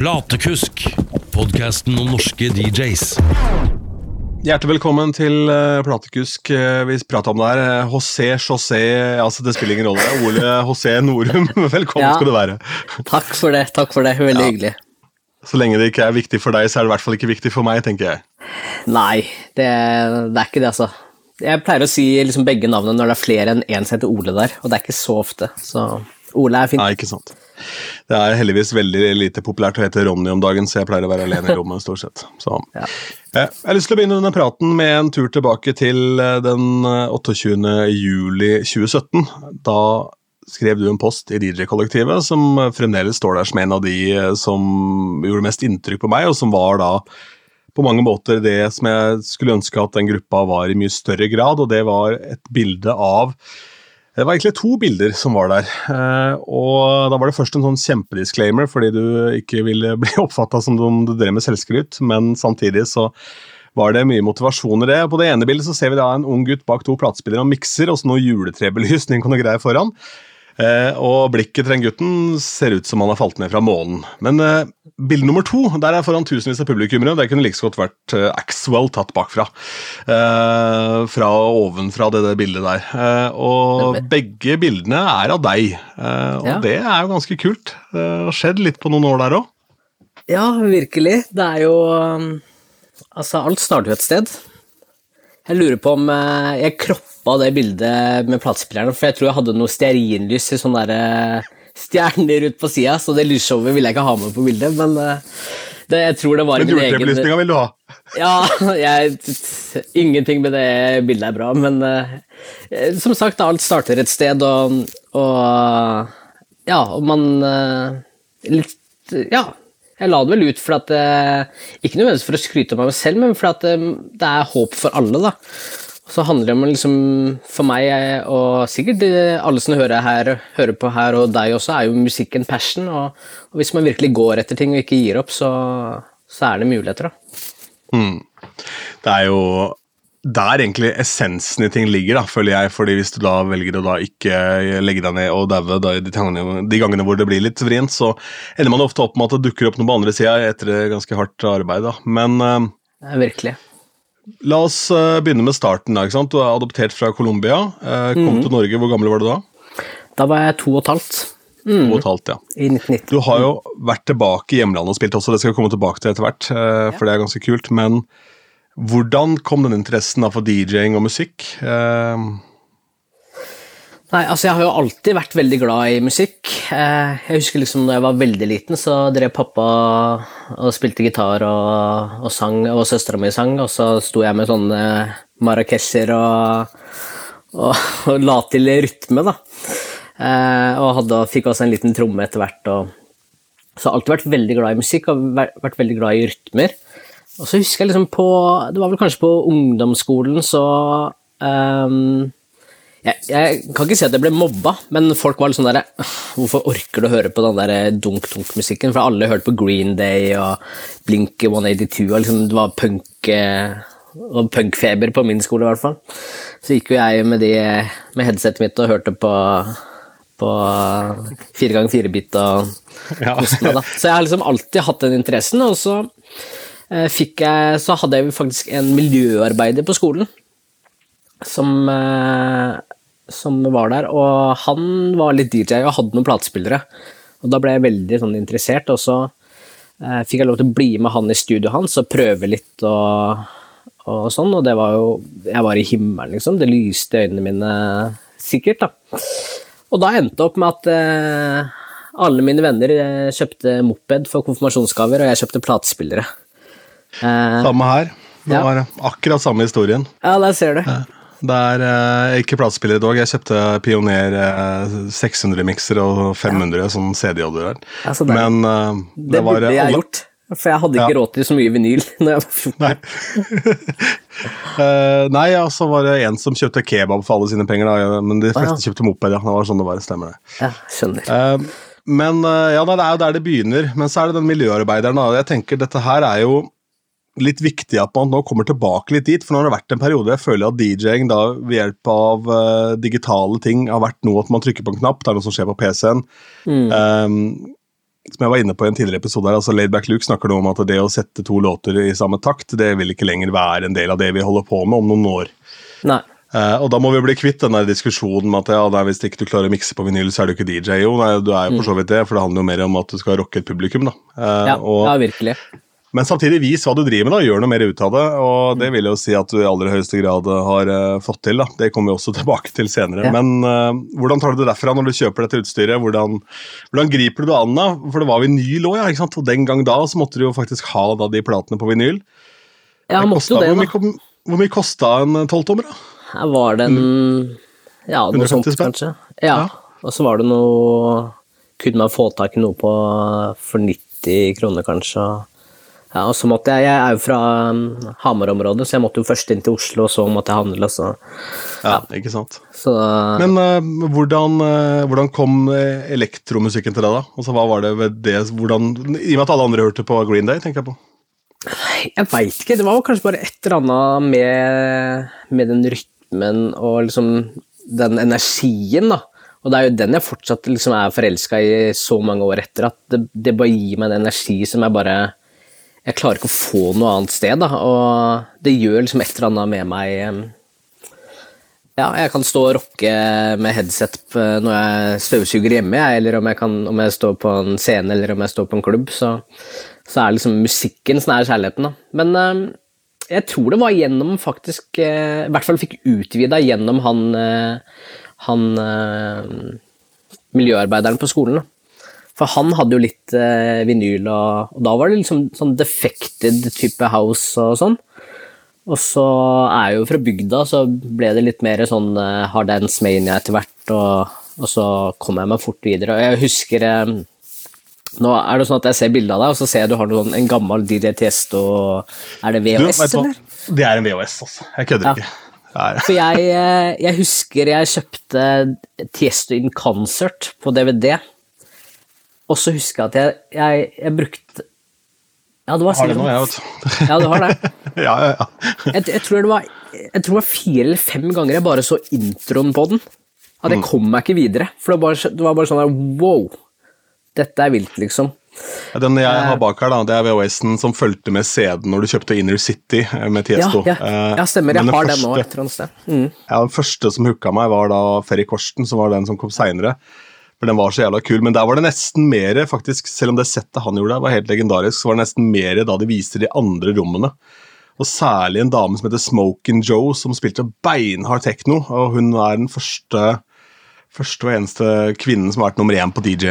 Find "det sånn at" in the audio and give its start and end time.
418.58-418.88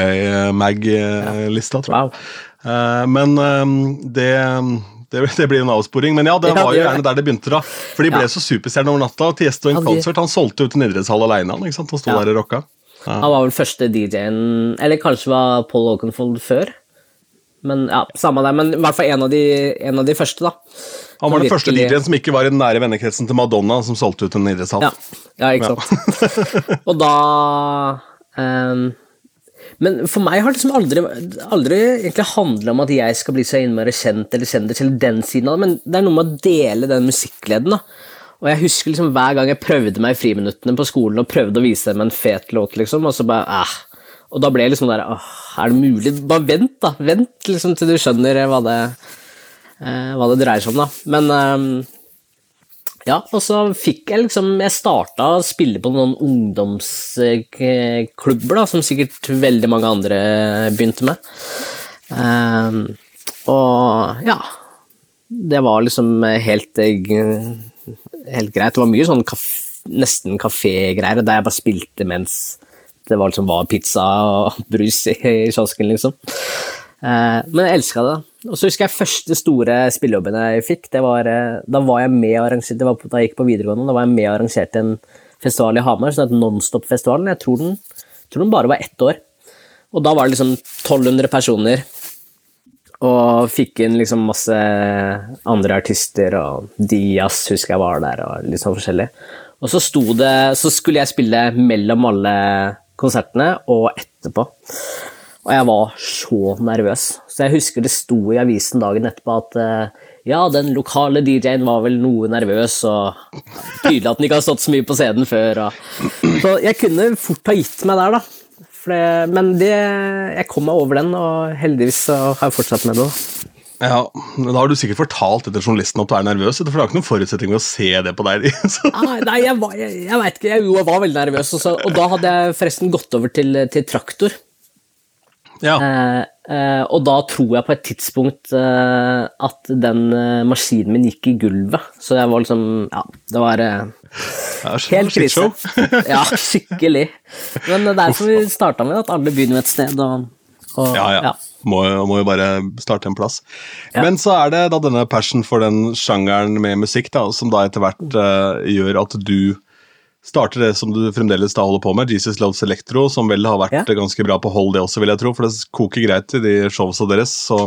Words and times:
Mag-lista, 0.58 1.82
tror 1.86 1.96
jeg. 1.96 2.12
Wow. 2.12 2.30
Eh, 2.70 3.06
men 3.14 3.38
eh, 3.42 3.74
det, 4.18 4.30
det, 5.14 5.24
det 5.38 5.48
blir 5.52 5.64
en 5.66 5.74
avsporing. 5.74 6.18
Men 6.18 6.30
ja, 6.30 6.38
det 6.44 6.54
var 6.58 6.74
jo 6.74 6.82
gjerne 6.82 7.06
der 7.06 7.18
det 7.18 7.26
begynte. 7.30 7.54
da. 7.54 7.62
For 7.66 8.06
de 8.06 8.14
ble 8.14 8.26
Ja. 8.26 8.32
så 8.34 8.42
superstjerner 8.44 8.94
over 8.94 9.06
natta. 9.06 9.32
Tiesto 9.42 9.74
Ja, 9.74 9.82
Concert 9.86 10.18
han 10.22 10.30
solgte 10.32 10.66
ut 10.70 10.76
en 10.78 10.86
idrettshall 10.90 11.26
alene. 11.30 11.56
Han, 11.58 11.66
ikke 11.70 11.80
sant? 11.82 11.94
Han 11.94 12.02
sto 12.04 12.14
Ja. 12.14 12.20
der 12.24 12.34
og 12.34 12.44
rocka. 12.44 12.64
Han 13.06 13.31
var 13.31 13.46
vel 13.46 13.54
første 13.56 13.88
DJ-en 13.88 14.40
Eller 14.81 15.00
kanskje 15.00 15.31
var 15.31 15.66
Paul 15.69 15.94
Oakenfold 15.94 16.42
før? 16.44 16.72
Men 17.62 17.88
ja, 17.92 18.06
samme 18.16 18.44
det. 18.46 18.54
Men 18.56 18.74
i 18.75 18.80
hvert 18.80 18.96
fall 18.96 19.12
en 19.12 19.25
av 19.25 19.31
de, 19.31 19.42
en 19.90 20.00
av 20.00 20.07
de 20.07 20.16
første, 20.16 20.46
da. 20.46 20.54
Han 21.19 21.34
var 21.34 21.44
den 21.44 21.51
første 21.51 21.74
DJ-en 21.75 22.06
som 22.06 22.16
ikke 22.16 22.34
var 22.36 22.48
i 22.48 22.54
den 22.54 22.62
nære 22.62 22.80
vennekretsen 22.84 23.28
til 23.28 23.36
Madonna, 23.36 23.81
som 23.84 23.98
solgte 24.00 24.30
ut 24.30 24.38
en 24.40 24.48
idrettshall. 24.54 24.86
Ja, 24.88 24.94
ja 25.44 25.51
ikke 25.57 25.74
sant. 25.75 26.46
og 26.90 27.01
da 27.01 27.13
um, 28.40 28.86
Men 29.84 30.00
for 30.07 30.24
meg 30.24 30.40
har 30.40 30.56
det 30.56 30.62
liksom 30.62 30.78
aldri, 30.80 31.04
aldri 31.52 31.81
egentlig 31.98 32.30
handla 32.31 32.75
om 32.75 32.86
at 32.86 32.94
jeg 32.95 33.19
skal 33.19 33.36
bli 33.36 33.45
så 33.48 33.60
innmari 33.60 33.95
kjent 33.95 34.38
eller 34.38 34.54
kjendis 34.54 34.83
eller 34.85 35.02
den 35.04 35.19
siden 35.28 35.52
av 35.52 35.59
det, 35.59 35.66
men 35.66 35.76
det 35.83 36.00
er 36.00 36.07
noe 36.07 36.16
med 36.16 36.31
å 36.31 36.40
dele 36.47 36.92
den 36.94 37.12
musikkleden. 37.12 37.76
da. 37.76 38.07
Og 38.40 38.48
jeg 38.48 38.62
husker 38.62 38.94
liksom 38.94 39.12
hver 39.16 39.36
gang 39.36 39.48
jeg 39.52 39.62
prøvde 39.62 40.02
meg 40.04 40.16
i 40.16 40.19
friminuttene 40.19 40.78
på 40.80 40.88
skolen 40.88 41.22
og 41.22 41.31
prøvde 41.31 41.60
å 41.60 41.66
vise 41.66 41.92
dem 41.92 42.06
en 42.06 42.14
fet 42.14 42.54
låt, 42.56 42.78
liksom, 42.80 43.08
og 43.10 43.16
så 43.16 43.24
bare 43.28 43.62
eh. 43.62 43.74
Og 44.30 44.38
da 44.44 44.52
ble 44.54 44.62
jeg 44.62 44.76
liksom 44.76 44.92
der 44.92 45.08
Åh, 45.10 45.30
er 45.58 45.72
det 45.72 45.81
mulig? 45.81 46.12
Bare 46.30 46.46
vent, 46.46 46.76
da. 46.84 46.90
Vent 47.02 47.48
liksom 47.50 47.74
til 47.76 47.90
du 47.90 47.96
skjønner 47.98 48.38
hva 48.48 48.60
det, 48.62 48.81
eh, 49.81 50.12
hva 50.14 50.28
det 50.30 50.38
dreier 50.44 50.62
seg 50.62 50.76
om, 50.76 50.84
da. 50.84 50.88
Men 51.10 51.26
eh, 51.34 51.58
ja, 53.10 53.18
og 53.24 53.42
så 53.42 53.74
fikk 53.78 54.12
jeg 54.12 54.24
liksom 54.26 54.62
Jeg 54.62 54.72
starta 54.76 55.24
å 55.38 55.46
spille 55.46 55.80
på 55.81 55.90
noen 55.94 56.16
ungdomsklubber, 56.22 58.56
da, 58.60 58.66
som 58.69 58.81
sikkert 58.86 59.30
veldig 59.31 59.69
mange 59.72 59.88
andre 59.90 60.18
begynte 60.76 61.04
med. 61.10 61.18
Ehm, 62.10 62.80
og 63.50 64.18
ja 64.26 64.38
Det 65.30 65.60
var 65.62 65.84
liksom 65.86 66.24
helt 66.42 66.80
eh, 66.81 66.90
Helt 68.36 68.54
greit. 68.56 68.76
Det 68.76 68.81
var 68.83 68.92
mye 68.92 69.07
sånn 69.07 69.26
kaf 69.28 69.48
nesten 69.90 70.36
kafégreier 70.38 71.21
der 71.24 71.40
jeg 71.40 71.45
bare 71.45 71.56
spilte 71.56 72.06
mens 72.06 72.33
det 73.09 73.18
var, 73.18 73.31
liksom, 73.31 73.48
var 73.50 73.66
pizza 73.69 74.04
og 74.28 74.59
brus 74.74 75.00
i, 75.09 75.16
i 75.16 75.54
kiosken, 75.54 75.88
liksom. 75.90 76.14
Eh, 77.00 77.40
men 77.48 77.64
jeg 77.66 77.80
elska 77.80 78.04
det. 78.06 78.18
Og 78.50 78.59
så 78.59 78.68
husker 78.68 78.86
jeg 78.86 78.95
første 78.95 79.38
store 79.40 79.78
spillejobben 79.95 80.36
jeg 80.38 80.66
fikk. 80.68 80.92
det 80.94 81.02
var, 81.04 81.28
eh, 81.28 81.62
Da 81.66 81.81
var 81.83 82.04
jeg 82.04 82.14
med 82.14 82.38
arrangerte, 82.38 82.86
var 82.86 83.00
da 83.02 83.21
jeg 83.21 83.30
gikk 83.30 83.40
på 83.40 83.48
videregående, 83.48 83.88
da 83.88 83.95
var 83.98 84.06
jeg 84.06 84.14
med 84.14 84.28
og 84.28 84.36
arrangerte 84.36 84.83
en 84.83 84.94
festival 85.42 85.80
i 85.80 85.86
Hamar, 85.88 86.14
som 86.14 86.28
het 86.28 86.36
Nonstop-festivalen. 86.36 87.31
Jeg 87.31 87.42
tror 87.45 87.57
den, 87.64 87.78
tror 88.30 88.44
den 88.44 88.54
bare 88.54 88.71
var 88.71 88.83
ett 88.83 89.02
år. 89.02 89.19
Og 89.95 90.04
da 90.06 90.14
var 90.14 90.28
det 90.28 90.36
liksom 90.36 90.54
1200 90.59 91.31
personer, 91.31 91.86
og 93.06 93.52
fikk 93.52 93.84
inn 93.86 93.96
liksom 94.00 94.26
masse 94.28 94.56
andre 95.48 95.78
artister, 95.80 96.36
og 96.36 96.74
Diaz 96.76 97.46
husker 97.54 97.76
jeg 97.76 97.84
var 97.84 98.04
der, 98.04 98.24
og 98.26 98.50
litt 98.50 98.64
sånn 98.64 98.76
forskjellig. 98.76 99.08
Og 99.60 99.72
så 99.72 99.82
sto 99.84 100.02
det 100.16 100.56
Så 100.56 100.72
skulle 100.72 101.02
jeg 101.02 101.12
spille 101.12 101.50
mellom 101.56 102.06
alle 102.08 102.36
konsertene 103.00 103.54
og 103.72 103.90
etterpå. 103.92 104.46
Og 105.48 105.52
jeg 105.56 105.66
var 105.70 105.94
så 106.04 106.40
nervøs. 106.68 107.04
Så 107.32 107.46
jeg 107.46 107.56
husker 107.56 107.84
det 107.84 107.92
sto 107.94 108.18
i 108.34 108.40
avisen 108.42 108.84
dagen 108.84 109.08
etterpå 109.08 109.38
at 109.40 109.56
eh, 109.60 110.10
ja, 110.28 110.42
den 110.52 110.74
lokale 110.76 111.24
DJ-en 111.26 111.64
var 111.68 111.86
vel 111.86 111.96
noe 112.02 112.28
nervøs, 112.30 112.82
og 112.86 113.16
tydelig 113.86 114.12
at 114.12 114.20
den 114.20 114.28
ikke 114.28 114.38
har 114.42 114.46
stått 114.46 114.66
så 114.66 114.74
mye 114.74 114.86
på 114.86 114.98
scenen 115.00 115.28
før. 115.30 115.64
Og... 115.66 115.80
Så 116.44 116.54
jeg 116.66 116.78
kunne 116.82 117.08
fort 117.20 117.50
ha 117.50 117.56
gitt 117.56 117.88
meg 117.88 118.02
der, 118.02 118.20
da. 118.20 118.22
Det, 118.90 119.04
men 119.31 119.54
det, 119.60 119.74
jeg 120.40 120.50
kom 120.50 120.68
meg 120.69 120.81
over 120.81 121.00
den, 121.02 121.14
og 121.18 121.56
heldigvis 121.60 122.08
har 122.12 122.48
jeg 122.50 122.58
fortsatt 122.58 122.88
med 122.90 123.00
det. 123.02 123.10
Ja, 123.80 124.02
men 124.36 124.52
Da 124.52 124.58
har 124.60 124.68
du 124.68 124.76
sikkert 124.76 125.00
fortalt 125.00 125.48
etter 125.48 125.64
journalisten 125.64 126.02
at 126.04 126.12
du 126.12 126.16
er 126.18 126.26
nervøs, 126.28 126.60
for 126.60 126.68
det 126.68 126.76
er 126.76 126.90
ikke 126.90 127.00
noen 127.00 127.08
forutsetning 127.08 127.56
å 127.56 127.62
se 127.64 127.94
det 128.04 128.12
på 128.18 128.26
deg. 128.28 128.50
ah, 128.92 129.06
Nei, 129.06 129.19
nei 129.24 129.38
jeg, 129.46 129.56
var, 129.62 129.76
jeg, 129.80 130.04
jeg 130.10 130.22
vet 130.24 130.40
ikke. 130.42 130.52
Jeg, 130.52 130.66
jo, 130.68 130.76
jeg 130.81 130.88
var 130.90 131.02
veldig 131.06 131.19
nervøs. 131.22 131.54
Og, 131.56 131.64
så, 131.64 131.76
og 131.80 131.96
da 131.96 132.08
hadde 132.16 132.34
jeg 132.36 132.58
forresten 132.60 132.92
gått 132.94 133.16
over 133.19 133.31
til, 133.40 133.62
til 133.72 133.88
traktor. 133.88 134.36
Ja, 135.66 135.75
Eh, 135.83 136.23
eh, 136.49 136.83
og 136.87 137.04
da 137.06 137.18
tror 137.30 137.56
jeg 137.57 137.66
på 137.68 137.73
et 137.75 137.83
tidspunkt 137.89 138.54
eh, 138.56 139.28
at 139.28 139.69
den 139.69 140.06
eh, 140.16 140.44
maskinen 140.47 140.94
min 140.95 141.04
gikk 141.09 141.28
i 141.28 141.35
gulvet. 141.42 141.83
Så 141.99 142.16
jeg 142.16 142.30
var 142.31 142.39
liksom 142.45 142.63
Ja, 142.94 143.04
det 143.33 143.42
var 143.44 143.59
eh, 143.59 143.83
helt 144.89 145.13
krise. 145.13 145.49
ja, 146.09 146.23
skikkelig. 146.31 147.06
Men 147.68 147.89
det 147.92 147.99
er 148.07 148.16
som 148.18 148.28
vi 148.31 148.39
starta 148.51 148.87
med, 148.87 149.01
at 149.04 149.11
alle 149.13 149.31
begynner 149.35 149.59
med 149.59 149.66
et 149.68 149.71
sted. 149.75 149.99
Og, 149.99 150.28
og, 150.80 150.95
Ja, 150.97 151.07
ja. 151.30 151.33
Må, 151.68 151.81
jo- 151.92 152.06
må 152.07 152.21
jo 152.21 152.23
bare 152.28 152.61
starte 152.80 153.09
en 153.11 153.16
plass. 153.19 153.42
Ja. 153.94 154.01
Men 154.06 154.16
så 154.21 154.31
er 154.45 154.54
det 154.54 154.61
da 154.71 154.80
denne 154.80 155.04
passion 155.11 155.44
for 155.44 155.59
den 155.59 155.89
sjangeren 155.99 156.56
med 156.63 156.80
musikk 156.85 157.11
da, 157.11 157.25
som 157.35 157.51
da 157.51 157.66
etter 157.68 157.83
hvert 157.83 158.16
eh, 158.16 158.63
gjør 158.80 159.01
at 159.04 159.18
du 159.28 159.57
starter 160.26 160.59
det 160.59 160.73
som 160.76 160.92
du 160.94 161.07
fremdeles 161.16 161.54
da 161.56 161.64
holder 161.64 161.80
på 161.81 161.94
med, 161.95 162.11
Jesus 162.11 162.42
Loves 162.42 162.59
Electro, 162.66 163.06
som 163.09 163.30
vel 163.31 163.45
har 163.47 163.57
vært 163.61 163.71
Ja. 163.71 163.83
ganske 163.97 164.23
bra 164.28 164.35
på 164.38 164.52
hold, 164.52 164.73
det 164.76 164.81
også, 164.83 164.99
vil 164.99 165.09
jeg 165.14 165.19
tro, 165.21 165.31
for 165.33 165.47
det 165.47 165.54
koker 165.71 166.04
greit 166.06 166.33
i 166.35 166.42
de 166.44 166.54
showsa 166.69 167.07
deres. 167.07 167.31
Så 167.31 167.57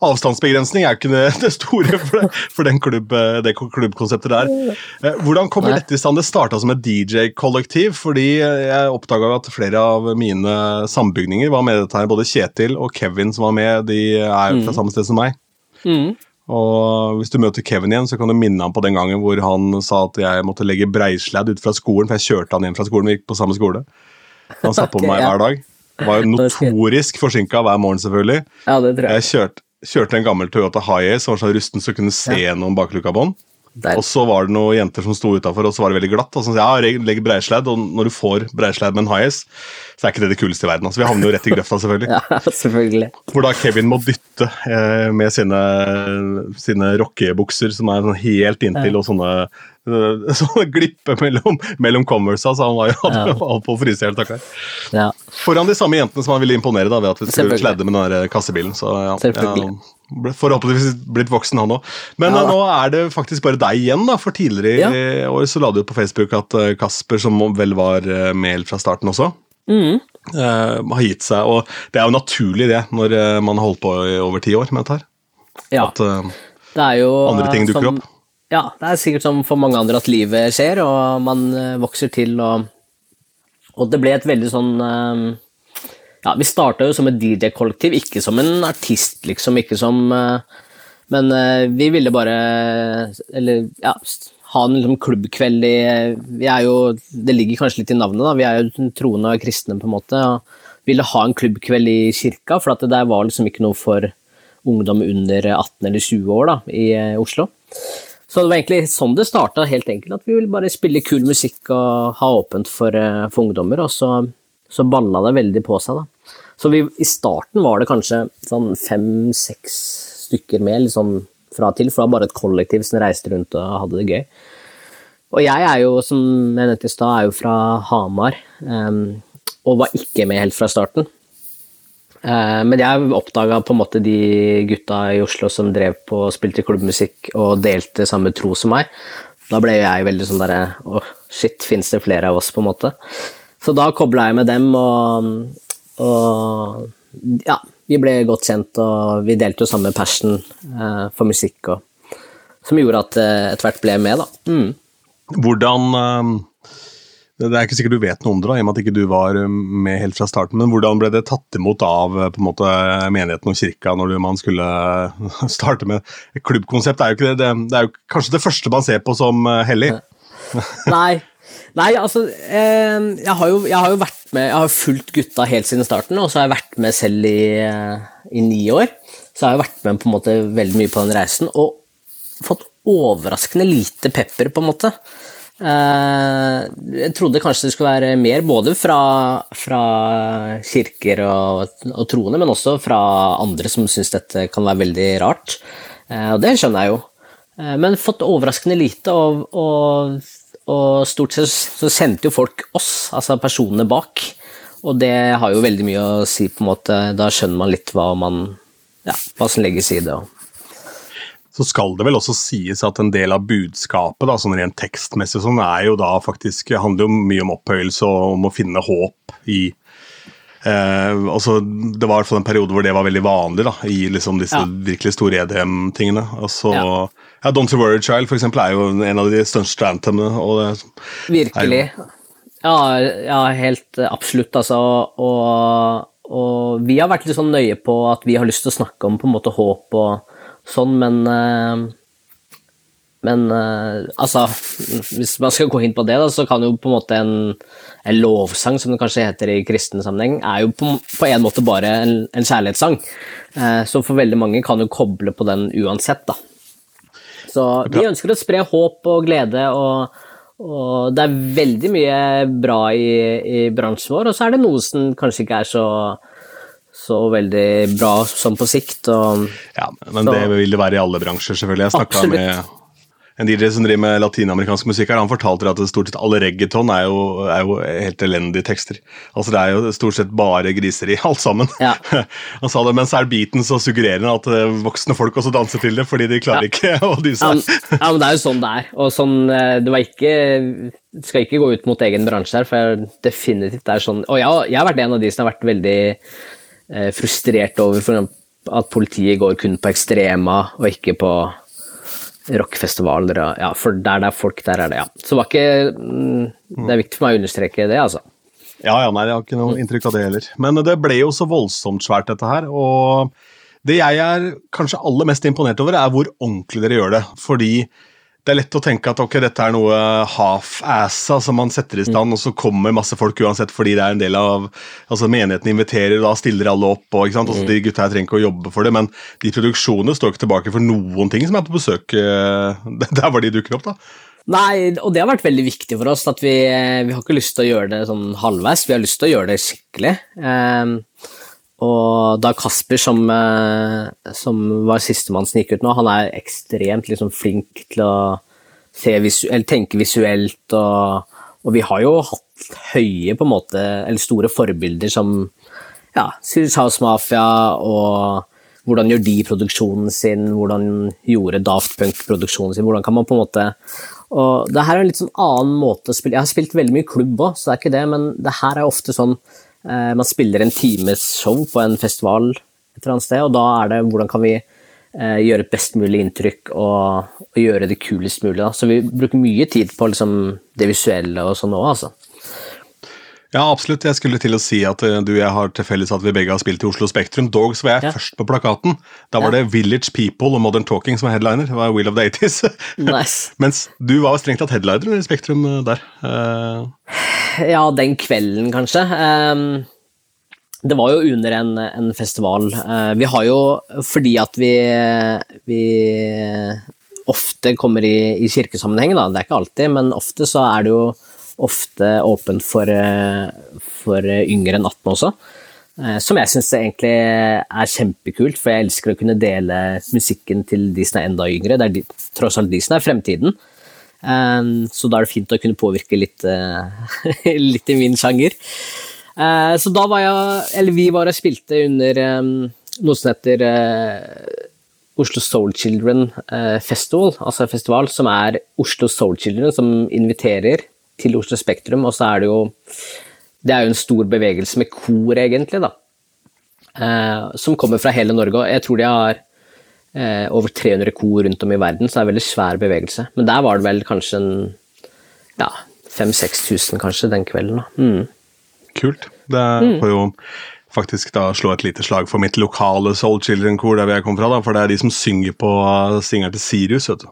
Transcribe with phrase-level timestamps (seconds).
[0.00, 1.10] avstandsbegrensning er jo ikke
[1.42, 3.10] det, store for, det, for den klubb,
[3.44, 4.52] det klubbkonseptet der.
[5.02, 5.80] Eh, Hvordan kommer Nei.
[5.82, 6.16] dette i stand?
[6.20, 10.54] Det starta som et DJ-kollektiv, fordi jeg oppdaga at flere av mine
[10.88, 12.06] sambygninger var med i dette her.
[12.10, 15.34] Både Kjetil og Kevin som var med, de er fra samme sted som meg.
[15.84, 16.14] Mm.
[16.46, 19.40] Og hvis du møter Kevin igjen, så kan du minne ham på den gangen hvor
[19.42, 22.76] han sa at jeg måtte legge breisladd ut fra skolen, for jeg kjørte han hjem
[22.78, 23.82] fra skolen, vi gikk på samme skole.
[24.62, 25.32] Han satt på okay, meg ja.
[25.32, 25.64] hver dag.
[26.06, 28.44] Var jo notorisk forsinka hver morgen, selvfølgelig.
[28.68, 29.18] ja, det tror jeg.
[29.18, 32.78] Jeg kjørte, kjørte en gammel Toyota Hiace som var så rusten så kunne se gjennom
[32.78, 33.34] bakluka på den.
[33.76, 33.98] Der.
[34.00, 36.36] Og så var det noen jenter som sto utafor, og så var det veldig glatt.
[36.38, 39.42] Og så sa ja, legg breisladd, og når du får breisladd med en highas,
[40.00, 40.88] så er ikke det det kuleste i verden.
[40.88, 42.08] Altså, vi havner jo rett i grøfta, selvfølgelig.
[42.16, 43.10] Ja, selvfølgelig.
[43.32, 45.60] Hvor da Kevin må dytte eh, med sine,
[46.60, 49.30] sine rockebukser som er sånn helt inntil, og sånne,
[49.96, 53.24] eh, sånne glipper mellom, mellom Conversa, så han var jo Ja.
[53.38, 54.40] holdt på å fryse helt, hjel.
[54.96, 55.10] Ja.
[55.44, 57.86] Foran de samme jentene som han ville imponere da, ved at vi skulle kledde sladde
[57.86, 58.74] med den der kassebilen.
[58.76, 59.70] Så ja, Selvfølgelig.
[59.70, 61.88] ja, forhåpentligvis blitt voksen, han òg.
[62.22, 65.46] Men Ja eh, nå er det faktisk bare deg igjen, da, for tidligere i år
[65.50, 68.68] så la du ut på Facebook at eh, Kasper, som vel var eh, med helt
[68.72, 69.32] fra starten også,
[69.66, 69.96] Mm.
[70.36, 71.42] uh, har gitt seg.
[71.42, 74.54] Og det er jo naturlig, det, når eh, man har holdt på i over ti
[74.54, 75.06] år med dette her.
[75.74, 75.88] ja.
[75.88, 76.22] At, uh,
[76.76, 78.06] Det jo Andre ting dukker som, opp.
[78.52, 82.12] Ja, det er sikkert som for mange andre at livet skjer, og man eh, vokser
[82.14, 82.68] til, og,
[83.74, 85.24] og det ble et veldig sånn eh,
[86.26, 90.62] Ja, vi starta jo som et DJ-kollektiv, ikke som en artist, liksom, ikke som eh,
[91.10, 91.30] Men
[91.78, 92.38] vi ville bare
[93.34, 93.92] Eller, ja
[94.54, 95.76] ha en liksom, klubbkveld i
[96.40, 98.34] Vi er jo Det ligger kanskje litt i navnet, da.
[98.38, 100.22] Vi er jo troende og kristne, på en måte.
[100.22, 103.74] og Ville ha en klubbkveld i kirka, for at det der var liksom ikke noe
[103.74, 104.06] for
[104.66, 106.86] ungdom under 18 eller 20 år da, i
[107.18, 107.48] Oslo.
[108.36, 110.18] Så det var egentlig sånn det starta, helt enkelt.
[110.18, 113.88] At vi ville bare spille kul musikk og ha åpent for, eh, for ungdommer, og
[113.88, 114.10] så,
[114.68, 116.34] så balla det veldig på seg, da.
[116.60, 119.78] Så vi, i starten var det kanskje sånn fem-seks
[120.26, 121.14] stykker med, liksom
[121.56, 124.22] fra til, for det var bare et kollektiv som reiste rundt og hadde det gøy.
[125.32, 127.54] Og jeg er jo, som jeg nevnte i stad, fra
[127.88, 129.22] Hamar, Um,
[129.68, 131.08] og var ikke med helt fra starten.
[132.26, 136.34] Eh, Men jeg oppdaga på en måte de gutta i Oslo som drev på og
[136.34, 138.90] spilte klubbmusikk og delte samme tro som meg.
[139.46, 142.66] Da ble jeg veldig sånn derre Å, shit, fins det flere av oss, på en
[142.66, 142.90] måte?
[143.62, 145.28] Så da kobla jeg med dem, og,
[146.02, 151.70] og ja, vi ble godt kjent, og vi delte jo samme passion eh, for musikk,
[151.74, 152.18] og,
[152.66, 154.26] som gjorde at det etter hvert ble med, da.
[154.50, 154.68] Mm.
[155.46, 156.34] hvordan eh,
[157.36, 158.94] Det er ikke sikkert du vet noe om det, da, i og med at ikke
[158.96, 160.56] du var eh, med helt fra starten.
[160.56, 162.70] Men hvordan ble det tatt imot av eh, på en måte,
[163.12, 164.68] menigheten og kirka når man skulle
[165.56, 166.00] starte med
[166.32, 166.96] et klubbkonsept?
[166.96, 169.44] Det er jo ikke det, det, er jo kanskje det første man ser på som
[169.52, 169.92] eh, hellig.
[170.88, 171.18] Nei.
[171.76, 175.68] Nei, altså jeg, har jo, jeg har jo vært med Jeg har fulgt gutta helt
[175.68, 177.38] siden starten, og så har jeg vært med selv i,
[178.32, 178.88] i ni år.
[179.36, 181.76] Så har jeg vært med på en måte veldig mye på den reisen, og
[182.48, 184.92] fått overraskende lite pepper, på en måte.
[185.56, 186.56] Eh,
[187.00, 188.98] jeg trodde kanskje det skulle være mer, både fra,
[189.56, 189.82] fra
[190.66, 192.98] kirker og, og troende, men også fra
[193.40, 195.56] andre som syns dette kan være veldig rart.
[196.12, 196.98] Eh, og det skjønner jeg jo.
[197.56, 200.20] Eh, Men fått overraskende lite, og, og,
[200.68, 204.26] og stort sett så sendte jo folk oss, altså personene bak.
[204.86, 206.96] Og det har jo veldig mye å si, på en måte.
[207.16, 208.42] Da skjønner man litt hva man
[209.06, 210.14] ja, hva som legges i det.
[210.14, 210.35] og
[211.56, 215.40] Så skal det vel også sies at en del av budskapet, da, sånn rent tekstmessig,
[215.40, 219.36] sånn, er jo da faktisk handler jo mye om opphøyelse og om å finne håp
[219.48, 219.60] i
[220.66, 223.72] eh, altså, Det var i hvert fall en periode hvor det var veldig vanlig da,
[223.88, 224.68] i liksom disse Ja.
[224.90, 226.26] virkelig store EDM-tingene.
[226.42, 226.84] Altså, ja.
[227.44, 227.54] Ja.
[227.56, 230.36] Don't You Worry Child for eksempel, er jo en av de største anthemene.
[230.36, 230.70] og det,
[231.32, 231.82] Virkelig.
[232.64, 234.76] Ja, ja helt eh, absolutt, altså.
[235.16, 238.78] Og, og vi har vært litt sånn nøye på at vi har lyst til å
[238.82, 240.34] snakke om på en måte håp og
[240.70, 241.86] sånn, men eh,
[243.26, 244.44] Men eh, altså,
[245.16, 247.32] hvis man skal gå inn på det, da, så kan jo på en måte en,
[248.06, 251.64] en lovsang, som det kanskje heter i kristen sammenheng, er jo på, på en måte
[251.66, 253.00] bare en, en kjærlighetssang.
[253.56, 256.36] Eh, så for veldig mange kan jo koble på den uansett, da.
[257.50, 260.22] Så vi ønsker å spre håp og glede, og,
[260.62, 262.20] og det er veldig mye
[262.62, 263.10] bra i,
[263.42, 265.86] i bransjen vår, og så er det noe som kanskje ikke er så
[267.06, 267.66] så veldig
[267.98, 269.06] bra som på sikt.
[269.12, 269.46] Og,
[269.76, 271.90] Ja, men Så- det vil det være i alle bransjer, selvfølgelig.
[271.90, 272.64] Jeg snakka med
[273.38, 276.88] en DJ som driver med latinamerikansk musikk her, han fortalte at stort sett alle reggaeton
[276.88, 277.16] er jo,
[277.52, 278.96] er jo helt elendige tekster.
[279.36, 281.68] Altså Det er jo stort sett bare griseri, alt sammen.
[281.78, 281.90] Ja.
[282.62, 285.82] Han sa det, men så er beaten så suggererende at eh, voksne folk også danser
[285.84, 286.70] til det, fordi de klarer Ja.
[286.72, 287.76] ikke å dy ja, seg.
[288.00, 288.88] ja, men det er jo sånn det er.
[288.96, 290.32] Og sånn, eh, det var ikke
[291.28, 294.36] Skal ikke gå ut mot egen bransje her, for jeg definitivt det er sånn Og
[294.40, 295.98] jeg, jeg har vært en av de som har vært veldig
[297.16, 298.28] frustrert over for
[298.76, 301.30] at politiet går kun på Ekstrema og ikke på
[302.54, 303.40] rockefestivaler.
[303.58, 305.06] Ja, for der det er folk, der er det, ja.
[305.26, 306.46] Så var ikke mm,
[306.86, 308.22] Det er viktig for meg å understreke det, altså.
[308.84, 310.48] Ja, ja, nei, jeg har ikke noe inntrykk av det heller.
[310.62, 312.68] Men det ble jo så voldsomt svært, dette her.
[312.68, 313.32] Og
[313.88, 317.22] det jeg er kanskje aller mest imponert over, er hvor ordentlig dere gjør det.
[317.40, 317.72] Fordi
[318.46, 319.96] det er lett å tenke at ok, dette er noe
[320.30, 324.14] half-assa som man setter i stand, og så kommer masse folk uansett fordi det er
[324.14, 324.68] en del av
[325.10, 327.08] altså Menigheten inviterer, og da stiller alle opp.
[327.10, 329.10] og ikke sant, altså De gutta her trenger ikke å jobbe for det, men
[329.42, 332.86] de produksjonene står ikke tilbake for noen ting som er på besøk eh,
[333.18, 333.90] der hvor de dukker opp.
[333.90, 333.98] da.
[334.46, 336.22] Nei, og det har vært veldig viktig for oss.
[336.30, 339.18] at Vi, vi har ikke lyst til å gjøre det sånn halvveis, vi har lyst
[339.18, 340.12] til å gjøre det skikkelig.
[340.38, 341.00] Ehm,
[341.84, 347.10] og da Kasper, som, eh, som var sistemann som gikk ut nå, han er ekstremt
[347.10, 348.14] liksom, flink til å
[349.20, 351.28] visu tenke visuelt, og,
[351.66, 355.50] og vi har jo hatt høye, på en måte, eller store forbilder som
[356.16, 358.46] ja, Sirius House Mafia og
[358.86, 363.36] hvordan gjør de produksjonen sin, hvordan gjorde Daft Punk produksjonen sin, hvordan kan man på
[363.36, 363.66] en måte
[364.34, 366.94] og det her er en litt sånn annen måte å spille Jeg har spilt veldig
[366.96, 369.36] mye klubb òg, så det er ikke det, men det her er ofte sånn
[369.86, 372.50] Man spiller en times show på en festival
[372.96, 375.98] et eller annet sted, og da er det hvordan kan vi eh, gjøre et best
[376.00, 378.60] mulig inntrykk og, og gjøre det kulest mulig.
[378.62, 378.70] Da.
[378.72, 380.32] Så vi bruker mye tid på liksom,
[380.78, 382.12] det visuelle og sånn òg, altså.
[383.56, 384.04] Ja, absolutt.
[384.04, 386.32] Jeg skulle til å si at eh, du og jeg har til felles at vi
[386.36, 387.46] begge har spilt i Oslo Spektrum.
[387.54, 388.12] Dog så var jeg Ja.
[388.18, 388.98] først på plakaten.
[389.32, 389.62] Da var Ja.
[389.62, 391.64] det Village People og Modern Talking som var headliner.
[391.64, 392.68] Det var Wheel of the 80s.
[392.98, 393.52] Nice.
[393.58, 396.02] Mens du var strengt tatt headliner i Spektrum eh, der.
[396.22, 396.92] Uh...
[397.64, 399.06] Ja, den kvelden, kanskje.
[399.08, 399.86] Um,
[400.84, 402.68] det var jo under en, en festival.
[403.16, 403.56] Vi har jo,
[404.04, 404.74] fordi at vi,
[405.64, 405.80] vi
[407.26, 410.92] ofte kommer i, i kirkesammenheng, da, det er ikke alltid, men ofte så er det
[410.92, 411.00] jo
[411.58, 413.48] ofte åpen for, eh,
[413.80, 415.32] for yngre enn 18 også.
[415.98, 420.92] Eh, Som jeg syns egentlig er kjempekult, for jeg elsker å kunne dele musikken til
[420.92, 421.78] de som er enda yngre.
[421.78, 423.56] Det er de, tross alt de som er fremtiden.
[424.22, 428.52] Så da er det fint å kunne påvirke litt, eh, litt i min sjanger.
[429.36, 432.20] Eh, så da var jeg, eller vi var og spilte under
[433.04, 434.66] noe som heter eh,
[435.20, 440.84] Oslo Soul Children eh, Festival, altså festival som er Oslo Soul Children som inviterer
[441.18, 442.72] til Oslo Spektrum, og så er det jo
[443.66, 445.90] Det er jo en stor bevegelse med kor, egentlig, da.
[446.96, 449.40] Eh, som kommer fra hele Norge, og jeg tror de har
[450.14, 453.26] eh, over 300 kor rundt om i verden, så det er en veldig svær bevegelse.
[453.36, 454.74] Men der var det vel kanskje en
[455.58, 455.68] ja,
[456.16, 457.82] 5000-6000 kanskje den kvelden.
[457.82, 457.84] da.
[457.98, 458.28] Mm.
[458.96, 459.26] kult.
[459.48, 460.00] Det Mm.
[460.00, 460.32] får jo
[460.94, 464.36] faktisk da slå et lite slag for mitt lokale Soul Children-kor der vi jeg kom
[464.38, 464.48] fra.
[464.48, 465.68] da, For det er de som synger på
[466.22, 467.08] singeren til Sirius.
[467.08, 467.28] vet du.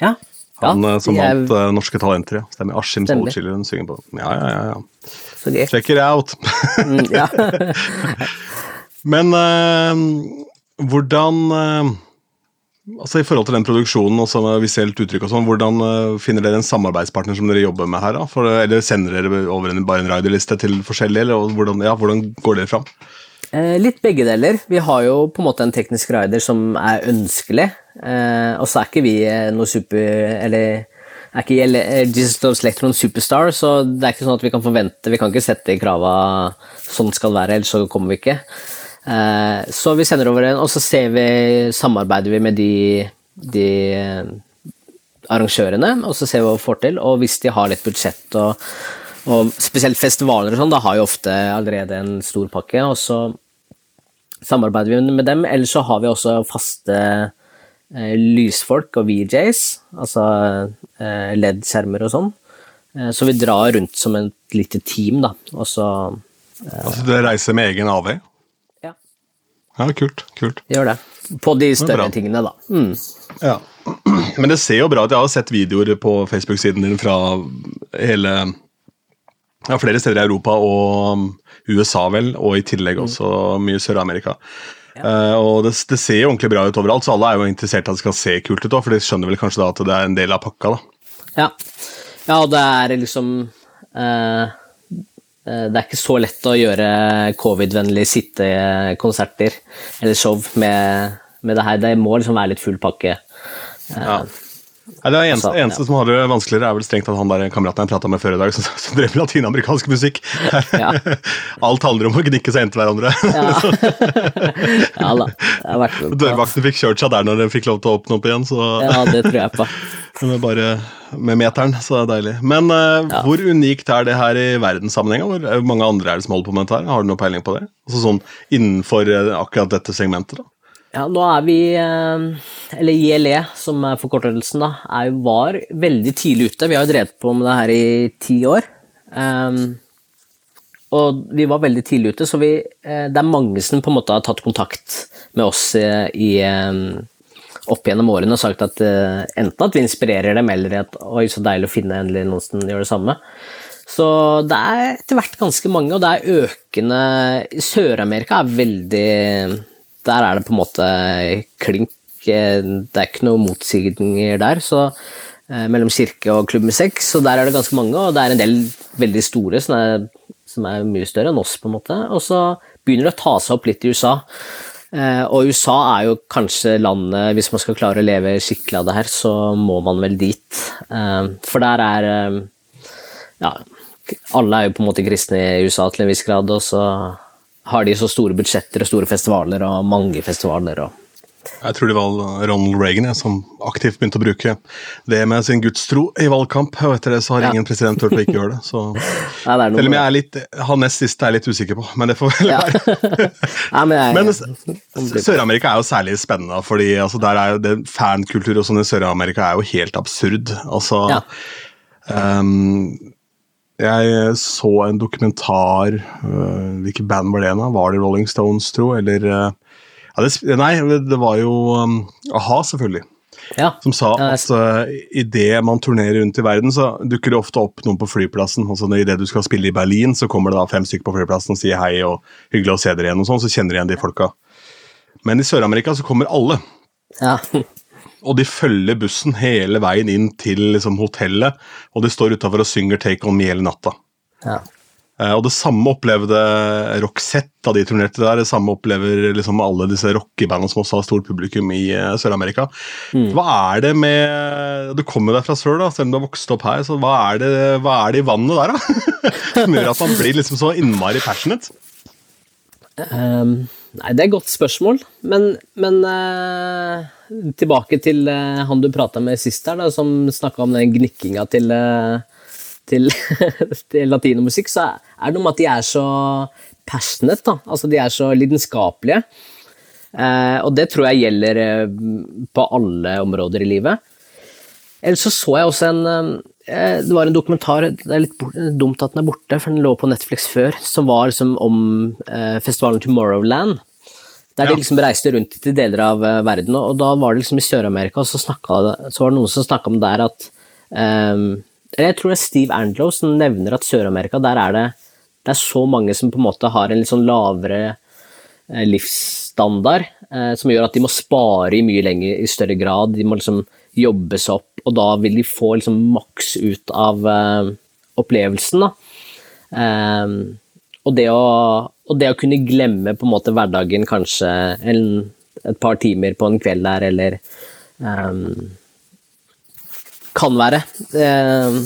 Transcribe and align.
Ja. 0.00 0.14
Han 0.62 0.82
ja, 0.86 0.94
eh, 0.94 0.98
som 1.02 1.14
de 1.16 1.20
er- 1.20 1.34
vant 1.34 1.50
eh, 1.50 1.72
Norske 1.74 1.98
Talenter. 1.98 2.36
ja. 2.42 2.44
Stemmer. 2.54 2.78
Askim 2.78 3.06
Soul 3.06 3.24
Stemmer. 3.24 3.32
Children 3.34 3.64
synger 3.66 3.86
på 3.90 3.96
Ja, 4.20 4.30
ja, 4.38 4.48
ja. 4.48 4.64
ja. 4.70 5.10
Checker. 5.44 5.66
Check 5.66 5.90
it 5.90 5.98
out. 5.98 6.34
Mm, 6.78 7.06
ja. 7.10 7.26
Men 9.04 9.34
uh, 9.36 9.94
hvordan 10.88 11.40
uh, 11.52 11.90
Altså 13.00 13.20
I 13.20 13.24
forhold 13.24 13.46
til 13.48 13.56
den 13.56 13.64
produksjonen 13.64 14.20
og 14.20 14.28
sånn, 14.28 14.46
visuelt 14.60 14.98
uttrykk 15.00 15.22
og 15.24 15.30
sånn, 15.32 15.46
hvordan 15.48 15.78
uh, 15.80 16.16
finner 16.20 16.44
dere 16.44 16.58
en 16.60 16.66
samarbeidspartner 16.66 17.36
som 17.38 17.48
dere 17.48 17.62
jobber 17.62 17.88
med 17.88 18.02
her? 18.04 18.12
da? 18.18 18.26
For, 18.28 18.44
eller 18.60 18.82
sender 18.84 19.16
dere 19.16 19.44
over 19.48 19.72
en, 19.72 19.86
bare 19.88 20.04
en 20.04 20.10
riderliste 20.12 20.58
til 20.60 20.82
forskjellige, 20.84 21.24
eller 21.24 21.54
hvordan, 21.56 21.80
ja, 21.84 21.94
hvordan 21.96 22.20
går 22.44 22.60
dere 22.60 22.68
fram? 22.68 22.84
Litt 23.80 24.00
begge 24.04 24.26
deler. 24.28 24.58
Vi 24.68 24.80
har 24.82 25.04
jo 25.06 25.14
på 25.32 25.40
en 25.40 25.46
måte 25.46 25.64
en 25.64 25.72
teknisk 25.72 26.10
rider 26.12 26.42
som 26.44 26.74
er 26.76 27.04
ønskelig, 27.08 27.70
eh, 28.02 28.54
og 28.58 28.66
så 28.70 28.80
er 28.80 28.90
ikke 28.90 29.04
vi 29.04 29.14
eh, 29.28 29.52
noe 29.54 29.68
super 29.70 30.08
Eller 30.44 30.86
er 31.34 31.42
ikke 31.42 31.58
eh, 31.66 32.06
Jesus 32.06 32.40
Loves 32.42 32.62
Electron 32.62 32.94
superstar, 32.94 33.50
så 33.54 33.82
det 33.84 34.06
er 34.06 34.14
ikke 34.14 34.26
sånn 34.28 34.38
at 34.38 34.46
vi 34.46 34.52
kan 34.54 34.64
forvente 34.64 35.12
Vi 35.12 35.20
kan 35.20 35.32
ikke 35.32 35.44
sette 35.44 35.74
i 35.74 35.80
krava 35.82 36.14
sånn 36.84 37.12
skal 37.16 37.34
være, 37.34 37.58
ellers 37.58 37.72
så 37.74 37.84
kommer 37.90 38.14
vi 38.14 38.20
ikke. 38.20 38.38
Eh, 39.04 39.60
så 39.74 39.94
vi 39.98 40.06
sender 40.06 40.30
over 40.30 40.46
en, 40.46 40.60
og 40.62 40.70
så 40.70 40.82
ser 40.82 41.10
vi, 41.14 41.26
samarbeider 41.74 42.36
vi 42.36 42.42
med 42.44 42.58
de, 42.58 42.72
de 43.34 43.68
eh, 43.98 44.34
arrangørene, 45.34 45.96
og 46.06 46.14
så 46.16 46.28
ser 46.28 46.42
vi 46.42 46.48
hva 46.48 46.58
vi 46.58 46.64
får 46.64 46.80
til. 46.84 47.00
Og 47.02 47.18
hvis 47.22 47.40
de 47.42 47.52
har 47.56 47.72
litt 47.72 47.84
budsjett, 47.84 48.26
og, 48.38 48.62
og 49.26 49.50
spesielt 49.58 49.98
festivaler 49.98 50.54
og 50.54 50.62
sånn, 50.62 50.74
da 50.74 50.82
har 50.84 51.00
jo 51.00 51.08
ofte 51.08 51.34
allerede 51.56 51.98
en 51.98 52.14
stor 52.24 52.46
pakke, 52.52 52.84
og 52.84 52.96
så 53.00 53.18
samarbeider 54.44 54.94
vi 54.94 55.16
med 55.18 55.26
dem. 55.26 55.44
Eller 55.48 55.68
så 55.68 55.82
har 55.88 56.04
vi 56.04 56.12
også 56.12 56.42
faste 56.48 57.00
lysfolk 58.18 58.96
og 59.00 59.06
VJs, 59.06 59.60
altså 60.02 60.24
eh, 60.98 61.32
LED-skjermer 61.38 62.02
og 62.06 62.10
sånn. 62.10 62.30
Eh, 62.98 63.10
så 63.14 63.28
vi 63.28 63.36
drar 63.38 63.74
rundt 63.76 63.94
som 63.98 64.16
et 64.18 64.56
lite 64.56 64.80
team, 64.82 65.20
da, 65.24 65.34
og 65.54 65.68
så 65.70 65.88
Altså 66.64 67.02
Dere 67.04 67.24
reiser 67.26 67.52
med 67.58 67.72
egen 67.72 67.88
AV? 67.90 68.12
ja, 68.84 68.92
Ja, 69.78 69.86
kult. 69.92 70.22
kult. 70.38 70.62
gjør 70.70 70.92
det. 70.92 70.98
På 71.42 71.54
de 71.58 71.70
større 71.76 72.06
tingene, 72.14 72.40
da. 72.44 72.52
Mm. 72.70 72.92
Ja. 73.42 73.58
Men 74.38 74.48
det 74.52 74.60
ser 74.62 74.78
jo 74.78 74.88
bra 74.88 75.04
ut. 75.04 75.10
Jeg 75.10 75.18
har 75.18 75.32
sett 75.32 75.50
videoer 75.52 75.94
på 76.00 76.12
Facebook-siden 76.30 76.86
din 76.86 76.96
fra 77.00 77.16
hele 77.98 78.34
ja, 79.68 79.78
flere 79.80 80.00
steder 80.00 80.22
i 80.22 80.24
Europa 80.28 80.54
og 80.60 81.12
um, 81.18 81.26
USA, 81.68 82.06
vel, 82.12 82.34
og 82.36 82.58
i 82.58 82.64
tillegg 82.66 83.00
også 83.02 83.58
mye 83.64 83.80
Sør-Amerika. 83.82 84.36
Eh, 84.94 85.34
og 85.34 85.64
det, 85.66 85.72
det 85.90 85.98
ser 85.98 86.20
jo 86.20 86.30
ordentlig 86.30 86.52
bra 86.52 86.66
ut 86.68 86.78
overalt, 86.78 87.06
så 87.06 87.14
alle 87.16 87.32
er 87.32 87.40
jo 87.40 87.48
interessert 87.50 87.88
i 87.88 87.90
at 87.90 87.96
det 87.98 88.04
skal 88.04 88.16
se 88.18 88.36
kult 88.46 88.66
ut 88.66 88.76
òg, 88.76 88.84
for 88.84 88.94
de 88.94 89.00
skjønner 89.02 89.30
vel 89.30 89.40
kanskje 89.40 89.62
da 89.62 89.70
at 89.72 89.82
det 89.88 89.96
er 89.96 90.10
en 90.10 90.18
del 90.18 90.34
av 90.36 90.42
pakka, 90.44 90.74
da. 90.74 91.10
Ja, 91.34 91.48
ja 92.28 92.36
og 92.38 92.52
det 92.52 92.60
er 92.62 92.94
liksom 93.00 93.30
eh, 93.42 94.52
Det 95.42 95.74
er 95.74 95.82
ikke 95.82 95.98
så 95.98 96.20
lett 96.22 96.46
å 96.46 96.54
gjøre 96.54 96.86
covid-vennlige 97.40 98.10
sittekonserter 98.12 99.58
eller 100.00 100.16
show 100.16 100.38
med, 100.62 101.18
med 101.42 101.58
det 101.58 101.66
her. 101.66 101.82
Det 101.82 101.92
må 102.00 102.14
liksom 102.16 102.38
være 102.38 102.54
litt 102.54 102.62
full 102.62 102.78
pakke. 102.80 103.18
Uh, 103.90 103.98
Ja. 103.98 104.18
Nei, 104.84 105.10
det 105.14 105.16
er 105.16 105.30
eneste, 105.32 105.48
Så, 105.48 105.56
ja. 105.56 105.86
som 105.88 105.94
har 105.96 106.08
det 106.10 106.16
vanskeligere, 106.28 106.68
er 106.68 106.76
vel 106.76 106.84
strengt 106.84 107.06
at 107.08 107.16
han 107.16 107.30
der 107.30 107.46
kameraten 107.52 107.86
jeg 107.86 107.92
prata 107.94 108.08
med 108.12 108.20
før 108.20 108.36
i 108.36 108.40
dag, 108.42 108.50
som, 108.52 108.66
som 108.82 108.98
drev 108.98 109.14
med 109.14 109.22
latinamerikansk 109.22 109.88
musikk. 109.88 110.20
Ja. 110.76 110.90
Alt 111.68 111.86
handler 111.88 112.10
om 112.10 112.18
å 112.20 112.24
gnikke 112.26 112.52
seg 112.52 112.66
inntil 112.66 112.82
hverandre. 112.82 113.14
Ja. 115.00 115.14
da. 115.22 115.88
Dørvakten 116.12 116.66
fikk 116.68 116.82
kjørt 116.82 117.00
seg 117.00 117.14
der 117.16 117.24
når 117.24 117.44
den 117.46 117.54
fikk 117.54 117.70
lov 117.70 117.80
til 117.80 117.94
å 117.94 117.96
åpne 118.00 118.18
opp 118.18 118.28
igjen, 118.28 118.44
så 118.48 118.60
Ja, 118.84 119.00
det 119.08 119.24
tror 119.24 119.40
jeg 119.40 119.54
på. 119.56 119.68
Men 120.28 120.38
bare 120.42 120.68
med 121.16 121.40
meteren, 121.40 121.72
så 121.82 121.96
det 121.96 122.02
er 122.04 122.10
deilig. 122.12 122.34
Men 122.44 122.68
uh, 122.70 123.20
hvor 123.24 123.40
unikt 123.40 123.88
er 123.90 124.06
det 124.06 124.14
her 124.18 124.38
i 124.38 124.48
verdenssammenheng? 124.62 125.24
Hvor 125.26 125.42
hvor 125.44 125.68
mange 125.68 125.88
andre 125.88 126.12
er 126.12 126.20
det 126.20 126.26
som 126.26 126.36
holder 126.36 126.50
på 126.50 126.54
med 126.54 126.66
dette 126.66 126.80
her? 126.80 126.90
Har 126.92 127.02
du 127.04 127.08
noe 127.08 127.20
peiling 127.20 127.44
på 127.44 127.56
det? 127.56 127.64
Altså 127.88 128.02
sånn 128.04 128.20
innenfor 128.54 129.08
eh, 129.10 129.32
akkurat 129.36 129.72
dette 129.74 129.94
segmentet, 129.96 130.40
da? 130.40 130.46
Ja, 130.94 131.08
nå 131.10 131.22
er 131.26 131.40
vi 131.42 131.58
eh, 131.74 132.26
Eller 132.78 132.94
ILE, 132.94 133.38
som 133.58 133.82
er 133.88 133.98
forkortelsen, 133.98 134.62
da, 134.62 134.74
er, 135.00 135.14
var 135.24 135.58
veldig 135.70 136.12
tidlig 136.14 136.52
ute. 136.52 136.68
Vi 136.70 136.76
har 136.78 136.86
jo 136.86 136.92
drevet 136.92 137.16
på 137.22 137.32
med 137.34 137.48
det 137.48 137.56
her 137.58 137.72
i 137.74 137.86
ti 138.22 138.36
år. 138.46 138.68
Um, 139.14 139.58
og 140.94 141.24
vi 141.34 141.46
var 141.50 141.62
veldig 141.62 141.82
tidlig 141.86 142.14
ute, 142.14 142.28
så 142.30 142.38
vi, 142.38 142.52
eh, 142.62 143.08
det 143.10 143.18
er 143.18 143.26
mange 143.26 143.62
som 143.66 143.82
på 143.82 143.90
en 143.90 143.98
måte 143.98 144.14
har 144.14 144.22
tatt 144.26 144.44
kontakt 144.44 145.00
med 145.34 145.48
oss 145.48 145.64
eh, 145.78 146.06
i, 146.14 146.30
opp 147.74 147.88
gjennom 147.88 148.12
årene 148.14 148.36
og 148.36 148.42
sagt 148.42 148.62
at 148.62 148.78
enten 148.84 149.66
at 149.66 149.74
vi 149.74 149.82
inspirerer 149.82 150.36
dem, 150.38 150.50
eller 150.52 150.78
at 150.84 150.98
oi, 151.00 151.26
så 151.32 151.42
deilig 151.42 151.66
å 151.70 151.74
finne 151.74 152.02
endelig 152.04 152.26
noen 152.28 152.44
som 152.44 152.62
gjør 152.62 152.84
det 152.84 152.90
samme. 152.90 153.18
Så 153.90 154.06
det 154.46 154.58
er 154.58 154.82
etter 154.92 155.18
hvert 155.18 155.38
ganske 155.40 155.70
mange, 155.72 155.96
og 155.96 156.02
det 156.04 156.12
er 156.12 156.42
økende 156.44 157.00
Sør-Amerika 157.64 158.42
er 158.44 158.58
veldig 158.62 159.08
Der 160.04 160.26
er 160.26 160.38
det 160.38 160.46
på 160.46 160.54
en 160.54 160.60
måte 160.60 160.88
klink 161.62 161.92
eh, 162.28 162.60
Det 162.60 163.00
er 163.00 163.08
ikke 163.08 163.28
noen 163.28 163.46
motsigelser 163.48 164.40
der, 164.42 164.60
så 164.64 164.82
eh, 164.88 165.66
mellom 165.72 165.92
kirke 165.92 166.32
og 166.34 166.48
klubb 166.50 166.66
med 166.68 166.76
seks, 166.76 167.14
så 167.14 167.22
der 167.24 167.40
er 167.40 167.48
det 167.48 167.56
ganske 167.56 167.76
mange, 167.78 167.96
og 167.96 168.14
det 168.16 168.22
er 168.22 168.34
en 168.34 168.42
del 168.42 168.54
veldig 169.00 169.24
store 169.24 169.62
som 169.64 169.76
er, 169.78 170.06
som 170.48 170.68
er 170.70 170.86
mye 170.88 171.08
større 171.08 171.32
enn 171.32 171.40
oss, 171.40 171.56
på 171.60 171.70
en 171.70 171.76
måte. 171.78 171.98
Og 172.12 172.22
så 172.24 172.44
begynner 172.84 173.10
det 173.10 173.16
å 173.16 173.22
ta 173.22 173.34
seg 173.42 173.58
opp 173.58 173.68
litt 173.68 173.84
i 173.84 173.92
USA. 173.92 174.14
Eh, 174.94 175.24
og 175.24 175.50
USA 175.50 175.78
er 175.96 176.06
jo 176.06 176.18
kanskje 176.30 176.76
landet 176.78 177.32
Hvis 177.34 177.48
man 177.50 177.58
skal 177.58 177.74
klare 177.74 177.98
å 177.98 178.06
leve 178.06 178.36
skikkelig 178.38 178.78
av 178.78 178.88
det 178.88 178.98
her, 179.00 179.10
så 179.10 179.32
må 179.58 179.80
man 179.82 180.02
vel 180.04 180.18
dit. 180.20 180.64
For 180.88 181.64
der 181.64 181.82
er 181.82 182.10
Ja, 183.42 183.56
alle 184.36 184.56
er 184.56 184.68
jo 184.68 184.76
på 184.76 184.84
en 184.84 184.88
måte 184.90 185.04
kristne 185.04 185.40
i 185.40 185.66
USA 185.66 185.88
til 185.90 186.04
en 186.04 186.10
viss 186.12 186.22
grad, 186.26 186.50
og 186.52 186.62
så 186.62 186.84
har 187.72 187.84
de 187.88 187.94
så 187.96 188.08
store 188.10 188.34
budsjetter 188.36 188.84
og 188.84 188.90
store 188.90 189.06
festivaler 189.08 189.62
og 189.66 189.84
mange 189.88 190.20
festivaler 190.22 190.84
og 190.84 191.00
Jeg 191.64 191.74
tror 191.76 191.88
det 191.90 191.94
var 191.96 192.46
Ronald 192.48 192.76
Reagan 192.80 193.04
jeg, 193.04 193.16
som 193.16 193.34
aktivt 193.68 193.98
begynte 194.00 194.16
å 194.16 194.22
bruke 194.22 194.54
det 195.12 195.18
med 195.28 195.44
sin 195.44 195.60
gudstro 195.60 196.06
i 196.20 196.24
valgkamp. 196.32 196.76
Og 196.88 196.94
etter 196.96 197.12
det 197.12 197.18
så 197.24 197.34
har 197.36 197.42
Ja. 197.44 197.50
ingen 197.52 197.66
president 197.68 198.00
turt 198.00 198.12
å 198.16 198.20
ikke 198.22 198.32
gjøre 198.36 198.54
det. 198.56 198.60
Så 198.64 198.80
Nei, 199.46 199.68
det 199.68 199.76
Selv 199.76 199.90
om 199.90 199.96
jeg 199.96 200.00
er 200.06 200.14
litt 200.16 200.38
Han 200.70 200.80
nest 200.80 201.02
siste 201.04 201.20
er 201.26 201.32
jeg 201.32 201.36
litt 201.42 201.48
usikker 201.52 201.76
på, 201.76 201.84
men 202.00 202.08
det 202.08 202.16
får 202.16 202.32
vel 202.38 202.48
Ja. 202.48 202.60
være. 202.64 203.28
Nei, 203.76 203.84
men 203.84 203.98
jeg, 204.00 204.14
Men 204.96 205.20
Sør-Amerika 205.28 205.68
er 205.74 205.82
jo 205.82 205.88
særlig 205.88 206.16
spennende, 206.20 206.62
fordi 206.64 206.88
altså, 206.96 207.20
der 207.20 207.36
er 207.42 207.52
jo 207.52 207.58
det 207.68 207.74
fankultur 207.92 208.56
og 208.60 208.64
sånn 208.64 208.80
i 208.80 208.88
Sør-Amerika 208.88 209.44
er 209.50 209.60
jo 209.60 209.68
helt 209.72 209.96
absurd. 210.00 210.48
Altså 210.64 211.04
Ja. 211.12 211.20
ehm, 212.08 213.13
Jeg 213.82 214.36
så 214.38 214.70
en 214.84 215.00
dokumentar 215.02 215.96
uh, 215.98 216.74
Hvilket 216.84 217.08
band 217.10 217.32
var 217.34 217.42
det 217.42 217.56
da? 217.58 217.70
Var 217.74 217.94
det 217.94 218.02
Rolling 218.02 218.28
Stones, 218.30 218.68
tro? 218.74 218.92
Eller 218.94 219.24
uh, 219.26 219.50
ja, 220.14 220.22
det, 220.22 220.58
Nei, 220.60 220.76
det 221.02 221.18
var 221.18 221.40
jo 221.40 221.56
um, 221.82 221.96
a-ha, 222.30 222.60
selvfølgelig. 222.62 223.02
ja. 223.58 223.72
Som 223.82 223.96
sa 223.96 224.12
at 224.28 224.46
uh, 224.54 224.86
idet 225.10 225.58
man 225.66 225.82
turnerer 225.82 226.20
rundt 226.20 226.38
i 226.38 226.46
verden, 226.46 226.70
så 226.72 226.92
dukker 227.02 227.34
det 227.34 227.40
ofte 227.40 227.64
opp 227.66 227.82
noen 227.82 227.98
på 227.98 228.06
flyplassen. 228.12 228.68
Altså 228.70 228.86
Idet 228.94 229.18
du 229.18 229.26
skal 229.26 229.42
spille 229.46 229.72
i 229.72 229.74
Berlin, 229.74 230.14
så 230.14 230.30
kommer 230.30 230.54
det 230.54 230.60
da 230.62 230.68
fem 230.70 230.86
stykker 230.86 231.08
på 231.08 231.16
flyplassen 231.18 231.56
og 231.56 231.60
sier 231.60 231.82
hei 231.82 231.96
og 232.06 232.22
hyggelig 232.54 232.76
å 232.76 232.82
se 232.84 232.94
dere 232.94 233.10
igjen, 233.10 233.24
og 233.24 233.30
sånn, 233.32 233.42
så 233.42 233.50
kjenner 233.50 233.74
de 233.74 233.82
igjen 233.82 233.90
de 233.90 233.98
folka. 234.00 234.30
Men 235.26 235.42
i 235.42 235.46
Sør-Amerika 235.46 235.96
så 235.98 236.06
kommer 236.06 236.30
alle. 236.30 236.60
ja. 237.18 237.40
Og 238.24 238.38
de 238.38 238.46
følger 238.48 238.98
bussen 238.98 239.36
hele 239.36 239.80
veien 239.84 240.08
inn 240.08 240.30
til 240.40 240.60
liksom, 240.74 240.96
hotellet, 241.00 241.58
og 241.94 242.04
de 242.04 242.12
står 242.12 242.38
utafor 242.38 242.64
og 242.64 242.68
synger 242.68 243.00
'Take 243.00 243.28
On 243.28 243.36
Me' 243.36 243.50
hele 243.50 243.64
natta. 243.64 243.92
ja. 244.44 244.62
Eh, 245.22 245.30
og 245.30 245.44
det 245.46 245.52
samme 245.54 245.92
opplevde 245.92 246.38
Roxette 247.04 247.52
da 247.62 247.72
de 247.76 247.84
turnerte 247.86 248.18
der. 248.18 248.40
Det 248.40 248.48
samme 248.48 248.74
opplever 248.74 249.30
liksom 249.36 249.60
alle 249.62 249.86
disse 249.86 250.10
rockebandene 250.10 250.72
som 250.72 250.82
også 250.82 250.98
har 250.98 251.06
stort 251.06 251.28
publikum 251.28 251.70
i 251.70 251.94
uh, 251.94 252.16
Sør-Amerika. 252.18 252.66
Hva 253.14 253.44
er 253.76 253.84
det 253.86 253.92
med 253.96 254.96
Du 254.98 255.04
kommer 255.06 255.38
deg 255.38 255.46
fra 255.46 255.56
sør, 255.56 255.78
da, 255.80 255.92
selv 255.94 256.08
om 256.08 256.16
du 256.16 256.18
har 256.18 256.26
vokst 256.26 256.50
opp 256.50 256.66
her. 256.66 256.82
så 256.82 256.98
Hva 256.98 257.14
er 257.30 257.40
det, 257.44 257.52
hva 257.86 258.00
er 258.02 258.16
det 258.16 258.24
i 258.24 258.26
vannet 258.26 258.58
der, 258.58 258.74
da? 258.74 259.30
som 259.62 259.78
gjør 259.78 259.92
at 259.94 260.02
man 260.02 260.18
blir 260.18 260.38
liksom 260.40 260.60
så 260.60 260.74
innmari 260.82 261.22
passionate? 261.24 261.70
Ehm, 263.06 263.54
nei, 264.00 264.12
det 264.12 264.24
er 264.24 264.28
et 264.28 264.34
godt 264.34 264.50
spørsmål, 264.52 265.00
men, 265.30 265.54
men 265.80 266.00
eh, 266.08 267.08
tilbake 267.60 268.00
til 268.04 268.28
eh, 268.30 268.62
han 268.68 268.82
du 268.82 268.90
prata 268.94 269.22
med 269.24 269.40
sist 269.40 269.66
her, 269.70 269.78
da, 269.80 269.90
som 269.94 270.28
snakka 270.32 270.64
om 270.64 270.76
den 270.76 270.92
gnikkinga 270.94 271.46
til, 271.52 271.70
eh, 271.74 272.54
til, 272.90 273.10
til 273.94 274.12
latinomusikk, 274.12 274.70
så 274.72 274.92
er 274.94 275.30
det 275.30 275.38
noe 275.38 275.46
med 275.46 275.56
at 275.56 275.62
de 275.62 275.68
er 275.76 275.84
så 275.86 276.06
passionate, 276.88 277.44
da. 277.46 277.58
Altså, 277.64 277.90
de 277.90 278.00
er 278.00 278.12
så 278.12 278.30
lidenskapelige. 278.36 279.22
Eh, 280.14 280.58
og 280.62 280.74
det 280.76 280.88
tror 280.92 281.08
jeg 281.08 281.24
gjelder 281.24 281.60
eh, 281.62 281.86
på 282.54 282.66
alle 282.76 283.16
områder 283.24 283.64
i 283.64 283.70
livet. 283.72 284.02
Ellers 285.04 285.24
så 285.26 285.32
så 285.34 285.56
jeg 285.58 285.70
også 285.70 285.88
en 285.90 286.04
eh, 286.10 286.28
Det 286.66 287.12
var 287.12 287.26
en 287.28 287.34
dokumentar, 287.36 287.84
det 287.92 288.08
er 288.08 288.22
litt 288.24 288.38
dumt 288.80 289.02
at 289.04 289.12
den 289.12 289.20
er 289.20 289.26
borte, 289.28 289.58
for 289.60 289.68
den 289.74 289.82
lå 289.84 289.90
på 290.00 290.08
Netflix 290.08 290.46
før, 290.48 290.72
som 290.80 291.06
var 291.10 291.28
liksom 291.28 291.58
om 291.60 291.76
eh, 292.24 292.56
festivalen 292.64 293.02
Tomorrowland. 293.04 293.82
Der 294.56 294.64
Ja. 294.68 294.70
de 294.70 294.80
liksom 294.80 295.00
reiste 295.02 295.32
rundt 295.34 295.60
til 295.60 295.74
deler 295.74 296.00
av 296.00 296.24
eh, 296.24 296.40
verden, 296.46 296.74
og 296.78 296.96
da 296.96 297.14
var 297.20 297.34
det 297.34 297.42
liksom 297.42 297.58
i 297.58 297.66
Sør-Amerika, 297.66 298.22
og 298.22 298.26
så, 298.30 298.38
snakket, 298.40 299.12
så 299.12 299.24
var 299.24 299.30
det 299.34 299.38
noen 299.40 299.50
som 299.50 299.66
snakka 299.66 299.90
om 299.90 300.00
der 300.00 300.24
at 300.28 300.50
ehm, 300.94 301.64
Jeg 301.98 302.16
tror 302.16 302.30
det 302.32 302.38
er 302.38 302.42
Steve 302.42 302.74
Angelo 302.74 303.10
som 303.12 303.36
nevner 303.38 303.74
at 303.74 303.84
Sør-Amerika, 303.86 304.40
der 304.42 304.56
er 304.58 304.72
det, 304.72 304.86
det 305.44 305.52
er 305.52 305.60
så 305.60 305.84
mange 305.86 306.14
som 306.16 306.30
på 306.32 306.38
en 306.40 306.46
måte 306.48 306.70
har 306.72 306.88
en 306.90 306.98
litt 306.98 307.10
sånn 307.10 307.26
lavere 307.28 307.96
eh, 308.70 308.84
livsstandard, 308.88 310.06
eh, 310.32 310.54
som 310.56 310.70
gjør 310.72 310.88
at 310.88 310.94
de 310.96 311.02
må 311.04 311.10
spare 311.12 311.76
i 311.76 311.82
mye 311.86 312.02
lenger, 312.02 312.40
i 312.40 312.46
større 312.50 312.74
grad. 312.80 313.12
De 313.14 313.22
må 313.26 313.36
liksom 313.38 313.60
jobbe 313.94 314.38
seg 314.40 314.56
opp, 314.56 314.73
og 314.84 314.96
da 314.98 315.06
vil 315.22 315.38
de 315.40 315.46
få 315.46 315.74
liksom 315.78 315.96
maks 316.14 316.54
ut 316.60 316.92
av 316.92 317.24
eh, 317.30 317.72
opplevelsen. 318.20 318.84
Eh, 318.84 320.34
og, 321.04 321.12
det 321.16 321.28
å, 321.32 321.44
og 321.88 322.20
det 322.20 322.32
å 322.32 322.38
kunne 322.40 322.62
glemme 322.68 323.16
på 323.16 323.26
en 323.26 323.34
måte 323.34 323.54
hverdagen 323.56 324.06
kanskje 324.08 324.50
en, 324.84 325.04
et 325.64 325.80
par 325.80 326.00
timer 326.02 326.36
på 326.38 326.50
en 326.50 326.60
kveld 326.62 326.84
der, 326.86 327.08
eller 327.10 327.38
eh, 327.40 328.42
Kan 330.34 330.56
være. 330.58 330.80
Eh, 331.14 331.76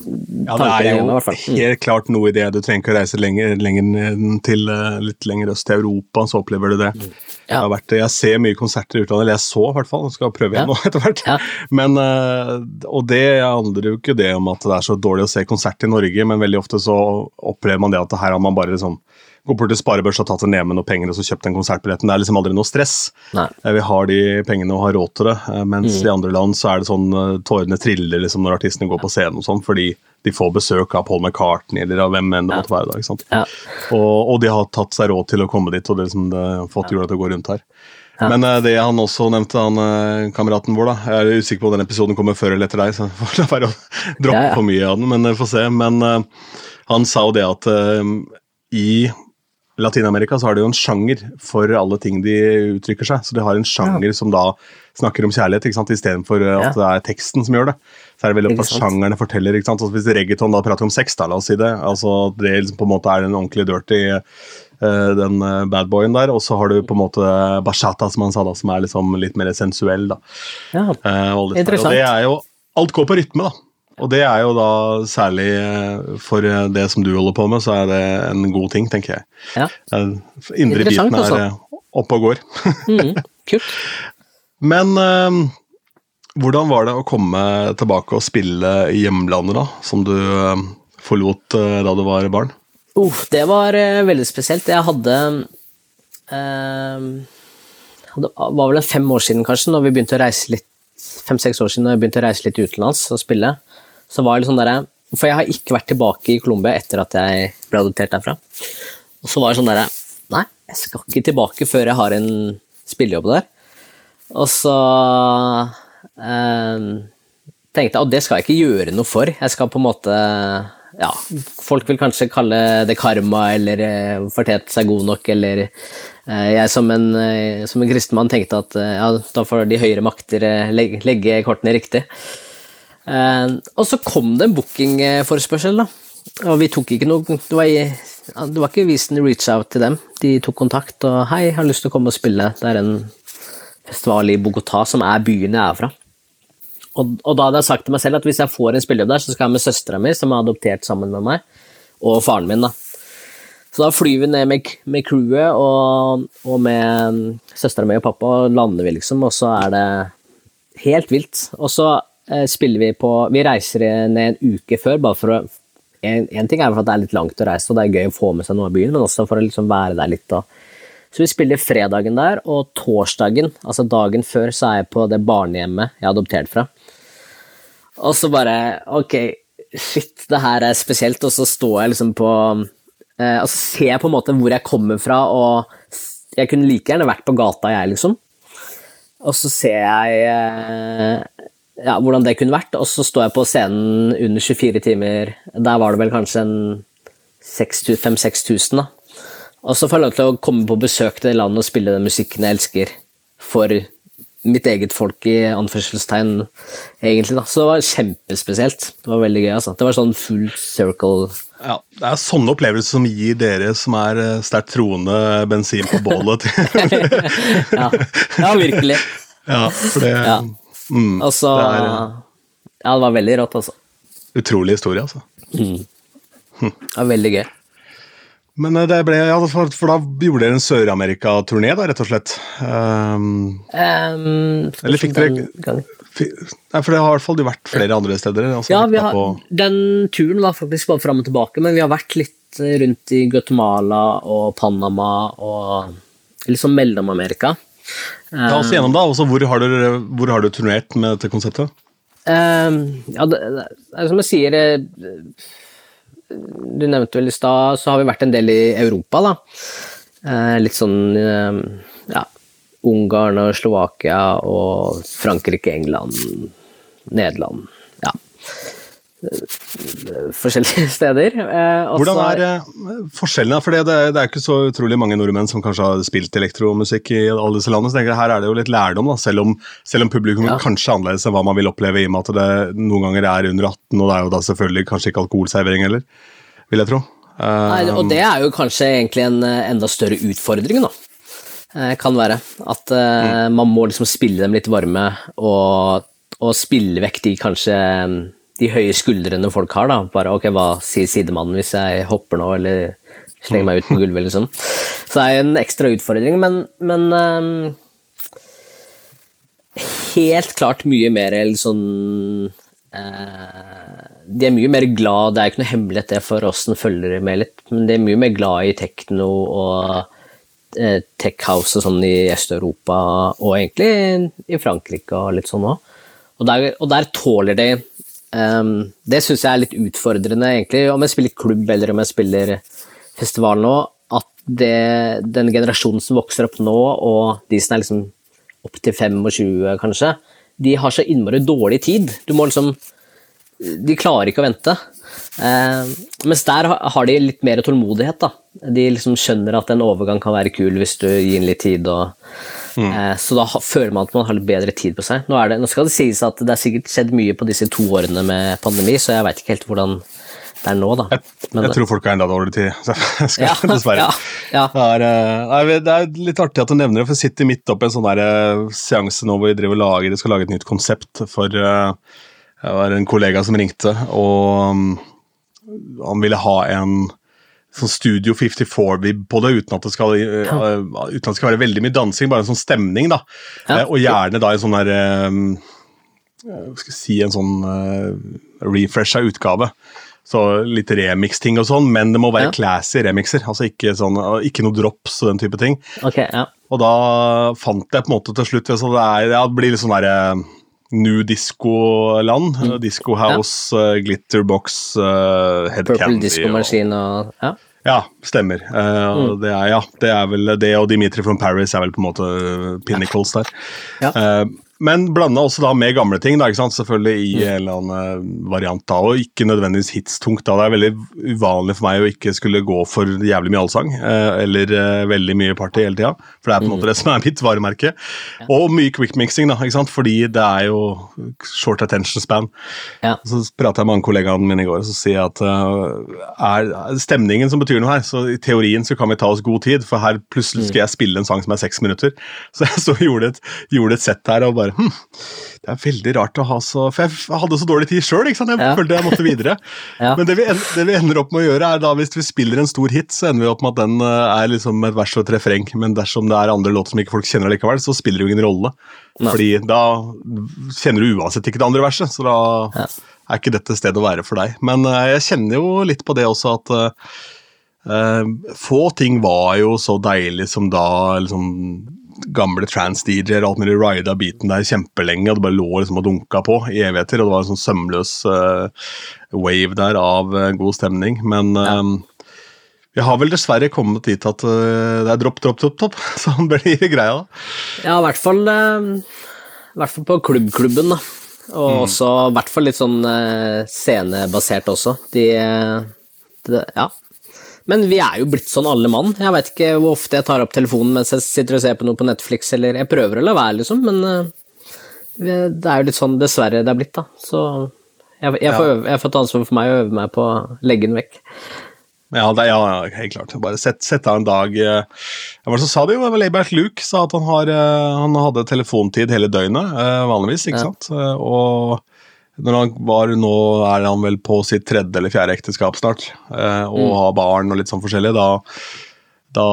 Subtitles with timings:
[0.00, 1.04] Ja, det er jo.
[1.06, 1.56] Mm.
[1.58, 2.46] helt klart noe i det.
[2.54, 6.40] Du trenger ikke å reise lenger, lenger til eh, litt lenger øst til Europa, så
[6.40, 6.90] opplever du det.
[6.96, 7.10] Mm.
[7.50, 10.06] Jeg, har vært, jeg ser mye konserter i utlandet, eller jeg så i hvert fall,
[10.08, 10.70] jeg skal prøve igjen Ja.
[10.72, 11.24] nå etter hvert.
[11.26, 11.36] Ja.
[11.80, 12.54] Men, eh,
[12.88, 15.84] og det handler jo ikke det om at det er så dårlig å se konsert
[15.84, 16.96] i Norge, men veldig ofte så
[17.36, 18.98] opplever man det at her har man bare liksom
[19.46, 21.56] gått bort til sparebørs og tatt en ned med noen penger og så kjøpt den
[21.56, 22.08] konsertbilletten.
[22.10, 22.94] Det er liksom aldri noe stress.
[23.36, 23.46] Nei.
[23.64, 26.56] Eh, Vi har de pengene og har råd til det, Mens mens i andre land
[26.58, 29.62] så er det sånn eh, tårene triller liksom når artistene går på scenen og sånn,
[29.64, 32.90] fordi de får besøk av Paul McCartney eller av hvem enn det måtte være.
[32.90, 33.24] da, ikke sant?
[33.32, 33.44] Ja.
[33.96, 36.44] Og, og de har tatt seg råd til å komme dit, og det, liksom, det
[36.74, 37.64] fått hjula til å gå rundt her.
[38.20, 41.70] Men eh, det han også nevnte, han eh, kameraten vår, da Jeg er usikker på
[41.70, 43.72] om den episoden kommer før eller etter deg, så får la være å
[44.20, 44.54] droppe Ja, ja.
[44.58, 45.64] for mye av den, men vi får se.
[45.72, 46.20] Men uh,
[46.92, 48.04] han sa jo det at uh,
[48.76, 48.90] i
[49.80, 52.36] Latin-Amerika så har de jo en sjanger for alle ting de
[52.76, 53.24] uttrykker seg.
[53.26, 54.50] Så de har en sjanger som da
[54.98, 57.76] snakker om kjærlighet, ikke sant, istedenfor at at det er teksten som gjør det.
[58.18, 59.56] Så er det veldig Ikke at sjangerne forteller.
[59.56, 62.34] ikke sant, altså Hvis reggaeton da prater om sex, da, la oss si det, altså
[62.38, 66.42] det liksom på en måte er den ordentlig dirty eh, den uh, badboyen der, og
[66.44, 67.32] så har du på en måte
[67.64, 70.08] bachata, som han sa, da, som er liksom litt mer sensuell.
[70.12, 70.20] da.
[70.76, 70.86] Ja.
[70.92, 72.38] Uh, og, og det er jo,
[72.80, 73.69] alt går på rytme, da.
[74.00, 74.70] Og det er jo da
[75.08, 78.70] særlig eh, for eh, det som du holder på med, så er det en god
[78.74, 79.26] ting, tenker jeg.
[79.56, 79.68] ja.
[79.96, 80.14] Eh,
[80.60, 81.80] Indre biten er altså.
[81.92, 82.44] oppe og går.
[82.90, 83.14] Mm,
[83.48, 83.66] kult.
[84.60, 84.92] Men
[86.40, 87.40] hvordan var det å komme
[87.80, 89.64] tilbake og spille i hjemlandet, da?
[89.84, 90.14] Som du
[91.00, 92.52] forlot da du var barn?
[92.98, 94.68] Uh, det var veldig spesielt.
[94.68, 95.16] Jeg hadde
[96.34, 97.06] eh,
[98.16, 100.66] Det var vel fem år siden, kanskje, når vi begynte å reise litt
[101.00, 103.54] fem-seks år siden når jeg begynte å reise litt utenlands og spille.
[104.10, 104.80] Så var det litt sånn derre
[105.14, 108.36] For jeg har ikke vært tilbake i Colombia etter at jeg ble adoptert derfra.
[109.20, 109.86] Og så var det sånn derre
[110.30, 112.28] Nei, jeg skal ikke tilbake før jeg har en
[112.86, 113.48] spillejobb der.
[114.38, 114.74] Og så
[116.14, 116.84] eh,
[117.74, 119.30] tenkte jeg, at det skal jeg ikke gjøre noe for.
[119.30, 120.18] Jeg skal på en måte
[121.00, 121.10] ja,
[121.62, 126.72] Folk vil kanskje kalle det karma eller eh, fortjent seg god nok, eller eh, jeg
[126.72, 130.04] som en, eh, som en kristen mann tenkte at eh, ja, da får de høyere
[130.04, 132.04] makter eh, legge, legge kortene riktig.
[133.08, 135.86] Eh, og så kom det en bookingforespørsel, da.
[136.50, 139.96] Og vi tok ikke noe Det var, det var ikke visen reach out til dem.
[140.20, 142.52] De tok kontakt og 'hei, jeg har lyst til å komme og spille'.
[142.60, 143.10] Det er en
[143.88, 145.90] festival i Bogotá, som er byen jeg er fra.
[146.98, 149.08] Og, og da hadde jeg sagt til meg selv at hvis jeg får en spillejobb
[149.12, 151.40] der, så skal jeg med søstera mi, som er adoptert sammen med meg,
[152.02, 152.66] og faren min.
[152.66, 152.72] da.
[153.70, 158.26] Så da flyr vi ned med, med crewet og, og med søstera mi og pappa,
[158.26, 159.84] og lander vi, liksom, og så er det
[160.84, 161.46] helt vilt.
[161.58, 161.92] Og så
[162.46, 165.40] spiller vi på Vi reiser ned en uke før, bare for å
[166.00, 167.98] en, en ting er for at det er litt langt å reise, og det er
[167.98, 170.08] gøy å få med seg noe av byen, men også for å liksom være der
[170.08, 170.32] litt.
[170.32, 170.46] og
[171.10, 175.18] så vi spiller fredagen der, og torsdagen, altså dagen før, så er jeg på det
[175.26, 176.68] barnehjemmet jeg er adoptert fra.
[178.00, 178.54] Og så bare
[178.96, 179.16] Ok,
[179.74, 183.90] shit, det her er spesielt, og så står jeg liksom på eh, Og så ser
[183.90, 185.98] jeg på en måte hvor jeg kommer fra, og
[186.38, 188.14] jeg kunne like gjerne vært på gata, jeg, liksom.
[189.20, 191.49] Og så ser jeg eh,
[191.84, 195.34] ja, hvordan det kunne vært, og så står jeg på scenen under 24 timer.
[195.54, 196.56] Der var det vel kanskje en
[197.46, 198.88] 5000-6000, da.
[199.60, 201.92] Og så får jeg lov til å komme på besøk til det landet og spille
[201.92, 202.92] den musikken jeg elsker,
[203.40, 203.72] for
[204.48, 206.46] mitt eget folk, i anførselstegn,
[207.04, 207.36] egentlig.
[207.36, 207.44] da.
[207.44, 208.86] Så det var kjempespesielt.
[209.04, 209.50] Det var veldig gøy.
[209.58, 209.74] altså.
[209.76, 211.28] Det var sånn full circle.
[211.60, 215.18] Ja, Det er sånne opplevelser som gir dere som er eh, sterkt troende,
[215.50, 216.46] bensin på bålet.
[217.80, 217.90] Ja,
[218.40, 218.96] ja virkelig.
[219.50, 220.40] ja, for det Ja.
[220.90, 222.18] Mm, Og så Det er eh,
[222.84, 223.72] Ja, det var veldig rått, altså.
[224.40, 225.22] utrolig historie, altså.
[226.60, 227.46] Det var veldig gøy.
[228.60, 232.08] Men eh, det ble, ja, for, for da gjorde dere en Sør-Amerika-turné, da, rett og
[232.10, 232.34] slett.
[232.60, 233.30] Um,
[233.72, 238.50] Um, Eller fikk dere- nei, for det har i hvert fall vært flere andre steder.
[238.58, 239.14] Altså, Ja, vi har,
[239.62, 243.14] den turen var faktisk bare fram og tilbake, men vi har vært litt eh, rundt
[243.16, 245.94] i Guatemala og Panama og
[246.50, 247.54] liksom Mellom-Amerika.
[248.30, 251.72] Ta oss igjennom da, også hvor har, dere, hvor har du turnert med dette konseptet?
[252.28, 253.64] Um, ja, det, det
[253.96, 254.82] er som jeg sier eh,
[256.28, 259.32] Du nevnte vel i stad, så har vi vært en del i Europa, da.
[260.20, 261.58] Eh, litt sånn eh,
[262.12, 262.22] ja,
[262.86, 266.14] Ungarn og Slovakia og Frankrike, England,
[267.10, 267.66] Nederland.
[269.20, 271.34] Forskjellige steder.
[271.42, 272.68] Eh, Hvordan er eh,
[273.16, 273.58] forskjellene?
[273.64, 277.20] For det, det, er- ikke så utrolig mange nordmenn som kanskje har spilt elektromusikk i
[277.32, 277.92] alle disse landene.
[277.92, 279.54] Så tenker jeg, her er det jo litt lærdom, da, selv om,
[279.88, 280.56] selv om publikum Ja.
[280.62, 283.28] kanskje er annerledes enn hva man vil oppleve, i og med at det noen ganger
[283.34, 286.04] er under 18, og det er jo da selvfølgelig kanskje ikke alkoholservering heller,
[286.72, 287.02] vil jeg tro.
[287.40, 290.92] Eh, Nei, og det er jo kanskje egentlig en eh, enda større utfordring, da.
[291.76, 292.40] Eh, Kan være.
[292.66, 295.06] At eh, man må liksom spille dem litt varme,
[295.38, 296.08] og,
[296.40, 297.76] og spille vekk de kanskje
[298.60, 300.02] de høye skuldrene folk har, da.
[300.12, 302.96] Bare ok, hva sier sidemannen hvis jeg hopper nå, eller
[303.46, 304.48] slenger meg ut på gulvet, liksom.
[304.52, 307.52] Så det er en ekstra utfordring, men, men um,
[310.14, 312.50] helt klart mye mer sånn
[312.90, 316.74] Uh, De er mye mer glad, det er ikke noe hemmelighet det for oss som
[316.74, 320.08] følger med litt, men de er mye mer glad i tekno og
[320.74, 322.96] eh, tech house og sånn i Øst-Europa,
[323.38, 325.86] og egentlig i Frankrike og litt sånn òg.
[326.42, 327.68] Og og der tåler de
[328.36, 332.12] ehm, Det syns jeg er litt utfordrende, egentlig, om jeg spiller klubb eller om jeg
[332.12, 332.54] spiller
[333.20, 333.74] festival nå,
[334.16, 338.06] at det, den generasjonen som vokser opp nå, og de som er liksom
[338.66, 340.14] opp til 25 kanskje,
[340.60, 342.10] de har så innmari dårlig tid.
[342.28, 342.74] Du må liksom
[343.60, 344.72] De klarer ikke å vente.
[345.44, 345.88] Eh,
[346.24, 348.30] mens der har de litt mer tålmodighet, da.
[348.72, 351.84] De liksom skjønner at en overgang kan være kul hvis du gir den litt tid.
[351.92, 352.14] Og,
[352.88, 355.28] eh, så da føler man at man har litt bedre tid på seg.
[355.30, 357.84] Nå, det, nå skal det sies at det er sikkert skjedd mye på disse to
[357.98, 359.96] årene med pandemi, så jeg veit ikke helt hvordan
[360.60, 361.06] det er nå, da.
[361.14, 361.22] Jeg,
[361.56, 362.90] Men- jeg tror folk har enda dårligere tid,
[363.32, 364.02] skal, Ja, dessverre.
[364.04, 364.10] ja,
[364.52, 364.64] ja.
[364.74, 365.04] Det, er,
[365.70, 367.94] eh, det er litt artig at du nevner det, for jeg sitter midt oppi en
[367.94, 371.24] sånn der, eh, seanse nå hvor vi driver og lager, skal lage et nytt konsept
[371.32, 374.90] for Det var en kollega som ringte, og mm,
[376.04, 376.98] han ville ha en
[377.80, 380.78] sånn Studio 54-vib på det, uten at det, skal, uh,
[381.10, 383.10] uten at det skal være veldig mye dansing, bare en sånn stemning.
[383.12, 383.20] da.
[383.68, 383.80] Ja.
[383.80, 384.92] Eh, og gjerne da en sånn der
[386.40, 388.14] hva skal jeg si, en sånn uh,
[388.64, 389.68] refresha utgave.
[390.30, 392.54] Så litt remix-ting og sånn, men det må være Ja.
[392.54, 393.42] classy remixer.
[393.44, 394.16] altså Ikke, sånn,
[394.46, 395.76] ikke noe drops og den type ting.
[396.06, 396.46] Okay, ja.
[396.70, 399.72] Og da fant jeg på en måte til slutt så det, er, ja, det blir
[399.72, 400.44] litt sånn derre
[400.92, 402.56] New disco-land.
[402.58, 402.80] Mm.
[402.82, 407.54] Disco House, eh, Glitterbox, uh, Head Purple Candy Disco og- og Ja.
[407.86, 408.60] Ja, stemmer.
[408.68, 408.78] Uh,
[409.16, 409.36] mm.
[409.40, 412.08] det, er, ja, det er vel det, og Dimitri from Paris er vel på en
[412.10, 412.26] måte
[412.88, 413.52] pinnacles der.
[414.04, 414.10] Ja.
[414.10, 414.44] Eh,
[414.80, 416.76] men blanda også da med gamle ting, da, ikke sant?
[416.76, 420.44] selvfølgelig i en eller annen variant da, og ikke nødvendigvis hitstungt.
[420.46, 420.56] da.
[420.60, 420.92] Det er veldig
[421.34, 425.36] uvanlig for meg å ikke skulle gå for jævlig mye allsang, eh, eller eh, veldig
[425.40, 426.14] mye party hele tida.
[426.40, 427.94] For det er på en måte det som er mitt varemerke.
[428.48, 429.92] Og mye quick-mixing, da, ikke sant?
[429.92, 430.80] fordi det er jo
[431.50, 432.48] short attention span.
[433.04, 433.16] Ja.
[433.26, 435.44] Så pratet jeg med kollegaene mine i går og så sier jeg at
[436.40, 438.04] er er stemningen som betyr noe her.
[438.06, 440.94] Så i teorien så kan vi ta oss god tid, for her plutselig skal jeg
[440.94, 442.14] spille en sang som er seks minutter.
[442.56, 443.38] Så jeg så gjorde et,
[443.72, 444.90] gjorde et sett her og bare hm,
[445.64, 448.36] det er veldig rart å ha så For jeg hadde så dårlig tid sjøl, jeg
[448.40, 448.70] Ja.
[448.78, 449.56] følte jeg måtte videre.
[450.00, 450.14] Ja.
[450.16, 452.58] Men det vi, det vi ender opp med å gjøre, er da hvis vi spiller
[452.62, 455.16] en stor hit, så ender vi opp med at den uh, er liksom et vers
[455.18, 455.66] og et refreng.
[455.80, 458.32] Men dersom det er andre låter som ikke folk kjenner likevel, så spiller det jo
[458.34, 458.72] ingen rolle.
[459.20, 459.28] Nei.
[459.34, 459.80] Fordi da
[460.80, 462.36] kjenner du uansett ikke det andre verset, så da
[462.80, 462.86] Ja.
[463.30, 464.56] er ikke dette stedet å være for deg.
[464.64, 467.12] Men eh, jeg kjenner jo litt på det også at eh,
[467.90, 468.24] eh,
[468.58, 471.46] få ting var jo så deilig som da liksom
[472.36, 476.42] gamle trans-DJ-er alt mulig rida beaten der kjempelenge, og det bare lå liksom og dunka
[476.46, 478.92] på i evigheter, og det var en sånn sømløs uh,
[479.36, 481.20] wave der av uh, god stemning.
[481.26, 481.82] Men eh,
[482.96, 486.50] vi har vel dessverre kommet dit at eh, det er dropp, dropp, dropp, dropp Sånn
[486.50, 487.20] blir greia.
[487.22, 487.42] da.
[487.86, 488.88] Ja, i hvert fall, eh,
[489.70, 490.98] i hvert fall på klubbklubben, da.
[491.50, 494.96] Og også i hvert fall litt sånn eh, scenebasert også.
[495.14, 495.78] De, eh,
[496.50, 496.90] det, Ja.
[497.70, 499.12] Men vi er jo blitt sånn alle mann.
[499.20, 501.86] Jeg veit ikke hvor ofte jeg tar opp telefonen mens jeg sitter og ser på
[501.88, 504.30] noe på Netflix, eller jeg prøver å la være, liksom, men eh,
[505.20, 507.04] det er jo litt sånn dessverre det er blitt, da.
[507.20, 507.40] Så
[508.20, 510.38] jeg, jeg, får, øve, jeg får ta ansvar for meg og øve meg på å
[510.66, 511.20] legge den vekk.
[512.10, 513.34] Ja, det, ja, ja, helt klart.
[513.44, 514.80] Bare sett, sett av en dag eh,
[515.44, 515.94] Hva var det som sa det?
[515.94, 516.02] jo?
[516.02, 519.70] Det var Leibert Luke sa at han, har, eh, han hadde telefontid hele døgnet,
[520.10, 520.72] vanligvis, ikke Ja.
[520.72, 520.90] sant?
[521.22, 521.78] Og
[522.44, 523.34] når han var nå
[523.68, 527.60] er han vel på sitt tredje eller fjerde ekteskap snart, eh, og har barn og
[527.60, 528.28] litt sånn forskjellig, da,
[529.36, 529.44] da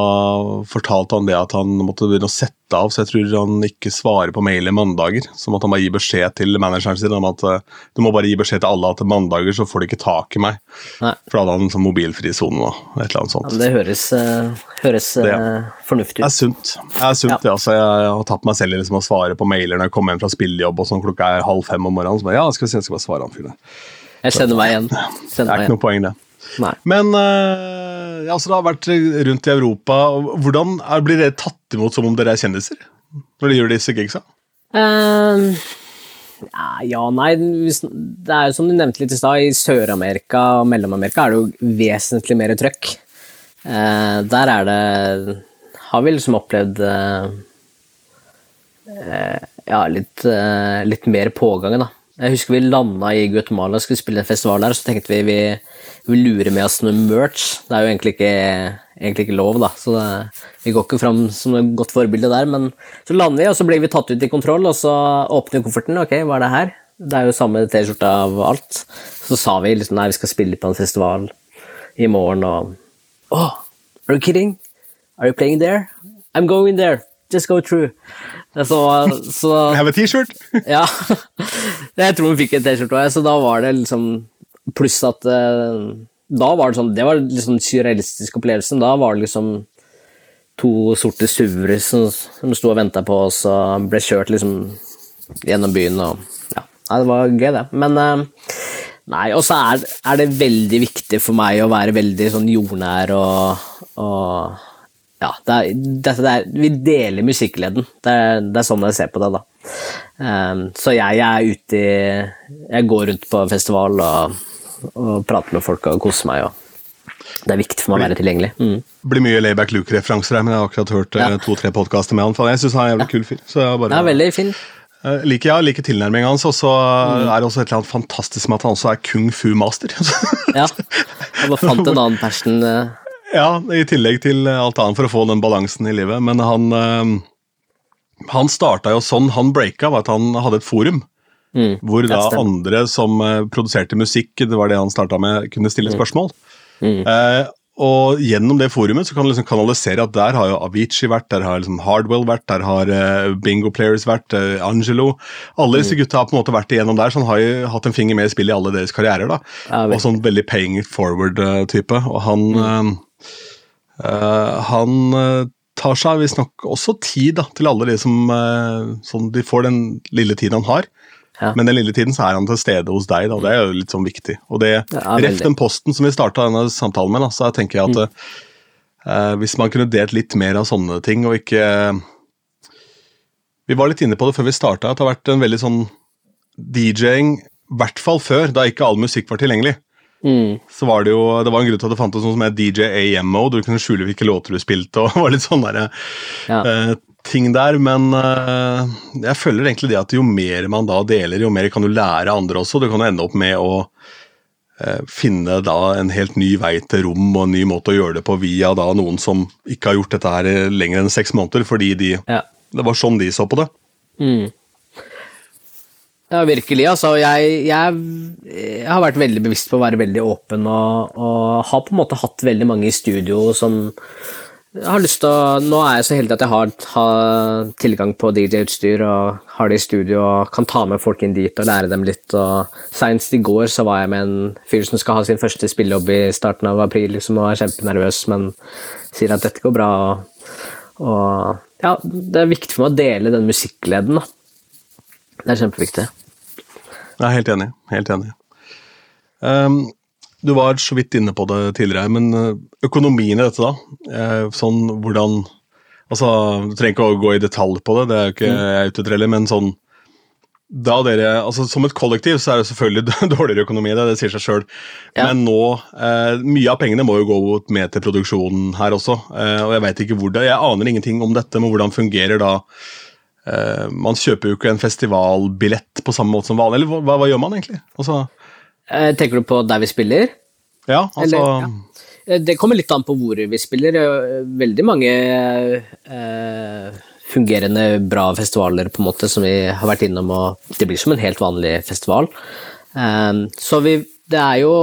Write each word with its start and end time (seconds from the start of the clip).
fortalte 0.66 1.13
han 1.20 1.28
det 1.30 1.36
at 1.38 1.52
han 1.54 1.76
måtte 1.86 2.08
begynne 2.10 2.26
å 2.26 2.34
sette 2.34 2.74
av, 2.74 2.90
så 2.92 3.04
jeg 3.04 3.10
tror 3.12 3.34
han 3.38 3.62
ikke 3.63 3.92
svarer 3.94 4.34
på 4.36 4.42
mailer 4.44 4.74
mandager. 4.76 5.28
Så 5.38 5.52
måtte 5.54 5.68
han 5.68 5.74
bare 5.76 5.84
gi 5.86 5.92
beskjed 5.94 6.34
til 6.40 6.58
manageren 6.60 6.98
sin 7.00 7.13
om 7.13 7.28
at 7.30 7.44
eh, 7.46 7.62
du 7.96 8.02
må 8.04 8.10
bare 8.16 8.28
gi 8.28 8.36
beskjed 8.42 8.63
til 8.63 8.72
alle 8.72 8.90
at 8.96 9.04
mandager 9.08 9.54
så 9.56 9.68
får 9.70 9.84
de 9.86 9.90
ikke 9.92 10.00
tak 10.02 10.36
i 10.40 10.42
meg. 10.44 10.58
Nei. 11.06 11.13
For 11.30 11.38
da 11.38 11.44
hadde 11.46 11.56
han 11.60 11.68
en 11.68 11.74
sånn 11.78 11.86
mobilfri 11.86 12.34
sone 12.36 12.60
og 12.66 12.98
et 12.98 13.06
eller 13.12 13.22
annet 13.22 13.36
sånt. 13.38 13.54
Ja, 13.54 13.62
det 13.62 13.70
høres, 13.78 14.04
eh, 14.18 14.66
høres 14.82 15.12
Det, 15.13 15.30
eh, 15.30 15.46
ja. 15.48 15.63
fornuftig 15.88 16.24
Det 16.26 16.28
er 16.32 16.36
sunt. 16.42 16.74
Det 16.98 17.06
er 17.12 17.18
sunt 17.22 17.36
Ja. 17.38 17.40
det, 17.46 17.54
altså. 17.54 17.78
Jeg 17.78 18.12
har 18.18 18.28
tatt 18.34 18.50
meg 18.50 18.56
selv 18.60 18.74
i 18.74 18.82
liksom 18.82 18.98
å 19.00 19.06
svare 19.06 19.38
på 19.38 19.48
mailer 19.48 19.78
når 19.78 19.92
jeg 19.92 19.96
kommer 20.00 20.16
hjem 20.18 20.26
fra 20.26 20.34
spillejobb 20.34 20.80
og 20.84 20.90
sånn 20.90 21.06
klokka 21.06 21.32
er 21.38 21.46
halv 21.48 21.63
fem 21.70 21.86
om 21.86 21.94
morgenen. 21.94 22.20
Så 22.20 22.28
bare, 22.32 22.42
ja, 22.42 22.50
skal 22.52 22.66
vi 22.68 22.74
se, 22.74 22.82
jeg 22.82 22.90
skal 22.90 22.98
bare 22.98 23.08
svare 23.08 23.30
han 23.30 23.36
fyren. 23.38 23.54
der. 23.54 23.92
Jeg 24.28 24.40
kjenner 24.42 24.58
meg 24.58 24.74
igjen. 24.74 24.88
Det 24.90 25.46
er 25.46 25.62
ikke 25.62 25.76
noe 25.78 25.86
poeng, 25.86 26.02
det. 26.10 26.16
Nei. 26.63 26.74
Men 26.90 27.13
eh, 27.13 27.87
ja, 28.26 28.38
så 28.40 28.50
det 28.50 28.56
har 28.56 28.66
vært 28.66 28.88
rundt 29.30 29.50
i 29.50 29.54
Europa. 29.54 29.98
Hvordan 30.44 30.78
er, 30.82 31.04
Blir 31.06 31.20
dere 31.22 31.36
tatt 31.38 31.78
imot 31.78 31.96
som 31.96 32.08
om 32.10 32.16
dere 32.18 32.34
er 32.34 32.42
kjendiser? 32.42 32.80
Når 33.42 33.52
de 33.52 33.58
gjør 33.60 33.74
disse 33.74 33.96
gigsa? 33.96 34.24
Um, 34.76 35.50
ja, 36.86 37.04
nei 37.16 37.30
Det 37.40 38.34
er 38.36 38.50
jo 38.50 38.56
som 38.58 38.68
du 38.68 38.74
nevnte 38.76 39.02
litt 39.02 39.14
i 39.16 39.20
stad, 39.20 39.42
i 39.42 39.54
Sør-Amerika 39.56 40.42
og 40.62 40.68
Mellom-Amerika 40.70 41.24
er 41.24 41.34
det 41.34 41.40
jo 41.40 41.76
vesentlig 41.80 42.38
mer 42.40 42.56
trøkk. 42.60 42.94
Uh, 43.68 44.24
der 44.30 44.52
er 44.54 44.68
det 44.68 44.82
Har 45.90 46.04
vi 46.06 46.14
liksom 46.14 46.38
opplevd 46.38 46.82
uh, 46.84 47.30
uh, 48.92 49.46
ja, 49.68 49.82
litt, 49.92 50.26
eh, 50.26 50.86
litt 50.88 51.06
mer 51.12 51.30
pågang, 51.36 51.78
da. 51.82 51.90
Jeg 52.18 52.34
husker 52.34 52.56
vi 52.56 52.64
landa 52.66 53.12
i 53.14 53.28
Guatemala 53.30 53.78
og 53.78 53.84
skulle 53.84 54.00
spille 54.00 54.24
en 54.24 54.28
festival 54.28 54.64
der, 54.64 54.74
så 54.74 54.88
tenkte 54.88 55.12
vi 55.12 55.20
vi, 55.28 55.40
vi 56.08 56.20
lurer 56.20 56.52
med 56.56 56.65
oss 56.65 56.82
noe 56.84 56.96
merch. 56.96 57.46
Det 57.67 57.76
er 57.76 57.84
jo 57.84 57.91
egentlig 57.91 58.13
ikke, 58.15 58.32
egentlig 59.00 59.28
ikke 59.28 59.38
lov, 59.39 59.60
da, 59.63 59.70
så 59.76 59.93
det, 59.96 60.06
vi 60.63 60.74
går 60.76 60.86
ikke 60.88 61.00
fram 61.02 61.24
som 61.34 61.58
et 61.60 61.74
godt 61.80 61.93
forbilde 61.96 62.32
der. 62.32 62.50
Men 62.50 62.70
så 63.08 63.17
lander 63.17 63.43
vi, 63.43 63.50
og 63.52 63.58
så 63.60 63.67
blir 63.67 63.82
vi 63.84 63.91
tatt 63.91 64.13
ut 64.13 64.24
i 64.24 64.32
kontroll, 64.32 64.67
og 64.70 64.76
så 64.78 64.93
åpner 65.34 65.60
vi 65.60 65.67
kofferten. 65.67 66.00
Ok, 66.04 66.15
hva 66.24 66.38
er 66.38 66.46
det 66.46 66.54
her? 66.54 66.76
Det 66.98 67.20
er 67.20 67.28
jo 67.28 67.36
samme 67.38 67.65
T-skjorte 67.70 68.10
av 68.24 68.39
alt. 68.41 68.82
Så 69.28 69.38
sa 69.38 69.60
vi 69.62 69.76
liksom 69.78 70.00
nei, 70.00 70.08
vi 70.10 70.17
skal 70.17 70.32
spille 70.32 70.58
på 70.60 70.72
en 70.72 70.78
festival 70.78 71.28
i 71.98 72.10
morgen, 72.10 72.46
og 72.48 72.75
Oh, 73.27 73.60
are 74.08 74.15
you 74.15 74.21
kidding? 74.23 74.56
Are 75.19 75.27
you 75.27 75.34
playing 75.34 75.60
there? 75.60 75.90
I'm 76.34 76.48
going 76.48 76.77
there. 76.77 77.04
Just 77.29 77.50
go 77.50 77.60
through. 77.60 77.92
Så, 78.56 78.79
så 79.34 79.73
have 79.75 79.90
a 79.90 79.92
T-shirt! 79.92 80.32
ja. 80.65 80.86
Jeg 81.98 82.15
tror 82.15 82.32
hun 82.32 82.40
fikk 82.40 82.56
en 82.56 82.63
T-skjorte 82.63 83.04
så 83.12 83.21
da 83.25 83.36
var 83.44 83.65
det 83.65 83.73
liksom 83.82 84.06
Pluss 84.76 85.00
at 85.08 85.28
eh, 85.30 85.82
da 86.28 86.50
var 86.60 86.72
det 86.72 86.80
sånn 86.80 86.94
Det 86.96 87.06
var 87.08 87.22
liksom 87.22 87.60
surrealistisk 87.63 88.40
opplevelse. 88.40 88.80
Da 88.82 88.96
var 89.00 89.15
det 89.15 89.28
liksom 89.28 89.52
to 90.58 90.96
sorte 90.98 91.30
SUV-er 91.30 91.78
som, 91.84 92.08
som 92.10 92.56
sto 92.58 92.72
og 92.72 92.80
venta 92.80 93.04
på 93.06 93.20
oss 93.28 93.44
og 93.46 93.88
ble 93.92 94.02
kjørt 94.02 94.32
liksom 94.34 94.56
gjennom 95.46 95.76
byen 95.76 96.02
og 96.02 96.24
Ja, 96.56 96.63
Nei, 96.90 96.98
det 97.04 97.08
var 97.12 97.28
gøy, 97.30 97.52
det. 97.54 97.65
Men 97.78 98.00
eh, 98.02 98.24
Nei, 99.08 99.28
og 99.38 99.44
så 99.48 99.56
er, 99.72 99.84
er 100.12 100.18
det 100.20 100.34
veldig 100.36 100.80
viktig 100.84 101.20
for 101.24 101.38
meg 101.38 101.62
å 101.63 101.70
være 101.72 101.94
veldig 101.96 102.32
sånn 102.34 102.50
jordnær 102.52 103.13
og, 103.15 103.68
og 104.04 104.65
ja, 105.18 105.30
det 105.48 105.54
er, 105.54 105.70
det 106.04 106.12
er, 106.30 106.44
vi 106.52 106.70
deler 106.86 107.26
musikkgleden. 107.26 107.88
Det 108.04 108.18
det 108.52 108.60
er 108.60 108.68
sånn 108.68 108.84
jeg 108.86 108.98
ser 109.00 109.13
på 109.13 109.22
det, 109.24 109.32
da. 109.34 109.40
Um, 110.18 110.62
så 110.78 110.94
jeg, 110.94 111.18
jeg, 111.18 111.28
er 111.28 111.56
ute 111.56 111.80
i 111.80 112.76
Jeg 112.76 112.88
går 112.90 113.10
rundt 113.12 113.26
på 113.32 113.42
festival 113.50 114.04
og, 114.04 114.38
og 114.94 115.25
prate 115.28 115.56
med 115.56 115.65
folk 115.65 115.88
og 115.92 116.02
kose 116.04 116.30
meg. 116.30 116.48
Og 116.48 116.67
det 117.48 117.54
er 117.56 117.60
viktig 117.62 117.84
for 117.84 117.94
meg 117.94 118.02
å 118.02 118.08
være 118.08 118.17
tilgjengelig. 118.19 118.50
Mm. 118.60 118.80
Blir 119.12 119.23
mye 119.23 119.44
Layback 119.44 119.73
Luke-referanser 119.75 120.40
her, 120.40 120.46
men 120.46 120.56
jeg 120.56 120.62
har 120.62 120.69
akkurat 120.69 120.94
hørt 120.96 121.19
ja. 121.19 121.30
to-tre 121.44 121.71
podkaster 121.75 122.17
med 122.17 122.28
han. 122.28 122.36
For 122.38 122.50
jeg 122.52 122.62
syns 122.63 122.75
han 122.78 122.84
er 122.84 122.90
en 122.90 122.96
jævlig 122.98 123.10
kul 123.13 123.25
fyr. 123.30 123.42
Så 123.48 123.62
jeg 123.63 123.82
bare, 123.84 124.00
ja, 124.00 124.08
veldig 124.08 124.28
fin. 124.36 124.52
Uh, 125.06 125.21
liker, 125.30 125.52
ja, 125.52 125.58
liker 125.62 125.86
tilnærmingen 125.86 126.28
hans, 126.32 126.44
og 126.50 126.56
så 126.58 126.71
mm. 126.73 127.28
er 127.30 127.44
det 127.44 127.48
også 127.48 127.62
et 127.62 127.67
eller 127.69 127.80
annet 127.80 127.92
fantastisk 127.92 128.50
med 128.50 128.58
at 128.58 128.67
han 128.67 128.78
også 128.78 128.92
er 128.92 129.02
kung 129.06 129.28
fu-master. 129.36 129.94
ja, 130.58 130.65
han 130.65 131.52
bare 131.54 131.62
fant 131.62 131.84
en 131.84 131.94
annen 131.94 132.17
person. 132.21 132.58
Uh... 132.63 133.13
Ja, 133.36 133.50
i 133.75 133.84
tillegg 133.88 134.21
til 134.23 134.48
alt 134.50 134.80
annet 134.82 135.00
for 135.00 135.08
å 135.08 135.13
få 135.13 135.25
den 135.30 135.44
balansen 135.44 135.90
i 135.90 135.96
livet. 135.96 136.23
Men 136.25 136.42
han, 136.44 136.71
uh, 136.73 138.25
han 138.34 138.52
starta 138.52 138.96
jo 138.96 139.04
sånn 139.04 139.30
han 139.38 139.54
breaka, 139.56 139.94
var 139.94 140.06
at 140.06 140.12
han 140.12 140.34
hadde 140.42 140.63
et 140.63 140.67
forum. 140.67 141.04
Mm. 141.58 141.78
Hvor 141.82 142.06
da 142.06 142.22
andre 142.38 142.86
som 142.92 143.18
uh, 143.24 143.46
produserte 143.50 143.98
musikk, 143.98 144.36
det 144.38 144.54
var 144.54 144.70
det 144.70 144.78
han 144.78 144.94
starta 144.94 145.18
med, 145.22 145.50
kunne 145.54 145.72
stille 145.74 145.90
mm. 145.90 145.98
spørsmål. 145.98 146.30
Mm. 146.86 147.00
Eh, 147.10 147.48
og 147.78 148.22
gjennom 148.26 148.58
det 148.58 148.72
forumet 148.74 149.06
så 149.06 149.14
kan 149.14 149.26
du 149.26 149.30
liksom 149.30 149.46
kanalisere 149.46 150.02
at 150.08 150.14
der 150.16 150.34
har 150.34 150.50
jo 150.50 150.58
Avicii 150.66 151.10
vært, 151.12 151.28
der 151.30 151.44
har 151.46 151.60
liksom 151.62 151.78
Hardwell 151.86 152.26
vært, 152.26 152.48
der 152.50 152.64
har 152.66 152.90
uh, 152.90 153.36
Bingo 153.38 153.70
Players 153.74 154.08
vært, 154.10 154.34
uh, 154.34 154.58
Angelo 154.66 155.12
Alle 155.62 155.84
disse 155.84 155.94
mm. 155.94 156.02
gutta 156.02 156.18
har 156.18 156.30
på 156.30 156.34
en 156.34 156.40
måte 156.40 156.56
vært 156.56 156.74
igjennom 156.74 156.98
der, 156.98 157.14
så 157.14 157.22
han 157.22 157.30
har 157.30 157.42
jo 157.44 157.68
hatt 157.76 157.90
en 157.90 157.94
finger 157.94 158.18
med 158.18 158.30
i 158.30 158.34
spillet 158.34 158.54
i 158.54 158.58
alle 158.58 158.74
deres 158.74 158.96
karrierer. 158.96 159.30
da. 159.30 159.38
Ja, 159.70 159.84
og 159.86 160.02
sånn 160.02 160.24
veldig 160.26 160.46
paying 160.50 160.80
forward-type. 160.90 162.02
Og 162.10 162.20
han 162.26 162.48
mm. 162.58 162.92
uh, 164.02 164.58
Han 164.72 165.14
tar 165.78 165.98
seg 166.02 166.24
visstnok 166.24 166.66
også 166.66 166.98
tid 167.06 167.38
da, 167.38 167.46
til 167.54 167.70
alle 167.70 167.86
de 167.92 168.00
som 168.02 168.32
sånn, 169.06 169.28
De 169.30 169.44
får 169.46 169.68
den 169.68 169.78
lille 170.10 170.34
tiden 170.34 170.58
han 170.58 170.66
har. 170.72 170.90
Ja. 171.42 171.54
Men 171.56 171.69
den 171.69 171.77
lille 171.77 171.94
tiden 171.94 172.15
så 172.15 172.25
er 172.25 172.38
han 172.38 172.48
til 172.50 172.58
stede 172.58 172.94
hos 172.94 173.08
deg, 173.10 173.29
da. 173.29 173.38
det 173.44 173.54
er 173.54 173.60
jo 173.62 173.77
litt 173.77 173.94
sånn 173.94 174.06
viktig. 174.08 174.40
Og 174.50 174.62
det, 174.63 174.71
ja, 174.90 175.17
Ref 175.21 175.42
den 175.44 175.58
posten 175.58 175.94
som 175.94 176.08
vi 176.08 176.13
starta 176.13 176.48
denne 176.48 176.65
samtalen 176.73 177.13
med, 177.13 177.25
da, 177.27 177.31
så 177.33 177.50
jeg 177.50 177.60
tenker 177.60 177.79
jeg 177.79 177.92
at 177.92 177.98
mm. 178.00 178.29
uh, 179.06 179.33
hvis 179.42 179.58
man 179.62 179.73
kunne 179.73 179.90
delt 179.94 180.15
litt 180.17 180.38
mer 180.40 180.58
av 180.58 180.65
sånne 180.69 181.00
ting, 181.06 181.27
og 181.29 181.38
ikke 181.38 181.65
Vi 183.67 183.75
var 183.75 183.92
litt 183.92 184.02
inne 184.02 184.15
på 184.15 184.29
det 184.29 184.33
før 184.38 184.48
vi 184.48 184.56
starta, 184.56 184.90
at 184.90 184.98
det 184.98 185.04
har 185.04 185.12
vært 185.12 185.29
en 185.33 185.44
veldig 185.44 185.60
sånn 185.60 185.81
DJ-ing, 186.58 187.35
i 187.44 187.77
hvert 187.77 188.00
fall 188.00 188.21
før, 188.23 188.54
da 188.56 188.63
ikke 188.65 188.85
all 188.85 188.98
musikk 188.98 189.27
var 189.29 189.42
tilgjengelig. 189.42 189.75
Mm. 190.25 190.58
Så 190.73 190.88
var 190.90 191.04
det 191.06 191.12
jo 191.12 191.44
Det 191.46 191.52
var 191.54 191.62
en 191.62 191.67
grunn 191.67 191.77
til 191.77 191.85
at 191.85 191.94
det 191.94 192.00
fantes 192.00 192.23
noe 192.25 192.33
som 192.33 192.42
het 192.42 192.56
DJ 192.58 192.88
AM-mode, 192.90 193.60
du 193.60 193.67
kunne 193.67 193.81
skjule 193.81 194.08
hvilke 194.08 194.25
låter 194.25 194.56
du 194.56 194.62
spilte, 194.63 195.04
og 195.04 195.19
var 195.21 195.35
litt 195.35 195.46
sånn 195.46 195.65
der, 195.67 195.92
ja. 196.50 196.63
uh, 196.63 196.96
ting 197.30 197.52
der, 197.56 197.78
men 197.82 198.10
uh, 198.15 198.88
jeg 199.21 199.38
føler 199.38 199.67
egentlig 199.67 199.92
det 199.92 200.00
at 200.00 200.15
jo 200.15 200.23
mer 200.25 200.67
man 200.71 200.88
da 200.90 201.02
deler, 201.08 201.44
jo 201.44 201.52
mer 201.54 201.69
kan 201.73 201.86
du 201.86 201.92
lære 201.92 202.34
andre 202.34 202.63
også. 202.63 202.82
Du 202.82 202.90
kan 202.92 203.06
ende 203.06 203.25
opp 203.25 203.36
med 203.38 203.56
å 203.60 203.84
uh, 203.84 205.02
finne 205.12 205.60
da 205.65 205.78
en 206.00 206.12
helt 206.13 206.38
ny 206.40 206.54
vei 206.62 206.78
til 206.84 207.08
rom 207.08 207.32
og 207.34 207.44
en 207.46 207.56
ny 207.58 207.65
måte 207.69 207.94
å 207.94 207.98
gjøre 207.98 208.19
det 208.19 208.25
på 208.28 208.40
via 208.42 208.73
da 208.78 208.90
noen 208.98 209.19
som 209.21 209.46
ikke 209.67 209.92
har 209.92 210.00
gjort 210.00 210.15
dette 210.17 210.38
her 210.38 210.71
lenger 210.73 211.04
enn 211.04 211.13
seks 211.13 211.36
måneder, 211.38 211.67
fordi 211.67 211.94
de, 212.00 212.13
ja. 212.21 212.42
det 212.73 212.88
var 212.88 212.98
sånn 212.98 213.19
de 213.21 213.32
så 213.36 213.48
på 213.50 213.60
det. 213.62 213.69
Mm. 214.23 214.48
Ja, 216.28 216.42
virkelig. 216.44 216.84
Altså, 216.92 217.13
jeg, 217.21 217.52
jeg, 217.69 218.00
jeg, 218.52 218.88
har 218.90 219.00
vært 219.00 219.19
veldig 219.21 219.46
bevisst 219.46 219.69
på 219.71 219.78
å 219.78 219.84
være 219.86 220.00
veldig 220.02 220.23
åpen 220.28 220.65
og, 220.67 221.15
og 221.15 221.69
har 221.69 221.86
på 221.88 221.96
en 221.96 222.02
måte 222.02 222.19
hatt 222.19 222.44
veldig 222.44 222.67
mange 222.67 222.90
i 222.90 222.96
studio 222.96 223.54
som 223.56 223.86
jeg 224.78 224.88
har 224.88 225.02
lyst 225.02 225.19
til 225.23 225.30
å, 225.32 225.58
Nå 225.63 225.80
er 225.84 225.98
jeg 226.00 226.06
så 226.08 226.17
heldig 226.17 226.36
at 226.36 226.44
jeg 226.44 226.52
har, 226.52 226.71
har 226.94 227.69
tilgang 227.82 228.13
på 228.19 228.32
DJ-utstyr 228.36 229.04
og 229.06 229.52
har 229.58 229.71
det 229.71 229.80
i 229.80 229.84
studio 229.84 230.21
og 230.21 230.52
kan 230.54 230.67
ta 230.69 230.84
med 230.90 231.02
folk 231.04 231.23
inn 231.25 231.36
dit 231.36 231.62
og 231.62 231.67
lære 231.69 231.90
dem 231.92 232.06
litt. 232.08 232.25
og 232.38 232.73
Seinest 232.96 233.34
i 233.36 233.42
går 233.44 233.71
så 233.73 233.86
var 233.88 234.04
jeg 234.04 234.12
med 234.13 234.25
en 234.25 234.56
fyr 234.69 234.86
som 234.88 235.02
skal 235.02 235.19
ha 235.19 235.25
sin 235.28 235.42
første 235.42 235.69
spillejobb 235.71 236.12
i 236.13 236.21
starten 236.36 236.69
av 236.69 236.82
april 236.86 237.15
liksom, 237.17 237.40
og 237.42 237.52
er 237.52 237.62
kjempenervøs, 237.63 238.21
men 238.34 238.50
sier 239.10 239.34
at 239.36 239.46
dette 239.46 239.63
går 239.63 239.75
bra. 239.75 239.90
Og, 240.08 240.48
og 241.04 241.84
ja, 241.84 241.98
det 242.04 242.44
er 242.44 242.54
viktig 242.54 242.73
for 242.75 242.88
meg 242.88 242.96
å 242.96 243.02
dele 243.02 243.34
den 243.34 243.50
musikkgleden. 243.50 244.21
Det 245.44 245.54
er 245.54 245.62
kjempeviktig. 245.63 246.08
Jeg 247.17 247.25
er 247.25 247.38
helt 247.40 247.54
enig. 247.54 247.71
Helt 247.90 248.12
enig. 248.13 248.34
Um, 249.42 249.84
du 250.48 250.54
var 250.58 250.79
så 250.81 250.95
vidt 250.98 251.17
inne 251.19 251.33
på 251.35 251.45
det 251.50 251.62
tidligere, 251.79 252.12
men 252.13 252.31
eh, 252.33 252.54
økonomien 252.87 253.37
i 253.37 253.43
dette, 253.43 253.63
da? 253.63 253.75
Eh, 254.12 254.50
sånn 254.56 254.85
hvordan 255.04 255.43
Altså, 256.08 256.27
Du 256.69 256.71
trenger 256.79 256.93
ikke 256.93 257.04
å 257.04 257.19
gå 257.19 257.33
i 257.35 257.41
detalj 257.43 257.81
på 257.83 257.98
det, 257.98 258.04
det 258.08 258.15
er 258.17 258.29
jo 258.29 258.33
ikke 258.37 258.48
mm. 258.54 258.60
jeg 258.63 258.91
ute 258.91 259.02
etter 259.02 259.15
heller, 259.17 259.31
men 259.33 259.48
sånn 259.50 259.73
da 260.67 260.98
dere, 261.00 261.27
altså 261.48 261.63
Som 261.63 261.87
et 261.87 261.95
kollektiv 261.95 262.41
så 262.43 262.54
er 262.54 262.62
det 262.62 262.67
selvfølgelig 262.67 263.31
dårligere 263.35 263.63
økonomi, 263.63 263.93
det, 263.95 264.04
det 264.10 264.17
sier 264.19 264.33
seg 264.33 264.43
sjøl. 264.43 264.65
Ja. 265.15 265.29
Men 265.29 265.45
nå 265.48 265.60
eh, 265.95 266.43
Mye 266.43 266.73
av 266.73 266.79
pengene 266.81 267.06
må 267.08 267.17
jo 267.21 267.27
gå 267.29 267.37
med 267.75 267.93
til 267.93 268.04
produksjonen 268.04 268.73
her 268.75 268.95
også. 268.98 269.15
Eh, 269.31 269.62
og 269.63 269.75
Jeg 269.77 269.85
vet 269.85 270.02
ikke 270.04 270.17
hvordan, 270.19 270.48
jeg 270.48 270.71
aner 270.71 270.91
ingenting 270.91 271.23
om 271.23 271.35
dette, 271.37 271.62
men 271.63 271.71
hvordan 271.71 271.95
fungerer 271.95 272.41
da 272.43 272.52
eh, 273.48 273.87
Man 273.95 274.19
kjøper 274.19 274.52
jo 274.52 274.60
ikke 274.60 274.73
en 274.73 274.83
festivalbillett 274.83 276.04
på 276.04 276.15
samme 276.15 276.35
måte 276.35 276.52
som 276.52 276.60
vanlig. 276.60 276.81
Eller 276.81 276.91
hva, 277.00 277.15
hva 277.15 277.31
gjør 277.31 277.43
man 277.45 277.56
egentlig? 277.56 277.79
Altså, 277.95 278.25
tenker 278.88 279.42
du 279.42 279.48
på 279.48 279.62
der 279.67 279.81
vi 279.83 279.90
spiller? 279.90 280.29
Ja, 280.88 281.04
altså 281.12 281.23
Eller, 281.25 281.65
ja. 281.65 281.69
Eh, 282.27 282.42
det 282.44 282.58
kommer 282.60 282.77
litt 282.77 282.92
an 282.92 283.06
på 283.08 283.15
hvor 283.17 283.40
vi 283.40 283.60
spiller. 283.62 283.98
Eh, 284.02 284.40
veldig 284.60 284.85
mange 284.88 285.12
eh, 285.81 287.04
fungerende 287.27 287.88
bra 288.08 288.29
festivaler 288.35 288.92
på 288.92 289.02
en 289.02 289.10
måte 289.10 289.29
som 289.31 289.46
vi 289.46 289.56
har 289.67 289.90
vært 289.90 290.08
innom, 290.08 290.31
og 290.31 290.79
det 290.79 290.88
blir 290.88 291.00
som 291.00 291.15
en 291.15 291.23
helt 291.23 291.42
vanlig 291.44 291.79
festival. 291.88 292.31
Eh, 292.96 293.46
så 293.58 293.83
vi 293.83 294.00
Det 294.27 294.40
er 294.40 294.58
jo 294.60 294.73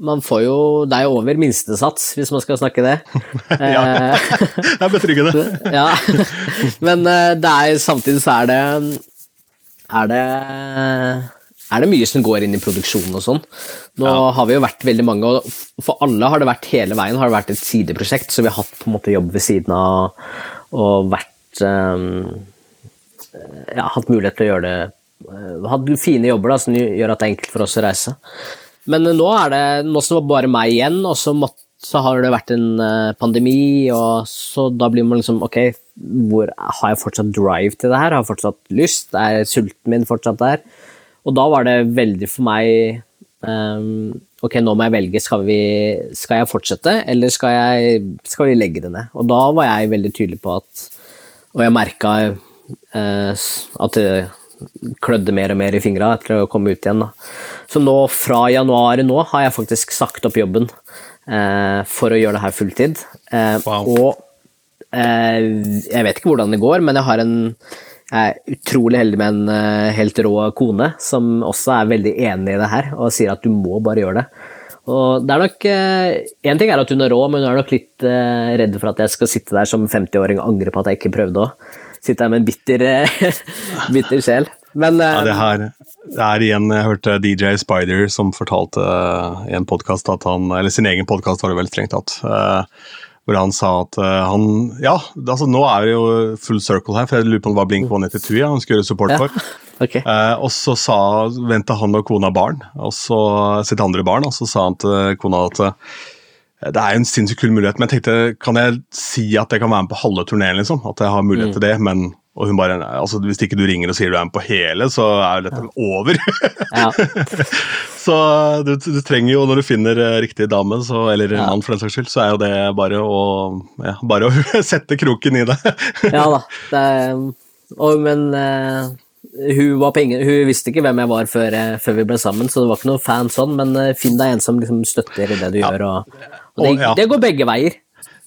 man 0.00 0.20
får 0.20 0.42
jo 0.44 0.84
Det 0.84 0.96
er 0.96 1.02
jo 1.04 1.16
over 1.16 1.36
minstesats, 1.40 2.14
hvis 2.16 2.30
man 2.32 2.40
skal 2.40 2.58
snakke 2.60 2.84
det. 2.84 2.96
ja, 3.50 4.12
det 4.78 4.80
er 4.80 4.92
betryggende. 4.92 5.44
ja. 5.78 5.88
Men 6.80 7.04
det 7.04 7.52
er 7.52 7.78
samtidig 7.80 8.20
så 8.24 8.42
er 8.42 8.52
det 8.52 8.60
Er 9.88 10.12
det 10.12 11.35
er 11.66 11.82
det 11.82 11.88
mye 11.90 12.06
som 12.06 12.22
går 12.24 12.46
inn 12.46 12.54
i 12.54 12.62
produksjonen 12.62 13.16
og 13.18 13.24
sånn. 13.24 13.40
Nå 14.00 14.06
ja. 14.06 14.18
har 14.36 14.48
vi 14.48 14.56
jo 14.56 14.62
vært 14.62 14.84
veldig 14.86 15.06
mange, 15.06 15.30
og 15.30 15.82
for 15.82 16.02
alle 16.04 16.30
har 16.30 16.42
det 16.42 16.50
vært 16.50 16.68
hele 16.70 16.98
veien 16.98 17.18
har 17.18 17.30
det 17.30 17.36
vært 17.36 17.54
et 17.54 17.62
sideprosjekt, 17.62 18.30
så 18.30 18.44
vi 18.44 18.52
har 18.52 18.58
hatt 18.60 18.76
på 18.78 18.90
en 18.90 18.96
måte 18.98 19.14
jobb 19.14 19.32
ved 19.34 19.44
siden 19.44 19.74
av 19.74 20.14
og 20.76 21.10
vært 21.12 21.62
um, 21.66 22.06
ja, 23.74 23.88
hatt 23.94 24.10
mulighet 24.10 24.38
til 24.38 24.46
å 24.46 24.50
gjøre 24.50 24.64
det 24.66 24.78
uh, 25.30 25.68
Hatt 25.70 25.92
fine 26.02 26.30
jobber 26.30 26.54
da, 26.54 26.58
som 26.60 26.76
gjør 26.76 27.12
at 27.12 27.22
det 27.22 27.28
er 27.28 27.34
enkelt 27.34 27.52
for 27.52 27.66
oss 27.66 27.76
å 27.80 27.84
reise. 27.86 28.16
Men 28.90 29.06
nå 29.18 29.28
er 29.34 29.52
det 29.54 29.64
nå 29.88 30.02
som 30.02 30.16
det 30.16 30.22
var 30.22 30.32
bare 30.34 30.52
meg 30.52 30.74
igjen, 30.74 31.00
og 31.02 31.16
så, 31.18 31.34
måtte, 31.34 31.64
så 31.82 32.02
har 32.04 32.22
det 32.22 32.34
vært 32.34 32.52
en 32.54 32.68
uh, 32.78 33.16
pandemi, 33.18 33.88
og 33.94 34.28
så 34.30 34.68
da 34.70 34.90
blir 34.92 35.06
man 35.06 35.22
liksom 35.22 35.42
Ok, 35.46 35.58
hvor, 36.30 36.52
har 36.54 36.92
jeg 36.92 37.02
fortsatt 37.02 37.32
drive 37.34 37.74
til 37.74 37.90
det 37.90 38.02
her? 38.02 38.12
Har 38.12 38.22
jeg 38.22 38.30
fortsatt 38.30 38.60
lyst? 38.82 39.16
Er 39.16 39.46
sulten 39.48 39.94
min 39.94 40.06
fortsatt 40.08 40.42
der? 40.42 40.62
Og 41.26 41.34
da 41.34 41.44
var 41.50 41.66
det 41.66 41.76
veldig 41.96 42.30
for 42.30 42.46
meg 42.46 43.02
um, 43.42 44.14
Ok, 44.44 44.58
nå 44.62 44.74
må 44.76 44.86
jeg 44.86 44.94
velge. 44.94 45.22
Skal, 45.24 45.46
vi, 45.48 45.60
skal 46.14 46.42
jeg 46.42 46.50
fortsette, 46.50 46.92
eller 47.08 47.32
skal, 47.32 47.54
jeg, 47.56 48.02
skal, 48.28 48.50
vi 48.50 48.58
legge 48.58 48.82
det 48.84 48.92
ned? 48.94 49.08
Og 49.16 49.26
da 49.30 49.40
var 49.56 49.70
jeg 49.70 49.92
veldig 49.94 50.12
tydelig 50.14 50.38
på 50.44 50.58
at 50.58 50.82
Og 51.56 51.64
jeg 51.64 51.74
merka 51.74 52.12
uh, 52.30 53.46
at 53.86 53.96
det 53.96 54.10
klødde 55.04 55.34
mer 55.36 55.52
og 55.52 55.58
mer 55.60 55.74
i 55.76 55.82
fingra 55.84 56.14
etter 56.16 56.42
å 56.42 56.48
komme 56.48 56.72
ut 56.72 56.86
igjen. 56.86 57.02
Da. 57.02 57.10
Så 57.68 57.80
nå, 57.82 57.96
fra 58.12 58.46
januar 58.52 59.02
nå, 59.04 59.18
har 59.32 59.46
jeg 59.46 59.56
faktisk 59.56 59.92
sagt 59.92 60.24
opp 60.28 60.38
jobben 60.38 60.68
uh, 60.70 61.82
for 61.88 62.12
å 62.12 62.20
gjøre 62.20 62.38
det 62.38 62.44
her 62.44 62.54
fulltid. 62.56 63.02
Uh, 63.32 63.58
wow. 63.66 63.90
Og 63.96 64.22
jeg 64.96 66.04
vet 66.06 66.16
ikke 66.16 66.30
hvordan 66.30 66.54
det 66.54 66.60
går, 66.62 66.80
men 66.86 66.96
jeg 66.96 67.04
har 67.04 67.20
en 67.20 67.34
jeg 68.06 68.34
er 68.36 68.54
utrolig 68.54 69.00
heldig 69.00 69.18
med 69.18 69.32
en 69.34 69.48
uh, 69.50 69.94
helt 69.96 70.18
rå 70.22 70.34
kone 70.58 70.92
som 71.02 71.40
også 71.42 71.72
er 71.80 71.88
veldig 71.90 72.12
enig 72.28 72.54
i 72.54 72.60
det 72.60 72.68
her 72.70 72.92
og 72.94 73.10
sier 73.14 73.32
at 73.32 73.42
du 73.42 73.50
må 73.50 73.80
bare 73.82 74.04
gjøre 74.04 74.20
det. 74.20 74.52
Og 74.86 75.24
det 75.26 75.34
er 75.34 75.42
nok 75.42 75.64
Én 75.66 76.52
uh, 76.54 76.60
ting 76.60 76.70
er 76.70 76.82
at 76.82 76.92
hun 76.94 77.02
er 77.02 77.10
rå, 77.10 77.24
men 77.32 77.42
hun 77.42 77.50
er 77.50 77.58
nok 77.58 77.72
litt 77.74 78.06
uh, 78.06 78.52
redd 78.60 78.78
for 78.78 78.92
at 78.92 79.02
jeg 79.02 79.14
skal 79.16 79.32
sitte 79.32 79.56
der 79.56 79.66
som 79.66 79.88
50-åring 79.90 80.38
og 80.38 80.52
angre 80.52 80.70
på 80.70 80.84
at 80.84 80.92
jeg 80.92 81.00
ikke 81.00 81.16
prøvde 81.18 81.48
òg. 81.48 81.66
Sitte 81.98 82.20
der 82.22 82.30
med 82.30 82.44
en 82.44 82.46
bitter, 82.46 82.86
bitter 83.96 84.22
sjel. 84.22 84.46
Men 84.76 85.00
ja, 85.02 85.24
det, 85.24 85.34
her, 85.34 85.62
det 86.12 86.20
er 86.20 86.42
igjen 86.44 86.66
Jeg 86.68 86.84
hørte 86.84 87.14
DJ 87.24 87.54
Spider 87.56 88.10
som 88.12 88.28
fortalte 88.36 88.82
i 89.48 89.54
en 89.56 89.64
podkast 89.64 90.10
at 90.12 90.26
han 90.28 90.50
Eller 90.52 90.68
sin 90.74 90.84
egen 90.84 91.08
podkast, 91.08 91.40
var 91.40 91.54
det 91.54 91.56
vel 91.62 91.70
strengt 91.70 91.94
tatt 91.94 92.18
hvor 93.26 93.38
han 93.40 93.52
sa 93.54 93.72
at 93.82 93.96
uh, 93.98 94.24
han 94.30 94.44
Ja, 94.82 94.96
altså 95.18 95.48
nå 95.50 95.64
er 95.66 95.86
det 95.86 95.94
jo 95.96 96.02
full 96.38 96.60
circle 96.62 96.94
her, 96.94 97.08
for 97.10 97.18
jeg 97.18 97.26
lurer 97.26 97.42
på 97.42 97.50
om 97.50 97.56
det 97.56 97.62
var 97.64 97.70
Blink 97.72 97.88
182 97.90 98.36
ja, 98.38 98.50
han 98.52 98.62
skulle 98.62 98.80
gjøre 98.80 98.88
support 98.92 99.16
for. 99.18 99.34
okay. 99.84 100.02
uh, 100.06 100.36
og 100.38 100.52
så 100.54 100.76
sa, 100.78 100.98
venta 101.50 101.74
han 101.80 101.98
og 101.98 102.06
kona 102.06 102.30
barn, 102.34 102.62
og 102.78 102.94
så 102.94 103.18
sitt 103.66 103.82
andre 103.82 104.06
barn, 104.06 104.28
og 104.28 104.34
så 104.36 104.46
sa 104.48 104.68
han 104.68 104.78
til 104.78 105.18
kona 105.22 105.46
at 105.50 105.64
det 106.72 106.80
er 106.80 106.96
en 106.96 107.04
sinnssykt 107.04 107.42
kul 107.42 107.50
mulighet, 107.52 107.76
men 107.76 107.90
jeg 107.90 107.98
tenkte, 107.98 108.36
kan 108.40 108.56
jeg 108.56 108.78
si 108.94 109.26
at 109.36 109.50
jeg 109.52 109.60
kan 109.60 109.68
være 109.74 109.84
med 109.84 109.90
på 109.90 109.98
halve 110.00 110.24
turneen? 110.24 110.56
liksom? 110.56 110.80
At 110.88 111.02
jeg 111.04 111.12
har 111.12 111.26
mulighet 111.26 111.50
Mm. 111.50 111.56
til 111.58 111.64
det, 111.66 111.74
men 111.84 112.06
og 112.36 112.50
hun 112.50 112.58
bare, 112.58 112.76
altså 112.84 113.18
Hvis 113.24 113.40
ikke 113.40 113.56
du 113.56 113.64
ringer 113.64 113.88
og 113.88 113.96
sier 113.96 114.10
du 114.12 114.18
er 114.18 114.26
med 114.28 114.34
på 114.34 114.42
hele, 114.44 114.90
så 114.92 115.06
er 115.24 115.38
jo 115.40 115.46
dette 115.46 115.62
over. 115.80 116.18
Ja. 116.76 116.90
så 118.04 118.16
du, 118.66 118.74
du 118.76 119.00
trenger 119.06 119.32
jo, 119.32 119.46
når 119.48 119.62
du 119.62 119.64
finner 119.64 120.00
eh, 120.02 120.18
riktig 120.26 120.50
dame, 120.52 120.82
så, 120.84 121.06
eller 121.14 121.32
Ja. 121.32 121.46
mann 121.48 121.64
for 121.64 121.74
den 121.74 121.80
saks 121.80 121.96
skyld, 121.96 122.10
så 122.12 122.22
er 122.26 122.34
jo 122.34 122.42
det 122.44 122.52
bare 122.76 123.00
å, 123.00 123.22
ja, 123.84 123.96
bare 124.04 124.28
å 124.28 124.62
sette 124.72 125.00
kroken 125.00 125.40
i 125.40 125.46
det. 125.48 125.56
ja 126.10 126.26
da. 126.34 126.42
Det 126.68 126.84
er, 127.00 127.24
og, 127.76 128.04
men 128.04 128.28
uh, 128.36 128.92
hun, 129.56 129.82
ingen, 130.02 130.20
hun 130.28 130.44
visste 130.46 130.70
ikke 130.70 130.84
hvem 130.84 131.00
jeg 131.02 131.12
var 131.14 131.32
før, 131.32 131.56
eh, 131.56 131.72
før 131.82 131.98
vi 132.02 132.06
ble 132.12 132.20
sammen, 132.20 132.52
så 132.52 132.62
det 132.62 132.70
var 132.70 132.82
ikke 132.82 132.92
noe 132.92 133.02
fan 133.02 133.32
sånn, 133.32 133.56
men 133.58 133.72
uh, 133.80 133.94
finn 133.98 134.20
deg 134.20 134.36
en 134.36 134.44
som 134.44 134.60
liksom 134.60 134.84
støtter 134.86 135.32
i 135.32 135.40
det 135.40 135.50
du 135.56 135.60
gjør, 135.64 135.88
og, 135.88 136.20
og 136.60 136.68
det, 136.68 136.92
det 137.00 137.08
går 137.10 137.24
begge 137.30 137.48
veier. 137.48 137.80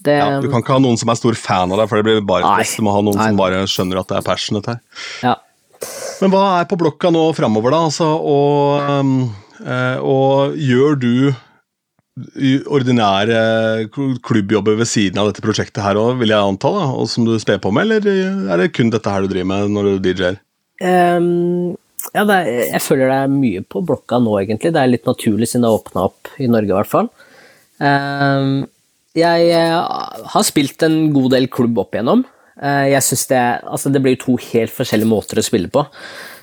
Det, 0.05 0.15
Ja, 0.15 0.39
du 0.39 0.47
kan 0.47 0.63
ikke 0.63 0.77
ha 0.77 0.81
noen 0.83 0.99
som 0.99 1.11
er 1.11 1.19
stor 1.19 1.35
fan 1.35 1.71
av 1.73 1.81
deg, 1.81 1.89
for 1.91 1.99
det 1.99 2.07
blir 2.07 2.23
bare 2.27 2.47
stress. 2.55 2.77
Du 2.79 2.85
må 2.87 2.95
ha 2.95 3.03
noen 3.03 3.19
Nei. 3.19 3.29
som 3.31 3.39
bare 3.39 3.61
skjønner 3.67 3.99
at 3.99 4.11
det 4.11 4.19
er 4.19 4.27
passionate 4.27 4.75
her. 4.75 4.81
ja. 5.25 5.35
Men 6.19 6.33
hva 6.33 6.59
er 6.59 6.65
på 6.67 6.75
blokka 6.75 7.07
nå 7.15 7.21
framover, 7.31 7.71
da? 7.71 7.77
Altså, 7.87 8.07
og, 8.19 8.89
um, 8.99 9.13
eh, 9.63 9.99
og 10.03 10.57
gjør 10.59 10.97
du 10.99 11.13
ordinære 12.67 13.87
klubbjobber 14.25 14.75
ved 14.75 14.89
siden 14.91 15.21
av 15.21 15.29
dette 15.29 15.43
prosjektet 15.45 15.79
her 15.85 15.95
òg, 15.95 16.17
vil 16.19 16.33
jeg 16.33 16.51
anta, 16.51 16.71
da, 16.75 16.89
og 16.91 17.07
som 17.07 17.23
du 17.23 17.37
sper 17.39 17.61
på 17.63 17.71
med, 17.71 17.87
eller 17.87 18.51
er 18.51 18.59
det 18.59 18.73
kun 18.75 18.91
dette 18.91 19.13
her 19.13 19.23
du 19.23 19.31
driver 19.31 19.47
med 19.53 19.71
når 19.71 19.87
du 19.87 20.09
DJ-er? 20.09 20.41
Um, 20.83 21.77
ja, 22.15 22.23
det 22.25 22.35
er, 22.35 22.49
jeg 22.73 22.83
føler 22.83 23.11
det 23.11 23.21
er 23.23 23.31
mye 23.31 23.63
på 23.67 23.83
blokka 23.85 24.19
nå, 24.23 24.35
egentlig. 24.41 24.73
Det 24.75 24.81
er 24.81 24.91
litt 24.91 25.07
naturlig 25.07 25.49
siden 25.49 25.65
det 25.65 25.71
har 25.71 25.79
åpna 25.79 26.05
opp, 26.09 26.31
i 26.39 26.47
Norge 26.51 26.71
i 26.71 26.77
hvert 26.77 26.91
fall. 26.91 27.09
Ehm, 27.83 28.53
jeg 29.20 29.53
eh, 29.55 29.76
har 30.34 30.45
spilt 30.47 30.84
en 30.88 30.97
god 31.15 31.34
del 31.36 31.47
klubb 31.51 31.78
opp 31.84 31.95
igjennom. 31.95 32.26
Eh, 32.59 32.89
jeg 32.93 33.05
synes 33.05 33.30
det, 33.32 33.43
altså 33.76 33.91
det 33.93 34.01
blir 34.03 34.20
to 34.20 34.36
helt 34.49 34.74
forskjellige 34.76 35.11
måter 35.11 35.41
å 35.41 35.45
spille 35.45 35.72
på. 35.74 35.86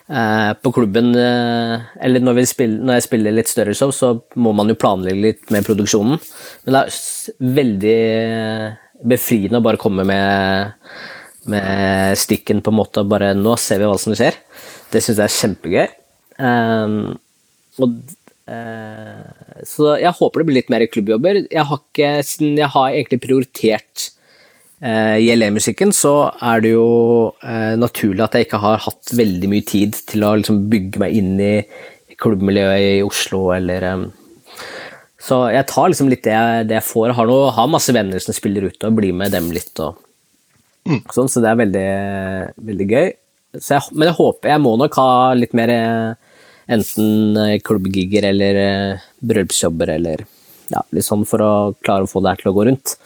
Eh, 0.06 0.52
på 0.62 0.72
klubben, 0.74 1.10
eller 1.16 2.22
når, 2.22 2.44
spiller, 2.46 2.78
når 2.86 2.98
jeg 2.98 3.06
spiller 3.08 3.34
litt 3.34 3.50
større 3.50 3.74
show, 3.74 3.92
så 3.94 4.12
må 4.38 4.54
man 4.56 4.70
jo 4.70 4.78
planlegge 4.78 5.24
litt 5.24 5.52
med 5.54 5.66
produksjonen. 5.66 6.20
Men 6.64 6.76
det 6.76 6.82
er 6.84 7.52
veldig 7.60 7.98
befriende 9.06 9.60
å 9.60 9.66
bare 9.66 9.82
komme 9.82 10.06
med 10.08 10.74
med 11.46 12.18
stikken 12.18 12.58
på 12.58 12.72
en 12.72 12.78
måte 12.80 13.04
bare 13.06 13.28
Nå 13.38 13.52
ser 13.62 13.78
vi 13.78 13.86
hva 13.86 13.94
som 14.02 14.16
skjer. 14.18 14.34
Det 14.90 14.98
syns 14.98 15.20
jeg 15.20 15.28
er 15.28 15.34
kjempegøy. 15.36 15.84
Og, 17.78 17.92
så 18.46 19.96
jeg 19.98 20.14
håper 20.14 20.42
det 20.42 20.46
blir 20.46 20.58
litt 20.60 20.68
mer 20.70 20.84
klubbjobber. 20.86 21.40
Jeg 21.50 21.66
har 21.66 21.80
ikke, 21.80 22.10
siden 22.22 22.60
jeg 22.60 22.70
har 22.76 22.92
egentlig 22.92 23.18
prioritert 23.24 24.10
JLE-musikken, 24.76 25.90
så 25.96 26.28
er 26.44 26.60
det 26.60 26.74
jo 26.74 26.88
eh, 27.40 27.74
naturlig 27.80 28.22
at 28.26 28.36
jeg 28.36 28.46
ikke 28.46 28.60
har 28.60 28.82
hatt 28.84 29.12
veldig 29.16 29.48
mye 29.48 29.64
tid 29.66 29.96
til 30.12 30.26
å 30.26 30.34
liksom, 30.36 30.66
bygge 30.70 31.00
meg 31.00 31.16
inn 31.16 31.32
i 31.40 31.54
klubbmiljøet 32.20 32.98
i 32.98 33.04
Oslo 33.04 33.48
eller 33.56 33.86
Så 35.16 35.40
jeg 35.52 35.66
tar 35.72 35.88
liksom 35.90 36.10
litt 36.12 36.24
det 36.24 36.34
jeg, 36.36 36.66
det 36.68 36.76
jeg 36.78 36.86
får. 36.86 37.14
Har, 37.16 37.28
noe, 37.28 37.50
har 37.56 37.72
masse 37.72 37.92
venner 37.96 38.20
som 38.22 38.36
spiller 38.36 38.68
ute, 38.68 38.86
og 38.86 39.00
blir 39.00 39.16
med 39.16 39.32
dem 39.34 39.48
litt. 39.54 39.72
og 39.80 39.96
Sånn, 41.12 41.30
så 41.32 41.42
det 41.42 41.50
er 41.50 41.60
veldig, 41.62 41.88
veldig 42.68 42.86
gøy. 42.92 43.08
Så 43.56 43.78
jeg, 43.78 43.94
men 43.96 44.10
jeg 44.10 44.18
håper 44.18 44.50
Jeg 44.52 44.60
må 44.60 44.74
nok 44.76 44.96
ha 45.00 45.10
litt 45.32 45.54
mer 45.56 45.70
eh, 45.72 46.25
enten 46.66 47.36
eh, 47.36 47.58
klubbgigger 47.64 48.30
eller 48.32 48.60
eh, 48.62 49.04
bryllupsjobber 49.20 49.94
eller 49.96 50.26
ja, 50.72 50.82
litt 50.90 51.06
sånn 51.06 51.26
for 51.28 51.42
å 51.44 51.52
klare 51.84 52.06
å 52.06 52.10
få 52.10 52.22
det 52.24 52.34
her 52.34 52.42
til 52.42 52.50
å 52.52 52.56
gå 52.56 52.66
rundt. 52.70 52.96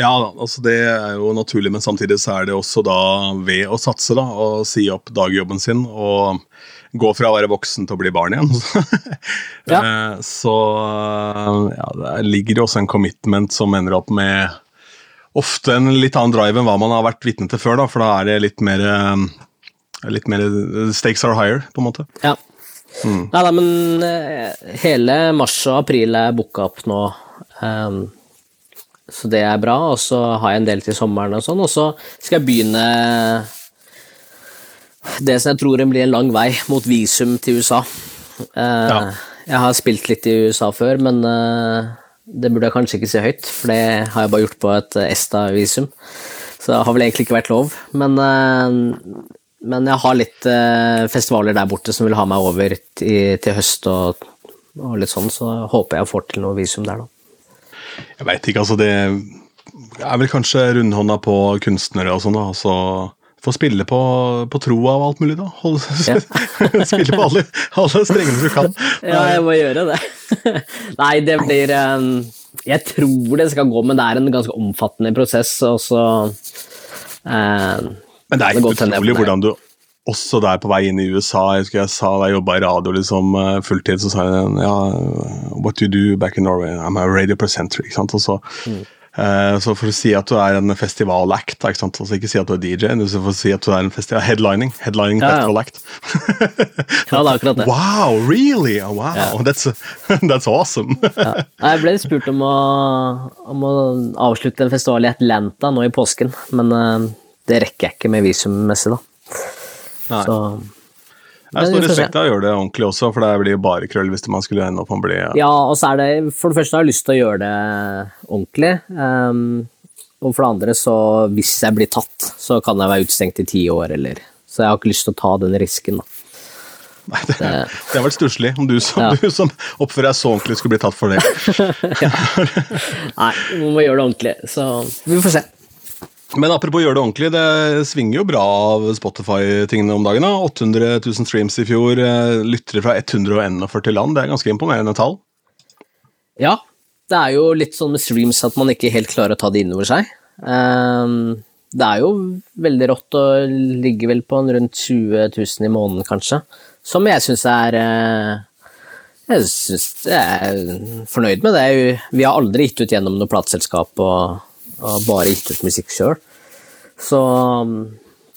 Ja, 0.00 0.10
altså 0.32 0.62
det 0.64 0.78
er 0.80 1.18
jo 1.20 1.34
naturlig, 1.36 1.70
men 1.74 1.84
samtidig 1.84 2.16
så 2.22 2.38
er 2.38 2.48
det 2.48 2.54
også 2.56 2.80
da 2.86 3.00
ved 3.44 3.68
å 3.68 3.76
satse 3.76 4.16
da, 4.16 4.24
og 4.24 4.62
si 4.66 4.86
opp 4.90 5.12
dagjobben 5.12 5.60
sin 5.60 5.82
og 5.84 6.40
gå 6.96 7.10
fra 7.12 7.28
å 7.28 7.34
være 7.36 7.50
voksen 7.52 7.84
til 7.84 7.98
å 7.98 8.00
bli 8.00 8.12
barn 8.14 8.36
igjen. 8.36 8.52
Ja. 9.68 9.82
Eh, 9.84 10.20
så 10.24 10.52
ja, 11.74 11.88
der 11.98 12.22
ligger 12.24 12.62
jo 12.62 12.64
også 12.64 12.80
en 12.80 12.88
commitment 12.88 13.52
som 13.52 13.74
ender 13.76 13.98
opp 13.98 14.08
med 14.08 14.54
ofte 15.36 15.74
en 15.76 15.90
litt 16.00 16.16
annen 16.16 16.32
drive 16.32 16.56
enn 16.56 16.64
hva 16.64 16.78
man 16.80 16.94
har 16.94 17.04
vært 17.04 17.26
vitne 17.28 17.50
til 17.52 17.60
før, 17.60 17.76
da, 17.82 17.84
for 17.92 18.00
da 18.00 18.14
er 18.14 18.30
det 18.30 18.38
litt 18.46 18.64
mer 18.64 18.80
eh, 18.80 19.26
litt 20.08 20.30
mer 20.32 20.46
Stakes 20.96 21.26
are 21.28 21.36
higher, 21.36 21.66
på 21.74 21.82
en 21.82 21.88
måte. 21.90 22.06
Ja. 22.24 22.32
Nei 23.04 23.42
da, 23.44 23.50
men 23.54 24.02
eh, 24.02 24.74
hele 24.82 25.18
mars 25.36 25.54
og 25.70 25.84
april 25.84 26.16
er 26.18 26.32
booka 26.36 26.64
opp 26.66 26.82
nå. 26.90 27.00
Um, 27.62 28.00
så 29.08 29.30
det 29.32 29.44
er 29.46 29.60
bra. 29.62 29.76
Og 29.92 29.98
så 30.02 30.18
har 30.42 30.52
jeg 30.54 30.62
en 30.62 30.68
del 30.68 30.82
til 30.84 30.96
sommeren 30.98 31.36
og 31.38 31.44
sånn. 31.46 31.62
Og 31.64 31.70
så 31.72 31.86
skal 32.18 32.40
jeg 32.40 32.46
begynne 32.48 32.84
det 35.24 35.38
som 35.40 35.52
jeg 35.54 35.60
tror 35.62 35.80
blir 35.88 36.04
en 36.04 36.12
lang 36.12 36.32
vei 36.34 36.50
mot 36.68 36.84
visum 36.88 37.38
til 37.42 37.60
USA. 37.62 37.82
Eh, 38.52 38.88
Ja. 38.92 39.00
Jeg 39.48 39.62
har 39.62 39.72
spilt 39.72 40.08
litt 40.10 40.26
i 40.28 40.34
USA 40.50 40.66
før, 40.76 40.98
men 41.00 41.22
eh, 41.24 41.86
det 42.28 42.50
burde 42.52 42.68
jeg 42.68 42.74
kanskje 42.74 42.98
ikke 42.98 43.08
si 43.08 43.22
høyt, 43.24 43.46
for 43.48 43.70
det 43.72 44.08
har 44.12 44.26
jeg 44.26 44.30
bare 44.34 44.42
gjort 44.44 44.58
på 44.60 44.72
et 44.74 44.98
ESTA-visum. 45.06 45.86
Så 46.60 46.74
det 46.74 46.82
har 46.84 46.92
vel 46.92 47.06
egentlig 47.06 47.24
ikke 47.24 47.38
vært 47.38 47.48
lov. 47.48 47.72
Men, 47.96 48.18
men 49.66 49.88
jeg 49.90 50.02
har 50.04 50.18
litt 50.18 50.46
eh, 50.46 51.04
festivaler 51.10 51.56
der 51.56 51.68
borte 51.70 51.94
som 51.94 52.06
vil 52.06 52.16
ha 52.18 52.24
meg 52.30 52.44
over 52.50 52.74
til, 52.98 53.38
til 53.42 53.56
høst 53.56 53.88
og, 53.90 54.22
og 54.78 54.96
litt 55.00 55.10
sånn, 55.10 55.30
så 55.34 55.66
håper 55.72 55.98
jeg 55.98 56.10
får 56.12 56.26
til 56.30 56.44
noe 56.46 56.58
visum 56.58 56.86
der, 56.86 57.02
da. 57.02 57.08
Jeg 58.20 58.28
veit 58.28 58.46
ikke, 58.46 58.62
altså 58.62 58.78
det 58.78 58.92
er 58.94 60.20
vel 60.20 60.30
kanskje 60.30 60.64
rundhånda 60.78 61.18
på 61.24 61.34
kunstnere 61.64 62.14
og 62.14 62.22
sånn, 62.22 62.38
da. 62.38 62.46
Så 62.56 62.74
få 63.44 63.54
spille 63.54 63.86
på, 63.88 63.98
på 64.50 64.60
troa 64.62 64.94
og 64.96 65.06
alt 65.08 65.22
mulig, 65.22 65.36
da. 65.38 65.48
Holde, 65.62 65.82
spille 66.90 67.14
på 67.14 67.26
alle, 67.26 67.44
alle 67.82 68.02
strengene 68.08 68.42
du 68.42 68.50
kan. 68.54 68.72
Ja, 69.02 69.22
jeg 69.34 69.44
må 69.46 69.54
gjøre 69.58 69.86
det. 69.92 70.00
Nei, 71.02 71.14
det 71.26 71.38
blir 71.42 71.72
eh, 71.74 72.08
Jeg 72.68 72.84
tror 72.92 73.38
det 73.40 73.50
skal 73.54 73.70
gå, 73.70 73.84
men 73.86 73.98
det 73.98 74.06
er 74.06 74.20
en 74.20 74.34
ganske 74.34 74.54
omfattende 74.54 75.14
prosess, 75.16 75.54
og 75.66 75.80
så 75.82 76.02
eh, 77.26 77.88
Men 78.30 78.38
det 78.40 78.46
er 78.46 78.58
ikke 78.60 78.74
utrolig 78.76 79.16
hvordan 79.16 79.40
du 79.46 79.50
også 80.08 80.38
der 80.40 80.56
på 80.62 80.68
vei 80.72 80.82
inn 80.88 81.00
i 81.02 81.08
USA 81.12 81.42
Jeg 81.58 81.66
husker 81.66 81.82
jeg 81.82 81.90
sa 81.92 82.10
da 82.16 82.28
jeg 82.30 82.38
jobba 82.38 82.54
i 82.56 82.62
radio 82.64 82.92
liksom 82.96 83.34
eh, 83.36 83.58
fulltid, 83.64 84.00
så 84.00 84.08
sa 84.14 84.24
jeg 84.24 84.52
ja, 84.64 84.76
What 85.60 85.76
do 85.80 85.84
you 85.84 85.90
do 85.92 86.16
back 86.16 86.38
in 86.40 86.44
Norway? 86.48 86.70
I'm 86.76 86.96
a 87.00 87.04
radio 87.08 87.36
presenter. 87.36 87.82
ikke 87.84 87.98
sant? 87.98 88.14
Og 88.16 88.20
så, 88.24 88.38
Mm. 88.66 88.86
eh, 89.18 89.58
så 89.60 89.74
for 89.76 89.90
å 89.90 89.92
si 89.92 90.14
at 90.14 90.26
du 90.30 90.36
er 90.40 90.56
en 90.56 90.72
festivalact, 90.78 91.58
ikke 91.60 91.76
sant? 91.82 92.00
Altså, 92.00 92.14
ikke 92.16 92.28
si 92.30 92.38
at 92.40 92.46
du 92.48 92.54
er 92.54 92.62
DJ, 92.62 92.94
du 92.96 93.04
for 93.10 93.32
å 93.32 93.36
si 93.36 93.52
at 93.52 93.60
du 93.66 93.72
er 93.74 93.80
en 93.84 93.90
festival 93.90 94.22
headlining. 94.22 94.72
Headlining 94.80 95.20
Ja, 95.20 95.34
festival 95.34 95.58
act. 95.58 95.80
Ja, 97.12 97.22
det 97.22 97.28
er 97.28 97.32
akkurat 97.34 97.56
det. 97.60 97.66
Wow, 97.68 98.18
really? 98.28 98.78
Wow, 98.80 99.12
ja. 99.16 99.28
that's, 99.44 99.66
that's 100.24 100.46
awesome. 100.48 100.96
Ja. 101.16 101.34
Jeg 101.60 101.82
ble 101.84 101.96
spurt 102.00 102.28
om 102.32 102.40
å, 102.48 102.54
om 103.44 103.64
å 103.66 103.72
avslutte 104.30 104.64
en 104.64 104.72
festival 104.72 105.04
i 105.04 105.12
Atlanta 105.12 105.70
nå 105.74 105.84
i 105.84 105.92
påsken, 105.92 106.32
men 106.56 106.72
eh, 106.72 107.08
det 107.48 107.62
rekker 107.64 107.88
jeg 107.88 107.96
ikke 107.96 108.10
med 108.12 108.26
visummessig, 108.26 108.92
da. 108.94 108.98
Nei. 110.08 110.24
Så 110.24 110.36
Jeg 111.48 111.70
står 111.70 111.84
respekt 111.86 112.16
av 112.16 112.26
å 112.26 112.28
gjøre 112.28 112.44
det 112.44 112.52
ordentlig 112.52 112.86
også, 112.90 113.08
for 113.14 113.24
det 113.24 113.30
blir 113.40 113.54
jo 113.56 113.60
bare 113.64 113.88
krøll 113.88 114.10
hvis 114.12 114.26
man 114.32 114.44
skulle 114.44 114.66
ende 114.68 114.82
opp 114.84 114.90
med 114.92 115.00
å 115.00 115.04
bli 115.06 115.18
Ja, 115.40 115.48
og 115.70 115.76
så 115.80 115.94
er 115.94 116.00
det 116.00 116.08
For 116.36 116.52
det 116.52 116.58
første 116.60 116.76
har 116.76 116.84
jeg 116.84 116.90
lyst 116.92 117.06
til 117.06 117.14
å 117.14 117.18
gjøre 117.22 117.38
det 117.40 117.52
ordentlig. 118.28 118.72
Um, 118.92 119.42
og 120.20 120.34
for 120.34 120.42
det 120.44 120.50
andre, 120.50 120.74
så 120.76 120.94
hvis 121.32 121.54
jeg 121.62 121.76
blir 121.78 121.88
tatt, 121.94 122.30
så 122.40 122.58
kan 122.64 122.80
jeg 122.82 122.90
være 122.92 123.06
utestengt 123.08 123.40
i 123.44 123.48
ti 123.48 123.64
år, 123.72 123.94
eller 123.96 124.20
Så 124.48 124.64
jeg 124.64 124.72
har 124.72 124.80
ikke 124.80 124.90
lyst 124.92 125.06
til 125.08 125.14
å 125.14 125.20
ta 125.22 125.34
den 125.44 125.56
risken, 125.62 126.00
da. 126.02 126.08
Nei, 127.08 127.20
det, 127.24 127.36
det 127.40 127.94
har 127.96 128.04
vært 128.04 128.16
stusslig 128.18 128.50
om 128.60 128.66
du 128.68 128.74
som, 128.84 129.00
Ja. 129.00 129.12
du 129.16 129.30
som 129.32 129.48
oppfører 129.80 130.10
deg 130.10 130.16
så 130.18 130.34
ordentlig, 130.34 130.58
skulle 130.60 130.74
bli 130.74 130.82
tatt 130.82 130.96
for 130.96 131.14
det. 131.14 131.22
ja. 132.04 132.10
Nei, 133.16 133.30
man 133.62 133.70
må 133.72 133.84
gjøre 133.84 133.96
det 133.96 134.04
ordentlig, 134.04 134.34
så 134.52 134.66
vi 135.08 135.20
får 135.24 135.38
se. 135.38 135.44
Men 136.36 136.52
apropos 136.52 136.82
gjøre 136.82 136.98
det 136.98 137.00
ordentlig, 137.00 137.28
det 137.32 137.86
svinger 137.88 138.18
jo 138.18 138.26
bra 138.28 138.42
av 138.44 138.82
Spotify-tingene 138.98 139.94
om 139.96 140.04
dagen. 140.04 140.26
da. 140.26 140.34
800 140.44 141.00
000 141.00 141.24
streams 141.24 141.56
i 141.62 141.64
fjor, 141.64 141.96
eh, 141.96 142.44
lyttere 142.44 142.82
fra 142.84 142.98
141 143.00 143.94
land. 143.96 144.14
Det 144.14 144.24
er 144.24 144.32
ganske 144.34 144.52
imponerende 144.52 144.94
tall. 144.94 145.16
Ja, 146.38 146.58
det 147.08 147.16
er 147.16 147.32
jo 147.38 147.52
litt 147.56 147.74
sånn 147.78 147.94
med 147.94 148.02
streams 148.04 148.42
at 148.44 148.58
man 148.60 148.68
ikke 148.68 148.92
helt 148.92 149.08
klarer 149.08 149.32
å 149.32 149.40
ta 149.40 149.48
det 149.48 149.64
innover 149.64 149.88
seg. 149.88 150.10
Ehm, 150.44 151.40
det 151.72 151.86
er 151.86 152.02
jo 152.04 152.10
veldig 152.60 152.88
rått 152.92 153.16
og 153.18 153.54
ligger 153.84 154.12
vel 154.12 154.20
på 154.22 154.42
en 154.42 154.52
rundt 154.52 154.76
20 154.76 155.32
000 155.32 155.64
i 155.64 155.72
måneden, 155.72 156.04
kanskje. 156.04 156.42
Som 156.84 157.08
jeg 157.08 157.24
syns 157.24 157.44
er 157.48 157.78
eh, 157.80 158.34
Jeg 159.28 159.48
syns 159.48 159.88
jeg 160.08 160.16
er 160.16 161.04
fornøyd 161.08 161.42
med 161.44 161.56
det. 161.56 161.98
Vi 162.12 162.24
har 162.24 162.36
aldri 162.36 162.68
gitt 162.68 162.84
ut 162.84 162.92
gjennom 162.92 163.18
noe 163.18 163.28
plateselskap 163.28 164.00
og, 164.00 164.38
og 164.80 165.04
bare 165.06 165.28
gitt 165.32 165.50
ut 165.54 165.64
musikk 165.66 165.90
sjøl. 165.94 166.16
Så 166.98 167.18
um, 167.62 167.76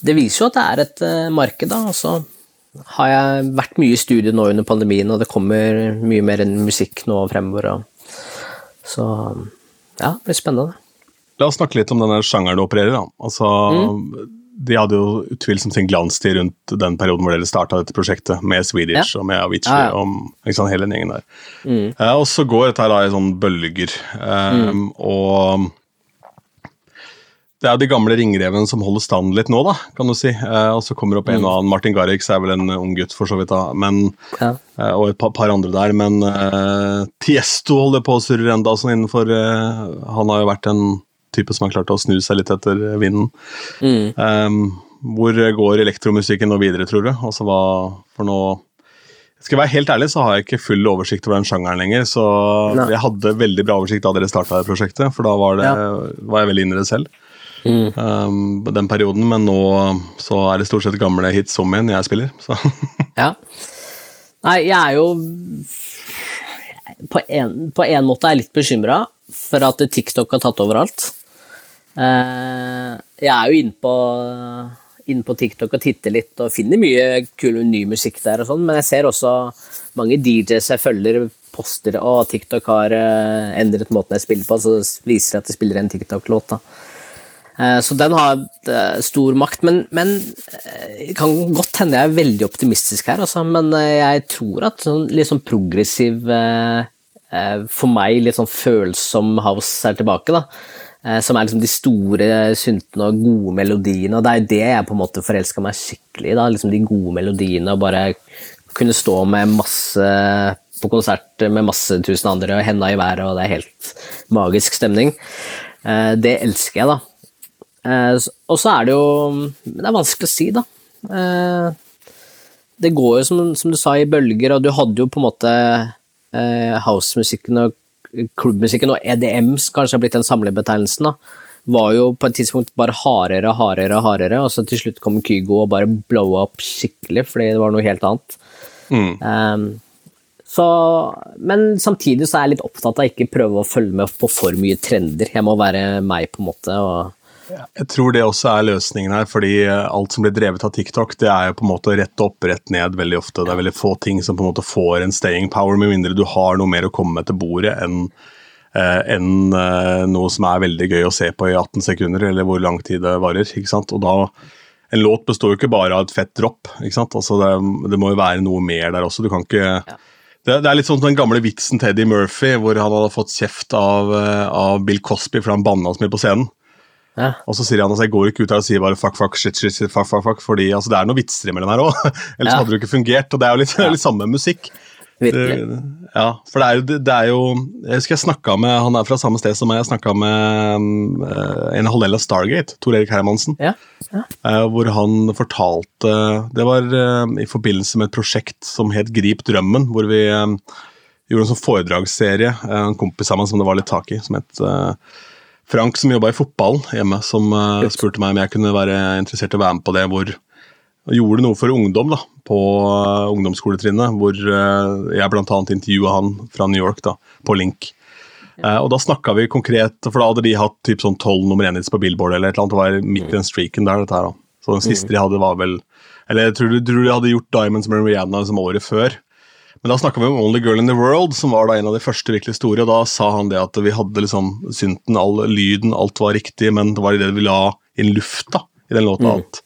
det 0.02 0.16
viser 0.18 0.44
jo 0.46 0.50
at 0.52 0.58
det 0.58 0.66
er 0.72 0.84
et 0.86 1.02
eh, 1.06 1.30
marked, 1.34 1.70
da. 1.72 1.80
Og 1.90 1.96
så 1.98 2.16
har 2.96 3.10
jeg 3.12 3.50
vært 3.58 3.80
mye 3.82 3.96
i 3.96 4.00
studio 4.00 4.32
nå 4.34 4.50
under 4.54 4.64
pandemien, 4.68 5.10
og 5.12 5.20
det 5.22 5.28
kommer 5.32 5.96
mye 6.02 6.24
mer 6.26 6.44
enn 6.46 6.60
musikk 6.66 7.04
nå 7.10 7.24
fremover. 7.32 7.72
Og 7.76 8.86
Så 8.88 9.06
ja, 10.02 10.14
det 10.18 10.24
blir 10.30 10.38
spennende. 10.38 10.78
La 11.42 11.48
oss 11.50 11.58
snakke 11.58 11.80
litt 11.80 11.92
om 11.94 12.02
denne 12.04 12.22
sjangeren 12.26 12.58
du 12.60 12.64
opererer 12.68 12.94
da. 12.94 13.02
Altså, 13.22 13.48
De 14.62 14.76
hadde 14.78 14.94
jo 14.94 15.24
utvilsomt 15.34 15.74
sin 15.74 15.88
glanstid 15.90 16.36
rundt 16.38 16.74
den 16.78 16.98
perioden 17.02 17.26
hvor 17.26 17.34
dere 17.34 17.48
starta 17.50 17.80
dette 17.82 17.96
prosjektet, 17.98 18.44
med 18.46 18.66
Swedish 18.68 19.16
Ja. 19.16 19.22
og 19.22 19.26
med 19.26 19.40
Avicii 19.42 19.72
Ja, 19.74 19.88
ja. 19.90 19.98
og 19.98 20.30
liksom, 20.46 20.70
hele 20.70 20.86
den 20.86 20.94
gjengen 20.94 21.14
der. 21.16 21.24
Eh, 21.98 22.14
og 22.14 22.28
så 22.30 22.46
går 22.46 22.68
dette 22.70 22.84
her 22.86 22.94
da 22.94 23.00
i 23.08 23.14
sånne 23.14 23.40
bølger. 23.42 23.96
Eh, 24.22 24.84
Og 25.02 25.72
det 27.62 27.70
er 27.70 27.78
de 27.78 27.88
gamle 27.92 28.16
ringrevene 28.18 28.66
som 28.70 28.82
holder 28.82 29.04
stand 29.06 29.36
litt 29.38 29.50
nå, 29.54 29.60
da, 29.68 29.76
kan 29.98 30.10
du 30.10 30.16
si. 30.18 30.32
Eh, 30.34 30.70
og 30.74 30.82
så 30.82 30.96
kommer 30.98 31.18
det 31.18 31.22
opp 31.22 31.30
en 31.30 31.44
og 31.46 31.52
annen. 31.52 31.70
Martin 31.70 31.94
Garrix 31.94 32.30
er 32.34 32.42
vel 32.42 32.56
en 32.56 32.74
ung 32.74 32.96
gutt, 32.98 33.14
for 33.14 33.30
så 33.30 33.38
vidt, 33.38 33.52
da. 33.54 33.68
Men, 33.78 34.16
Ja. 34.40 34.56
eh, 34.80 34.94
og 34.96 35.10
et 35.12 35.20
par, 35.22 35.30
par 35.38 35.54
andre 35.54 35.70
der. 35.72 35.94
Men 35.94 36.24
eh, 36.26 37.06
Tiesto 37.22 37.78
holder 37.78 38.02
på 38.02 38.18
å 38.18 38.24
surre 38.24 38.50
enda 38.56 38.74
sånn 38.74 38.96
innenfor 38.96 39.30
eh, 39.30 39.84
Han 40.18 40.34
har 40.34 40.42
jo 40.42 40.50
vært 40.50 40.72
en 40.74 40.82
type 41.38 41.54
som 41.54 41.68
har 41.68 41.76
klart 41.78 41.94
å 41.94 42.00
snu 42.02 42.18
seg 42.20 42.42
litt 42.42 42.50
etter 42.50 42.98
vinden. 43.00 43.30
Mm. 43.80 44.18
Um, 44.18 44.58
hvor 45.16 45.38
går 45.38 45.86
elektromusikken 45.86 46.50
nå 46.50 46.58
videre, 46.62 46.90
tror 46.90 47.06
du? 47.06 47.14
Altså 47.14 47.46
hva 47.48 47.62
For 48.18 48.28
nå 48.28 48.36
Skal 49.42 49.56
jeg 49.56 49.62
være 49.64 49.74
helt 49.78 49.90
ærlig, 49.90 50.10
så 50.14 50.26
har 50.26 50.36
jeg 50.36 50.46
ikke 50.46 50.62
full 50.62 50.86
oversikt 50.92 51.26
over 51.30 51.40
den 51.40 51.48
sjangeren 51.50 51.80
lenger. 51.82 52.04
Så 52.10 52.26
Nei. 52.78 52.90
jeg 52.94 53.02
hadde 53.06 53.38
veldig 53.38 53.66
bra 53.70 53.80
oversikt 53.82 54.04
da 54.06 54.12
dere 54.18 54.30
starta 54.30 54.66
prosjektet, 54.68 55.14
for 55.16 55.26
da 55.26 55.34
var, 55.40 55.58
det, 55.62 55.72
var 56.30 56.44
jeg 56.44 56.52
veldig 56.52 56.66
inne 56.68 56.78
i 56.78 56.82
det 56.82 56.90
selv. 56.90 57.21
Mm. 57.66 57.92
Um, 57.96 58.64
den 58.74 58.88
perioden, 58.90 59.28
men 59.30 59.46
nå 59.46 59.60
så 60.22 60.40
er 60.52 60.62
det 60.62 60.70
stort 60.70 60.88
sett 60.88 60.98
gamle 61.02 61.30
hits 61.34 61.60
om 61.62 61.74
igjen 61.74 61.94
jeg 61.94 62.10
spiller. 62.10 62.34
Så. 62.42 62.58
Ja. 63.22 63.36
Nei, 64.42 64.58
jeg 64.66 64.74
er 64.74 64.96
jo 64.98 65.10
På 67.12 67.20
en, 67.28 67.68
på 67.76 67.86
en 67.86 68.08
måte 68.08 68.26
er 68.26 68.34
jeg 68.34 68.40
litt 68.40 68.56
bekymra 68.56 69.04
for 69.32 69.64
at 69.68 69.84
TikTok 69.94 70.32
har 70.34 70.42
tatt 70.44 70.62
overalt. 70.64 71.12
Uh, 71.96 72.98
jeg 73.22 73.32
er 73.32 73.52
jo 73.52 73.60
inne 73.62 73.76
på, 73.84 73.94
inn 75.12 75.22
på 75.28 75.36
TikTok 75.40 75.76
og 75.76 75.84
titter 75.84 76.14
litt 76.16 76.44
og 76.44 76.52
finner 76.56 76.80
mye 76.82 77.22
kul 77.40 77.62
ny 77.68 77.84
musikk 77.90 78.20
der 78.24 78.44
og 78.44 78.50
sånn, 78.50 78.66
men 78.68 78.80
jeg 78.80 78.88
ser 78.90 79.08
også 79.08 79.34
mange 80.00 80.20
DJs 80.24 80.72
jeg 80.74 80.84
følger 80.84 81.30
poster 81.52 81.98
og 82.00 82.30
TikTok 82.32 82.68
har 82.72 82.96
uh, 82.96 83.52
endret 83.60 83.92
måten 83.94 84.18
jeg 84.18 84.26
spiller 84.26 84.48
på, 84.48 84.60
så 84.64 84.80
viser 85.08 85.38
det 85.38 85.44
at 85.44 85.52
jeg 85.52 85.60
spiller 85.60 85.82
en 85.82 85.92
TikTok-låt. 85.92 86.56
da. 86.56 86.60
Eh, 87.60 87.80
Så 87.84 87.96
den 88.00 88.14
har 88.16 88.40
eh, 88.68 89.00
stor 89.04 89.36
makt, 89.38 89.64
men, 89.68 89.84
men 89.92 90.16
eh, 90.18 91.08
det 91.08 91.16
kan 91.20 91.34
godt 91.56 91.82
hende 91.82 92.00
jeg 92.00 92.10
er 92.10 92.20
veldig 92.20 92.48
optimistisk 92.48 93.12
her, 93.12 93.24
altså, 93.24 93.44
men 93.48 93.72
jeg 93.76 94.26
tror 94.32 94.70
at 94.70 94.86
sånn, 94.86 95.10
litt 95.12 95.30
sånn 95.30 95.44
progressiv 95.46 96.24
For 97.72 97.88
meg 97.88 98.18
litt 98.26 98.36
sånn 98.36 98.50
følsom 98.50 99.38
house 99.40 99.88
er 99.88 99.96
tilbake, 99.96 100.34
da. 100.36 100.42
Som 101.24 101.38
er 101.40 101.46
liksom 101.48 101.62
de 101.64 101.70
store 101.72 102.26
syntene 102.60 103.06
og 103.08 103.22
gode 103.24 103.54
melodiene, 103.56 104.18
og 104.18 104.26
det 104.26 104.34
er 104.34 104.50
det 104.50 104.60
jeg 104.60 104.88
på 104.90 104.94
en 104.94 105.00
måte 105.00 105.24
forelska 105.24 105.64
meg 105.64 105.78
skikkelig 105.80 106.34
i. 106.34 106.36
liksom 106.36 106.74
De 106.74 106.82
gode 106.84 107.16
melodiene 107.16 107.72
og 107.72 107.80
bare 107.86 108.04
kunne 108.76 108.94
stå 108.94 109.16
med 109.32 109.56
masse 109.56 110.12
på 110.82 110.92
konsert 110.92 111.48
med 111.48 111.70
masse 111.70 112.02
tusen 112.04 112.34
andre 112.34 112.60
og 112.60 112.68
henda 112.68 112.92
i 112.92 113.00
været, 113.00 113.24
og 113.24 113.40
det 113.40 113.46
er 113.46 113.56
helt 113.56 113.94
magisk 114.36 114.76
stemning. 114.76 115.16
Det 115.82 116.36
elsker 116.44 116.84
jeg, 116.84 116.92
da. 116.92 117.00
Eh, 117.86 118.18
Og 118.52 118.60
så 118.62 118.70
er 118.76 118.86
det 118.86 118.94
jo 118.94 119.06
Det 119.66 119.86
er 119.88 119.96
vanskelig 119.96 120.28
å 120.28 120.32
si, 120.32 120.50
da. 120.54 120.64
Eh, 121.10 121.72
Det 122.82 122.92
går 122.98 123.20
jo, 123.20 123.24
som, 123.26 123.40
som 123.58 123.74
du 123.74 123.78
sa, 123.78 123.96
i 123.98 124.06
bølger, 124.10 124.56
og 124.56 124.64
du 124.66 124.72
hadde 124.74 125.02
jo 125.04 125.08
på 125.10 125.22
en 125.22 125.28
måte 125.28 125.52
eh, 126.34 126.78
housemusikken 126.86 127.60
og 127.62 127.76
klubbmusikken, 128.42 128.92
og 128.92 129.06
EDM 129.06 129.54
kanskje 129.72 129.96
har 129.96 130.02
blitt 130.04 130.18
den 130.18 130.26
samlebetegnelsen, 130.28 131.12
da. 131.12 131.38
Var 131.72 131.92
jo 131.94 132.08
på 132.18 132.28
et 132.28 132.40
tidspunkt 132.40 132.72
bare 132.76 132.96
hardere 133.04 133.52
og 133.52 133.60
hardere 133.60 134.00
og 134.00 134.08
hardere, 134.08 134.40
og 134.42 134.50
så 134.50 134.66
til 134.66 134.82
slutt 134.82 135.00
kom 135.04 135.20
Kygo 135.22 135.62
og 135.62 135.70
bare 135.72 135.86
blowa 135.88 136.48
opp 136.48 136.58
skikkelig, 136.66 137.24
fordi 137.30 137.52
det 137.54 137.62
var 137.62 137.72
noe 137.76 137.86
helt 137.86 138.04
annet. 138.10 138.38
Mm. 138.90 139.14
Um, 139.22 139.68
så, 140.52 140.66
men 141.38 141.78
samtidig 141.80 142.28
så 142.28 142.40
er 142.40 142.48
jeg 142.48 142.56
litt 142.56 142.66
opptatt 142.66 142.98
av 143.00 143.08
ikke 143.08 143.30
prøve 143.32 143.62
å 143.62 143.68
følge 143.68 143.94
med 144.02 144.12
på 144.20 144.28
for 144.28 144.58
mye 144.58 144.76
trender. 144.82 145.30
Jeg 145.32 145.46
må 145.48 145.54
være 145.62 146.02
meg, 146.04 146.32
på 146.34 146.42
en 146.42 146.50
måte. 146.50 146.76
Og, 146.82 147.14
Jeg 147.52 147.88
tror 147.92 148.14
det 148.16 148.24
også 148.26 148.50
er 148.52 148.68
løsningen 148.68 149.14
her, 149.16 149.28
fordi 149.30 149.54
eh, 149.64 149.86
alt 149.90 150.16
som 150.16 150.26
blir 150.26 150.34
drevet 150.36 150.64
av 150.68 150.74
TikTok, 150.76 151.16
det 151.22 151.30
er 151.32 151.50
jo 151.50 151.58
på 151.60 151.66
en 151.66 151.72
måte 151.72 151.96
rett 151.98 152.24
opp, 152.24 152.38
rett 152.48 152.74
ned 152.74 152.98
veldig 153.00 153.20
ofte. 153.20 153.46
Det 153.46 153.54
er 153.54 153.60
veldig 153.62 153.76
få 153.76 153.96
ting 154.04 154.22
som 154.26 154.38
på 154.38 154.46
en 154.46 154.52
måte 154.52 154.66
får 154.66 155.06
en 155.06 155.16
staying 155.16 155.50
power, 155.54 155.80
med 155.80 155.94
mindre 155.94 156.16
du 156.18 156.24
har 156.28 156.60
noe 156.60 156.70
mer 156.72 156.88
å 156.88 156.94
komme 156.94 157.20
med 157.20 157.30
til 157.30 157.40
bordet 157.42 157.76
enn 157.84 158.06
eh, 158.78 159.02
enn 159.18 159.52
eh, 159.58 160.06
noe 160.10 160.32
som 160.32 160.48
er 160.48 160.64
veldig 160.66 160.90
gøy 160.94 161.08
å 161.08 161.14
se 161.16 161.32
på 161.36 161.50
i 161.52 161.58
18 161.58 161.88
sekunder, 161.90 162.30
eller 162.30 162.48
hvor 162.48 162.62
lang 162.64 162.80
tid 162.86 163.04
det 163.04 163.18
varer. 163.24 163.48
ikke 163.48 163.74
sant? 163.74 163.92
Og 163.96 164.04
da, 164.04 164.16
En 164.92 165.00
låt 165.00 165.26
består 165.26 165.54
jo 165.54 165.60
ikke 165.60 165.72
bare 165.72 165.96
av 165.96 166.08
et 166.08 166.16
fett 166.16 166.34
dropp. 166.36 166.68
ikke 166.84 166.98
sant? 166.98 167.14
Altså 167.16 167.40
det, 167.40 167.52
det 167.92 168.00
må 168.00 168.12
jo 168.12 168.20
være 168.20 168.44
noe 168.44 168.60
mer 168.64 168.92
der 168.92 169.06
også. 169.08 169.24
Du 169.24 169.30
kan 169.32 169.46
ikke 169.48 169.84
det, 170.42 170.56
det 170.64 170.68
er 170.68 170.74
litt 170.76 170.88
sånn 170.90 171.00
den 171.04 171.16
gamle 171.16 171.40
vitsen 171.40 171.80
til 171.80 171.92
Eddie 171.94 172.10
Murphy, 172.10 172.56
hvor 172.58 172.76
han 172.76 172.92
hadde 172.92 173.14
fått 173.14 173.32
kjeft 173.32 173.76
av, 173.78 174.10
av 174.12 174.82
Bill 174.84 175.00
Cosby 175.06 175.38
for 175.38 175.54
han 175.54 175.64
banna 175.64 175.94
så 175.94 176.02
mye 176.02 176.12
på 176.12 176.20
scenen. 176.20 176.50
Ja, 177.20 177.34
Og 177.50 177.58
så 177.58 177.66
sier 177.68 177.82
han 177.84 177.92
altså, 177.92 178.06
jeg 178.08 178.14
går 178.14 178.30
ikke 178.32 178.46
ut 178.46 178.54
her 178.54 178.62
og 178.62 178.68
sier 178.68 178.80
bare 178.84 178.96
fuck, 179.00 179.18
fuck, 179.20 179.36
shit, 179.36 179.58
shit, 179.60 179.74
shit 179.76 179.92
fuck, 179.92 180.08
fuck, 180.08 180.24
fuck, 180.24 180.40
fordi 180.46 180.70
altså, 180.72 180.94
det 180.94 181.00
er 181.02 181.10
noen 181.10 181.20
vitser 181.20 181.52
imellom 181.52 181.72
her 181.74 181.84
òg. 181.84 181.98
Ellers 182.40 182.54
Ja. 182.54 182.62
hadde 182.62 182.72
det 182.72 182.78
jo 182.78 182.82
ikke 182.86 182.96
fungert. 182.96 183.34
Og 183.36 183.42
det 183.42 183.48
er 183.50 183.58
jo 183.58 183.62
litt, 183.66 183.74
litt 183.98 184.04
samme 184.04 184.28
musikk. 184.32 184.72
virkelig. 185.22 185.82
Ja, 186.16 186.40
for 186.50 186.60
det 186.64 186.68
er 186.68 186.78
jo, 186.80 186.84
det, 186.92 187.14
er 187.14 187.28
jo 187.30 187.42
Jeg 187.86 188.00
husker 188.02 188.16
jeg 188.16 188.22
snakka 188.24 188.56
med 188.60 188.72
Han 188.84 188.96
er 189.00 189.06
fra 189.08 189.16
samme 189.22 189.38
sted 189.40 189.54
som 189.56 189.70
meg. 189.70 189.78
Jeg 189.80 189.92
snakka 189.92 190.16
med 190.18 190.88
uh, 191.22 191.68
en 191.78 191.90
halvdel 191.92 192.18
av 192.18 192.24
Stargate, 192.24 192.76
Tor 192.84 192.98
Erik 192.98 193.12
Hermansen. 193.14 193.56
Ja, 193.62 193.76
ja. 194.10 194.24
Uh, 194.44 194.66
hvor 194.74 194.90
han 194.92 195.30
fortalte 195.38 196.16
Det 196.58 196.66
var 196.68 196.88
uh, 196.90 197.28
i 197.40 197.46
forbindelse 197.48 198.02
med 198.02 198.10
et 198.10 198.16
prosjekt 198.18 198.60
som 198.68 198.92
het 198.96 199.12
Grip 199.16 199.44
drømmen, 199.48 199.86
hvor 199.94 200.10
vi 200.10 200.24
gjorde 200.26 201.44
en 201.46 201.52
sånn 201.54 201.62
foredragsserie, 201.64 202.56
en 202.68 202.98
kompis 203.00 203.30
av 203.32 203.40
meg 203.40 203.48
som 203.48 203.62
det 203.62 203.68
var 203.70 203.78
litt 203.80 203.88
tak 203.88 204.10
i, 204.12 204.18
som 204.20 204.36
het 204.36 204.64
Frank, 205.72 205.96
som 205.98 206.12
jobba 206.12 206.32
i 206.32 206.36
fotballen 206.36 206.84
hjemme, 206.92 207.22
som 207.24 207.52
uh, 207.56 207.88
spurte 207.94 208.20
meg 208.20 208.34
om 208.34 208.42
jeg 208.42 208.52
kunne 208.58 208.74
være 208.76 208.96
interessert 209.22 209.56
i 209.56 209.60
å 209.60 209.62
være 209.64 209.78
med 209.78 209.86
på 209.88 209.96
det, 209.96 210.08
hvor 210.12 210.34
gjorde 211.10 211.46
noe 211.46 211.58
for 211.58 211.74
ungdom 211.74 212.12
da, 212.14 212.20
på 212.48 212.60
eh, 212.86 213.32
ungdomsskoletrinnet, 213.34 214.18
hvor 214.20 214.38
eh, 214.38 215.18
jeg 215.18 215.34
bl.a. 215.34 215.44
intervjua 215.48 216.14
han 216.18 216.30
fra 216.54 216.68
New 216.70 216.82
York 216.82 217.02
da, 217.06 217.16
på 217.48 217.56
Link. 217.58 217.90
Eh, 218.62 218.78
og 218.78 218.92
da 218.94 219.00
snakka 219.02 219.34
vi 219.38 219.48
konkret, 219.52 219.98
for 220.06 220.22
da 220.22 220.30
hadde 220.30 220.46
de 220.46 220.54
hatt 220.60 220.78
typ 220.88 221.02
sånn 221.02 221.18
tolv 221.22 221.48
nummer 221.50 221.68
én-hits 221.68 221.90
på 221.92 222.00
Billboard, 222.02 222.38
eller 222.38 222.52
et 222.52 222.60
eller 222.60 222.68
annet, 222.68 222.76
det 222.76 222.82
var 222.82 223.14
midt 223.18 223.32
i 223.32 223.38
den 223.40 223.48
streaken 223.48 223.90
der, 223.90 224.04
dette 224.04 224.18
her 224.18 224.30
da. 224.30 224.36
Så 224.62 224.76
den 224.76 224.86
siste 224.86 225.10
de 225.10 225.18
hadde 225.18 225.40
var 225.42 225.56
vel 225.58 225.80
Eller 226.30 226.52
jeg 226.52 226.54
tror, 226.60 226.74
tror 226.86 227.00
de 227.02 227.10
hadde 227.10 227.32
gjort 227.32 227.56
Diamonds 227.56 227.88
med 227.90 228.04
Rihanna 228.06 228.44
som 228.46 228.60
året 228.62 228.86
før. 228.86 229.16
Men 229.82 229.90
da 229.90 229.98
snakka 229.98 230.22
vi 230.22 230.28
om 230.30 230.38
Only 230.38 230.60
Girl 230.62 230.80
in 230.80 230.90
the 230.90 230.94
World, 230.94 231.34
som 231.34 231.56
var 231.56 231.66
da 231.68 231.80
en 231.80 231.90
av 231.90 231.96
de 231.98 232.04
første 232.04 232.34
virkelig 232.34 232.60
store. 232.60 232.84
Og 232.84 232.90
da 232.92 233.00
sa 233.10 233.32
han 233.34 233.50
det 233.50 233.58
at 233.58 233.80
vi 233.82 233.94
hadde 233.96 234.22
liksom 234.22 234.54
synten, 234.70 235.18
all 235.18 235.42
lyden, 235.50 235.96
alt 235.98 236.22
var 236.22 236.38
riktig, 236.38 236.70
men 236.78 236.94
det 236.94 237.02
var 237.02 237.18
det 237.18 237.32
vi 237.34 237.48
la 237.48 237.74
inn 237.98 238.14
lufta 238.14 238.62
i 238.92 238.98
den 238.98 239.08
låta 239.08 239.40
at, 239.40 239.62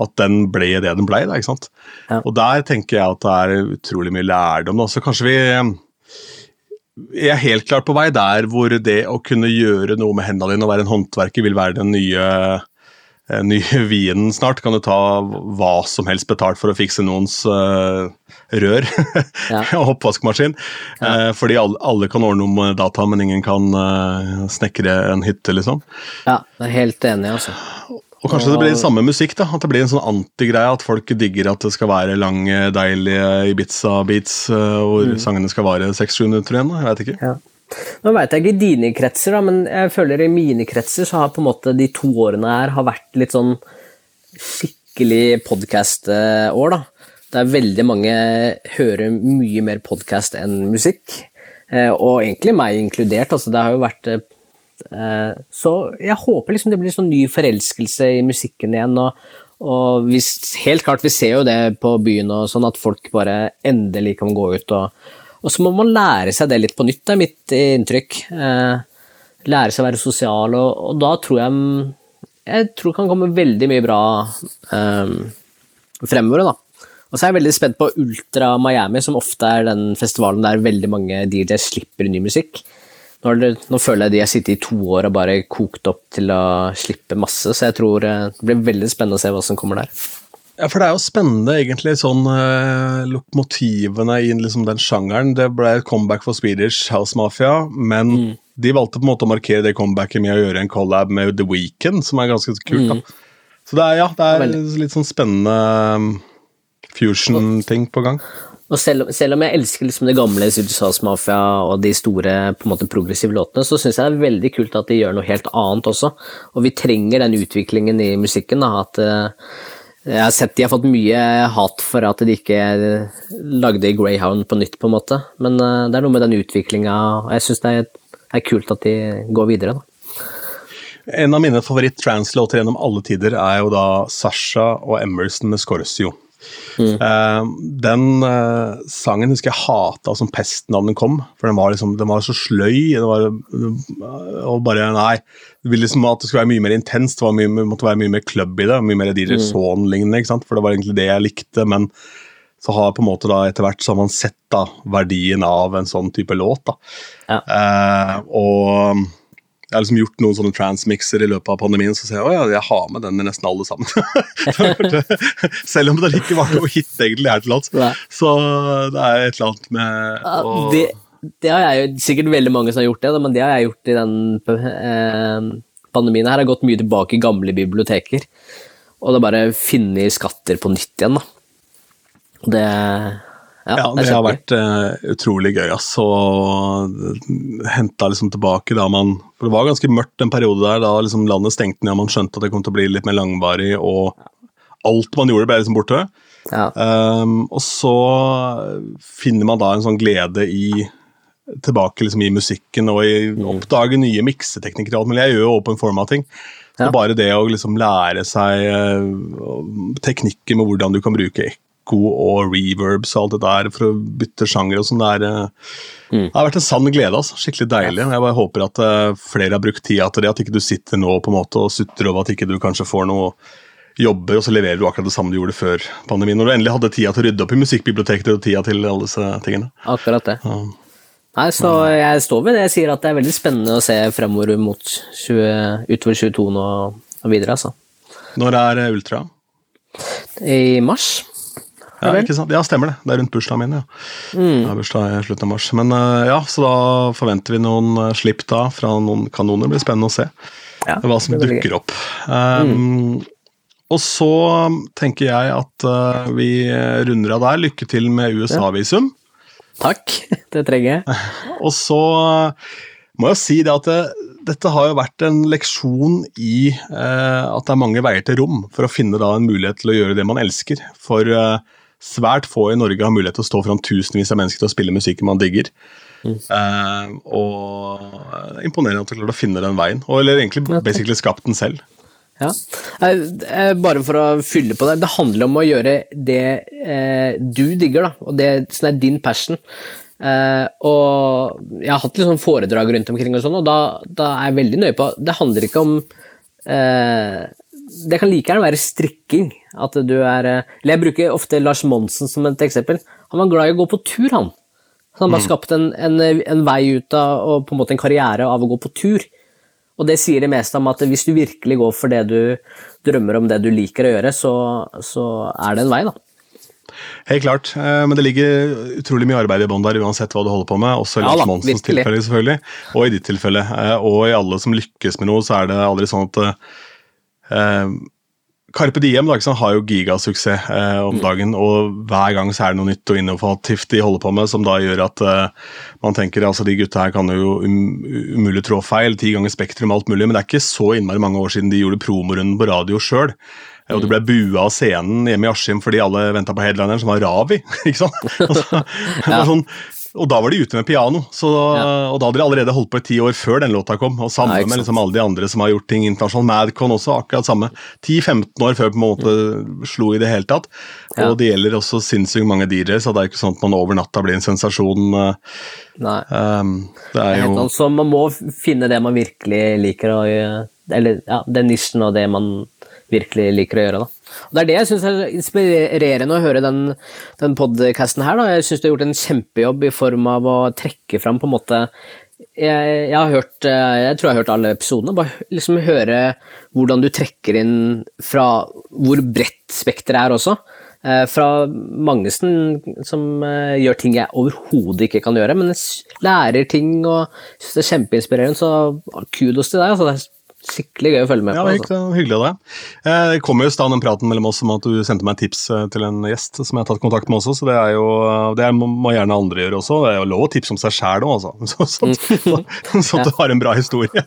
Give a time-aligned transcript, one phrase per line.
[0.00, 1.24] at den ble det den ble.
[1.28, 1.68] Da, ikke sant?
[2.08, 2.22] Ja.
[2.22, 4.80] Og der tenker jeg at det er utrolig mye lærdom.
[4.80, 4.88] Da.
[4.88, 5.38] Så kanskje vi
[7.16, 10.56] jeg er helt klart på vei der hvor det å kunne gjøre noe med hendene
[10.56, 12.26] dine og være en håndverker vil være den nye
[13.46, 14.60] nye vinen snart.
[14.64, 18.12] Kan du ta hva som helst betalt for å fikse noens uh,
[18.52, 18.86] rør
[19.52, 19.64] Ja.
[19.80, 20.56] og oppvaskmaskin.
[21.02, 25.24] Uh, fordi alle, alle kan ordne noe med data, men ingen kan uh, snekre en
[25.26, 25.82] hytte, liksom.
[26.26, 27.56] ja, jeg er helt enig, altså.
[28.22, 29.48] Og kanskje det blir samme musikk, da.
[29.50, 30.76] At det blir en sånn antigreie.
[30.76, 35.16] At folk digger at det skal være lange, deilige Ibiza-beats hvor mm.
[35.18, 36.70] sangene skal vare seks-sju minutter igjen.
[36.70, 37.16] Jeg vet ikke.
[37.18, 37.32] Ja.
[38.02, 41.22] Nå veit jeg ikke i dine kretser, da, men jeg føler i mine kretser så
[41.22, 43.54] har på en måte de to årene her har vært litt sånn
[44.38, 46.82] skikkelig podkast-år, da.
[47.32, 48.14] Der veldig mange
[48.76, 51.22] hører mye mer podkast enn musikk.
[51.72, 53.32] Eh, Og egentlig meg inkludert.
[53.32, 58.10] altså Det har jo vært eh, Så jeg håper liksom det blir sånn ny forelskelse
[58.18, 58.98] i musikken igjen.
[58.98, 59.16] og
[59.62, 60.18] og vi,
[60.64, 64.32] helt klart, vi ser jo det på byen og sånn, at folk bare endelig kan
[64.34, 64.90] gå ut og,
[65.42, 68.18] Og så må man lære seg det litt på nytt, det er mitt inntrykk.
[68.30, 69.06] Eh,
[69.50, 71.54] lære seg å være sosial, og, og, da tror jeg
[72.42, 74.02] Jeg tror det kan komme veldig mye bra
[74.74, 75.16] um,
[76.02, 76.86] fremover, da.
[77.12, 80.62] Og så er jeg veldig spent på Ultra Miami, som ofte er den festivalen der
[80.64, 82.62] veldig mange DJs slipper ny musikk.
[83.22, 86.00] Nå, det, nå, føler jeg de har sittet i to år og bare kokt opp
[86.16, 86.42] til å
[86.74, 89.84] slippe masse, så jeg tror eh, det blir veldig spennende å se hva som kommer
[89.84, 89.92] der.
[90.60, 95.32] Ja, for det er jo spennende, egentlig, sånn eh, lokomotivene i liksom, den sjangeren.
[95.38, 98.28] Det ble et comeback for Swedish House Mafia, men mm.
[98.60, 101.38] de valgte på en måte å markere det comebacket med å gjøre en collab med
[101.38, 103.00] The Weekend, som er ganske kult.
[103.00, 103.02] Mm.
[103.68, 105.56] Så det er, ja, det er litt sånn spennende
[105.96, 106.14] um,
[106.92, 108.20] fusion-ting på gang.
[108.72, 112.68] Og selv, selv, om jeg elsker liksom det gamle Swedish Mafia og de store på
[112.68, 115.28] en måte progressive låtene, så syns jeg det er veldig kult at de gjør noe
[115.28, 116.12] helt annet også.
[116.52, 118.64] Og vi trenger den utviklingen i musikken.
[118.64, 121.18] da, at uh, jeg har sett de har fått mye
[121.54, 122.58] hat for at de ikke
[123.38, 125.20] lagde Greyhound på nytt, på en måte.
[125.42, 128.82] Men uh, det er noe med den utviklinga, og jeg syns det er, kult at
[128.86, 128.96] de
[129.30, 129.76] går videre.
[129.78, 129.86] da.
[131.22, 136.14] En av mine favoritt-trans-låter gjennom alle tider er jo da Sasha og Emerson med Scorsio.
[136.80, 136.94] Mm.
[137.00, 137.50] Uh,
[137.84, 141.94] den uh, sangen husker jeg hata som pesten da den kom, for den var, liksom,
[142.00, 142.96] den var så sløy.
[143.02, 145.16] Var, uh, og bare, nei,
[145.62, 148.16] det ville liksom at det skulle være mye mer intenst, det mye, måtte være mye
[148.16, 148.82] mer club i det.
[148.88, 149.46] Mye mer DJ mm.
[149.50, 151.68] Son-lignende, for det var egentlig det jeg likte.
[151.68, 151.90] men
[152.62, 154.60] så har på en måte da etter hvert så har man sett da
[154.94, 156.62] verdien av en sånn type låt.
[156.68, 156.76] da.
[157.26, 157.40] Ja.
[157.42, 159.02] Uh, og
[159.72, 162.50] jeg har liksom gjort noen sånne transmixer i løpet av pandemien, så sier jeg at
[162.52, 163.88] jeg har med den i nesten alle sammen.
[165.74, 167.72] Selv om det ikke var noe hit egentlig her til lands.
[168.12, 168.34] Så
[168.92, 170.84] det er et eller annet med å det,
[171.40, 173.70] det, har jeg jo sikkert veldig mange som har gjort det, men det har jeg
[173.70, 174.14] gjort i den
[174.60, 175.50] eh,
[175.96, 176.42] pandemien her.
[176.42, 178.28] Jeg har gått mye tilbake i gamle biblioteker,
[179.00, 181.16] og det er bare funnet skatter på nytt igjen.
[181.16, 181.24] da.
[182.52, 182.66] Det
[183.64, 185.92] ja, ja, det, har vært uh, utrolig gøy, ass.
[186.02, 186.96] Og
[187.70, 191.28] henta liksom tilbake da man For det var ganske mørkt en periode der da liksom
[191.30, 193.76] landet stengte ned og man skjønte at det kom til å bli litt mer langvarig,
[193.78, 194.16] og
[194.88, 196.02] alt man gjorde, ble liksom borte.
[196.50, 196.66] Ja.
[196.74, 197.94] Um, og så
[198.98, 200.88] finner man da en sånn glede i
[201.62, 203.42] tilbake liksom i musikken og i mm.
[203.50, 205.22] oppdage nye mikseteknikker og alt mulig.
[205.22, 206.26] Jeg gjør jo open formatting.
[206.72, 206.94] Så ja.
[206.94, 212.52] bare det å liksom lære seg uh, teknikker med hvordan du kan bruke ekko og
[212.52, 215.02] reverbs og alt det der for å bytte sjanger og sånn.
[215.02, 215.74] Det, uh,
[216.12, 216.28] mm.
[216.28, 217.18] det, har vært en sann glede.
[217.18, 217.38] altså.
[217.40, 218.04] Skikkelig deilig.
[218.04, 220.32] Jeg bare håper at uh, flere har brukt tida til det.
[220.32, 222.88] At ikke du sitter nå på en måte og sutrer over at ikke du kanskje
[222.88, 223.32] får noe
[224.00, 226.38] jobber, og så leverer du akkurat det samme du gjorde før pandemien.
[226.40, 229.04] Når du endelig hadde tida til å rydde opp i musikkbiblioteket og tida til alle
[229.04, 229.68] disse tingene.
[229.84, 230.38] Akkurat det.
[230.46, 230.62] Ja.
[231.32, 233.94] Nei, så jeg står ved det jeg sier, at det er veldig spennende å se
[234.12, 234.80] fremover mot
[235.16, 236.64] 20, utover 22 nå
[237.22, 237.72] og videre, altså.
[238.40, 239.22] Når er eh, Ultra?
[240.40, 241.22] I mars.
[242.02, 242.50] Ja, ikke sant?
[242.50, 242.96] ja, stemmer det.
[243.04, 243.82] Det er rundt bursdagen min, ja.
[244.34, 244.64] Mm.
[244.66, 245.68] Har bursdag i slutten av mars.
[245.78, 246.74] Men uh, ja, så da
[247.16, 249.68] forventer vi noen uh, slipp da fra noen kanoner.
[249.68, 250.26] Det blir spennende å se
[250.88, 251.94] ja, hva som dukker opp.
[252.26, 253.16] Um, mm.
[253.92, 254.32] Og så
[254.98, 256.50] tenker jeg at uh, vi
[257.06, 257.66] runder av der.
[257.68, 259.12] Lykke til med USA-visum.
[259.82, 260.18] Takk,
[260.54, 261.20] det trenger jeg.
[261.64, 262.02] Og så
[263.20, 264.00] må jeg si det at det,
[264.46, 268.64] dette har jo vært en leksjon i uh, at det er mange veier til rom
[268.74, 270.82] for å finne da en mulighet til å gjøre det man elsker.
[271.02, 274.64] For eh, svært få i Norge har mulighet til å stå foran tusenvis av mennesker
[274.64, 275.70] til å spille musikken man digger.
[276.22, 276.36] Mm.
[276.50, 280.02] Uh, og imponerende at du klarte å finne den veien.
[280.08, 281.82] Og, eller egentlig basically skapt den selv.
[282.42, 282.50] Ja.
[283.78, 285.00] Bare for å fylle på det.
[285.02, 286.44] Det handler om å gjøre det
[286.82, 289.58] eh, du digger, da, og det som er din passion.
[290.22, 294.32] Eh, og jeg har hatt litt sånn foredrag rundt omkring, og sånn, og da, da,
[294.36, 297.40] er jeg veldig nøye på Det handler ikke om eh,
[298.08, 299.50] Det kan like gjerne være strikking.
[299.76, 303.00] At du er eh, Eller jeg bruker ofte Lars Monsen som et eksempel.
[303.32, 304.50] Han var glad i å gå på tur, han.
[305.12, 305.48] Så han bare mm.
[305.50, 308.68] skapt en, en, en, vei ut av, og på en måte en karriere av å
[308.70, 309.24] gå på tur.
[310.00, 312.38] Og det sier det meste om at hvis du virkelig går for det du
[313.04, 314.52] drømmer om, det du liker å gjøre, så,
[315.04, 316.14] så er det en vei, da.
[317.28, 320.50] Helt klart, eh, men det ligger utrolig mye arbeid i bånn der uansett hva du
[320.52, 320.96] holder på med.
[321.04, 322.56] Også i Lars ja, Monsens tilfelle, selvfølgelig,
[322.96, 323.66] og i ditt tilfelle.
[323.84, 326.40] Eh, og i alle som lykkes med noe, så er det aldri sånn at
[327.52, 327.92] uh,
[328.72, 331.22] Carpe Diem da, har jo gigasuksess eh, om mm.
[331.22, 334.48] dagen, og hver gang så er det noe nytt og innovativt de holder på med,
[334.48, 335.74] som da gjør at eh,
[336.04, 337.76] man tenker altså de gutta her kan jo um,
[338.38, 341.42] umulig trå feil, ti ganger Spektrum alt mulig, men det er ikke så innmari mange
[341.42, 343.34] år siden de gjorde promorunden på radio sjøl.
[343.92, 347.10] Og det ble bua av scenen hjemme i Askim fordi alle venta på headlineren, som
[347.12, 347.60] var Ravi.
[347.88, 348.22] ikke sant?
[348.46, 348.84] Altså,
[349.26, 349.66] var sånn
[350.12, 351.48] og da var de ute med piano, så,
[352.12, 354.18] og da hadde de allerede holdt på i ti år før den låta kom.
[354.20, 356.50] Og samme Nei, med liksom alle de andre som har gjort ting internasjonalt.
[356.52, 357.70] Madcon også, akkurat samme.
[358.04, 359.32] 10-15 år før på en måte
[359.88, 360.68] slo i det hele tatt.
[361.16, 361.34] Og Ja.
[361.34, 364.20] det gjelder også sinnssykt mange DJ-er, så det er ikke sånn at man over natta
[364.22, 365.14] blir en sensasjon.
[365.14, 365.34] eh,
[366.02, 366.20] Nei.
[366.28, 370.68] Um, det er jo Så man må finne det man virkelig liker og.
[370.92, 372.66] Eller ja, den nisjen og det man
[373.12, 374.02] virkelig liker å gjøre.
[374.02, 374.38] da.
[374.48, 376.82] Og Det er det jeg syns er inspirerende å høre den,
[377.42, 378.40] den podcasten her.
[378.40, 378.50] da.
[378.56, 381.56] Jeg syns du har gjort en kjempejobb i form av å trekke fram på en
[381.56, 381.86] måte
[382.58, 385.14] jeg, jeg har hørt eh, Jeg tror jeg har hørt alle episodene.
[385.16, 386.20] Bare liksom høre
[386.76, 387.76] hvordan du trekker inn
[388.22, 388.46] fra
[388.90, 390.56] hvor bredt spekteret er også.
[391.02, 392.76] Eh, fra mange som,
[393.06, 397.72] som eh, gjør ting jeg overhodet ikke kan gjøre, men jeg lærer ting og syns
[397.74, 399.96] det er kjempeinspirerende, så kudos til deg.
[399.96, 400.28] Altså, det er
[400.68, 401.70] skikkelig gøy å følge med Ja, på.
[401.72, 401.96] det Altså.
[401.98, 402.56] er hyggelig av deg.
[403.04, 405.62] Eh, Det jo i stand den praten mellom oss om at du sendte meg tips
[405.70, 408.06] eh, til en gjest som jeg har tatt kontakt med også, så det er jo
[408.58, 409.98] Det må, må gjerne andre gjøre også.
[410.06, 411.52] Det er jo lov å tipse om seg sjæl òg, altså.
[411.92, 414.26] Så, sånn, at du har en bra historie.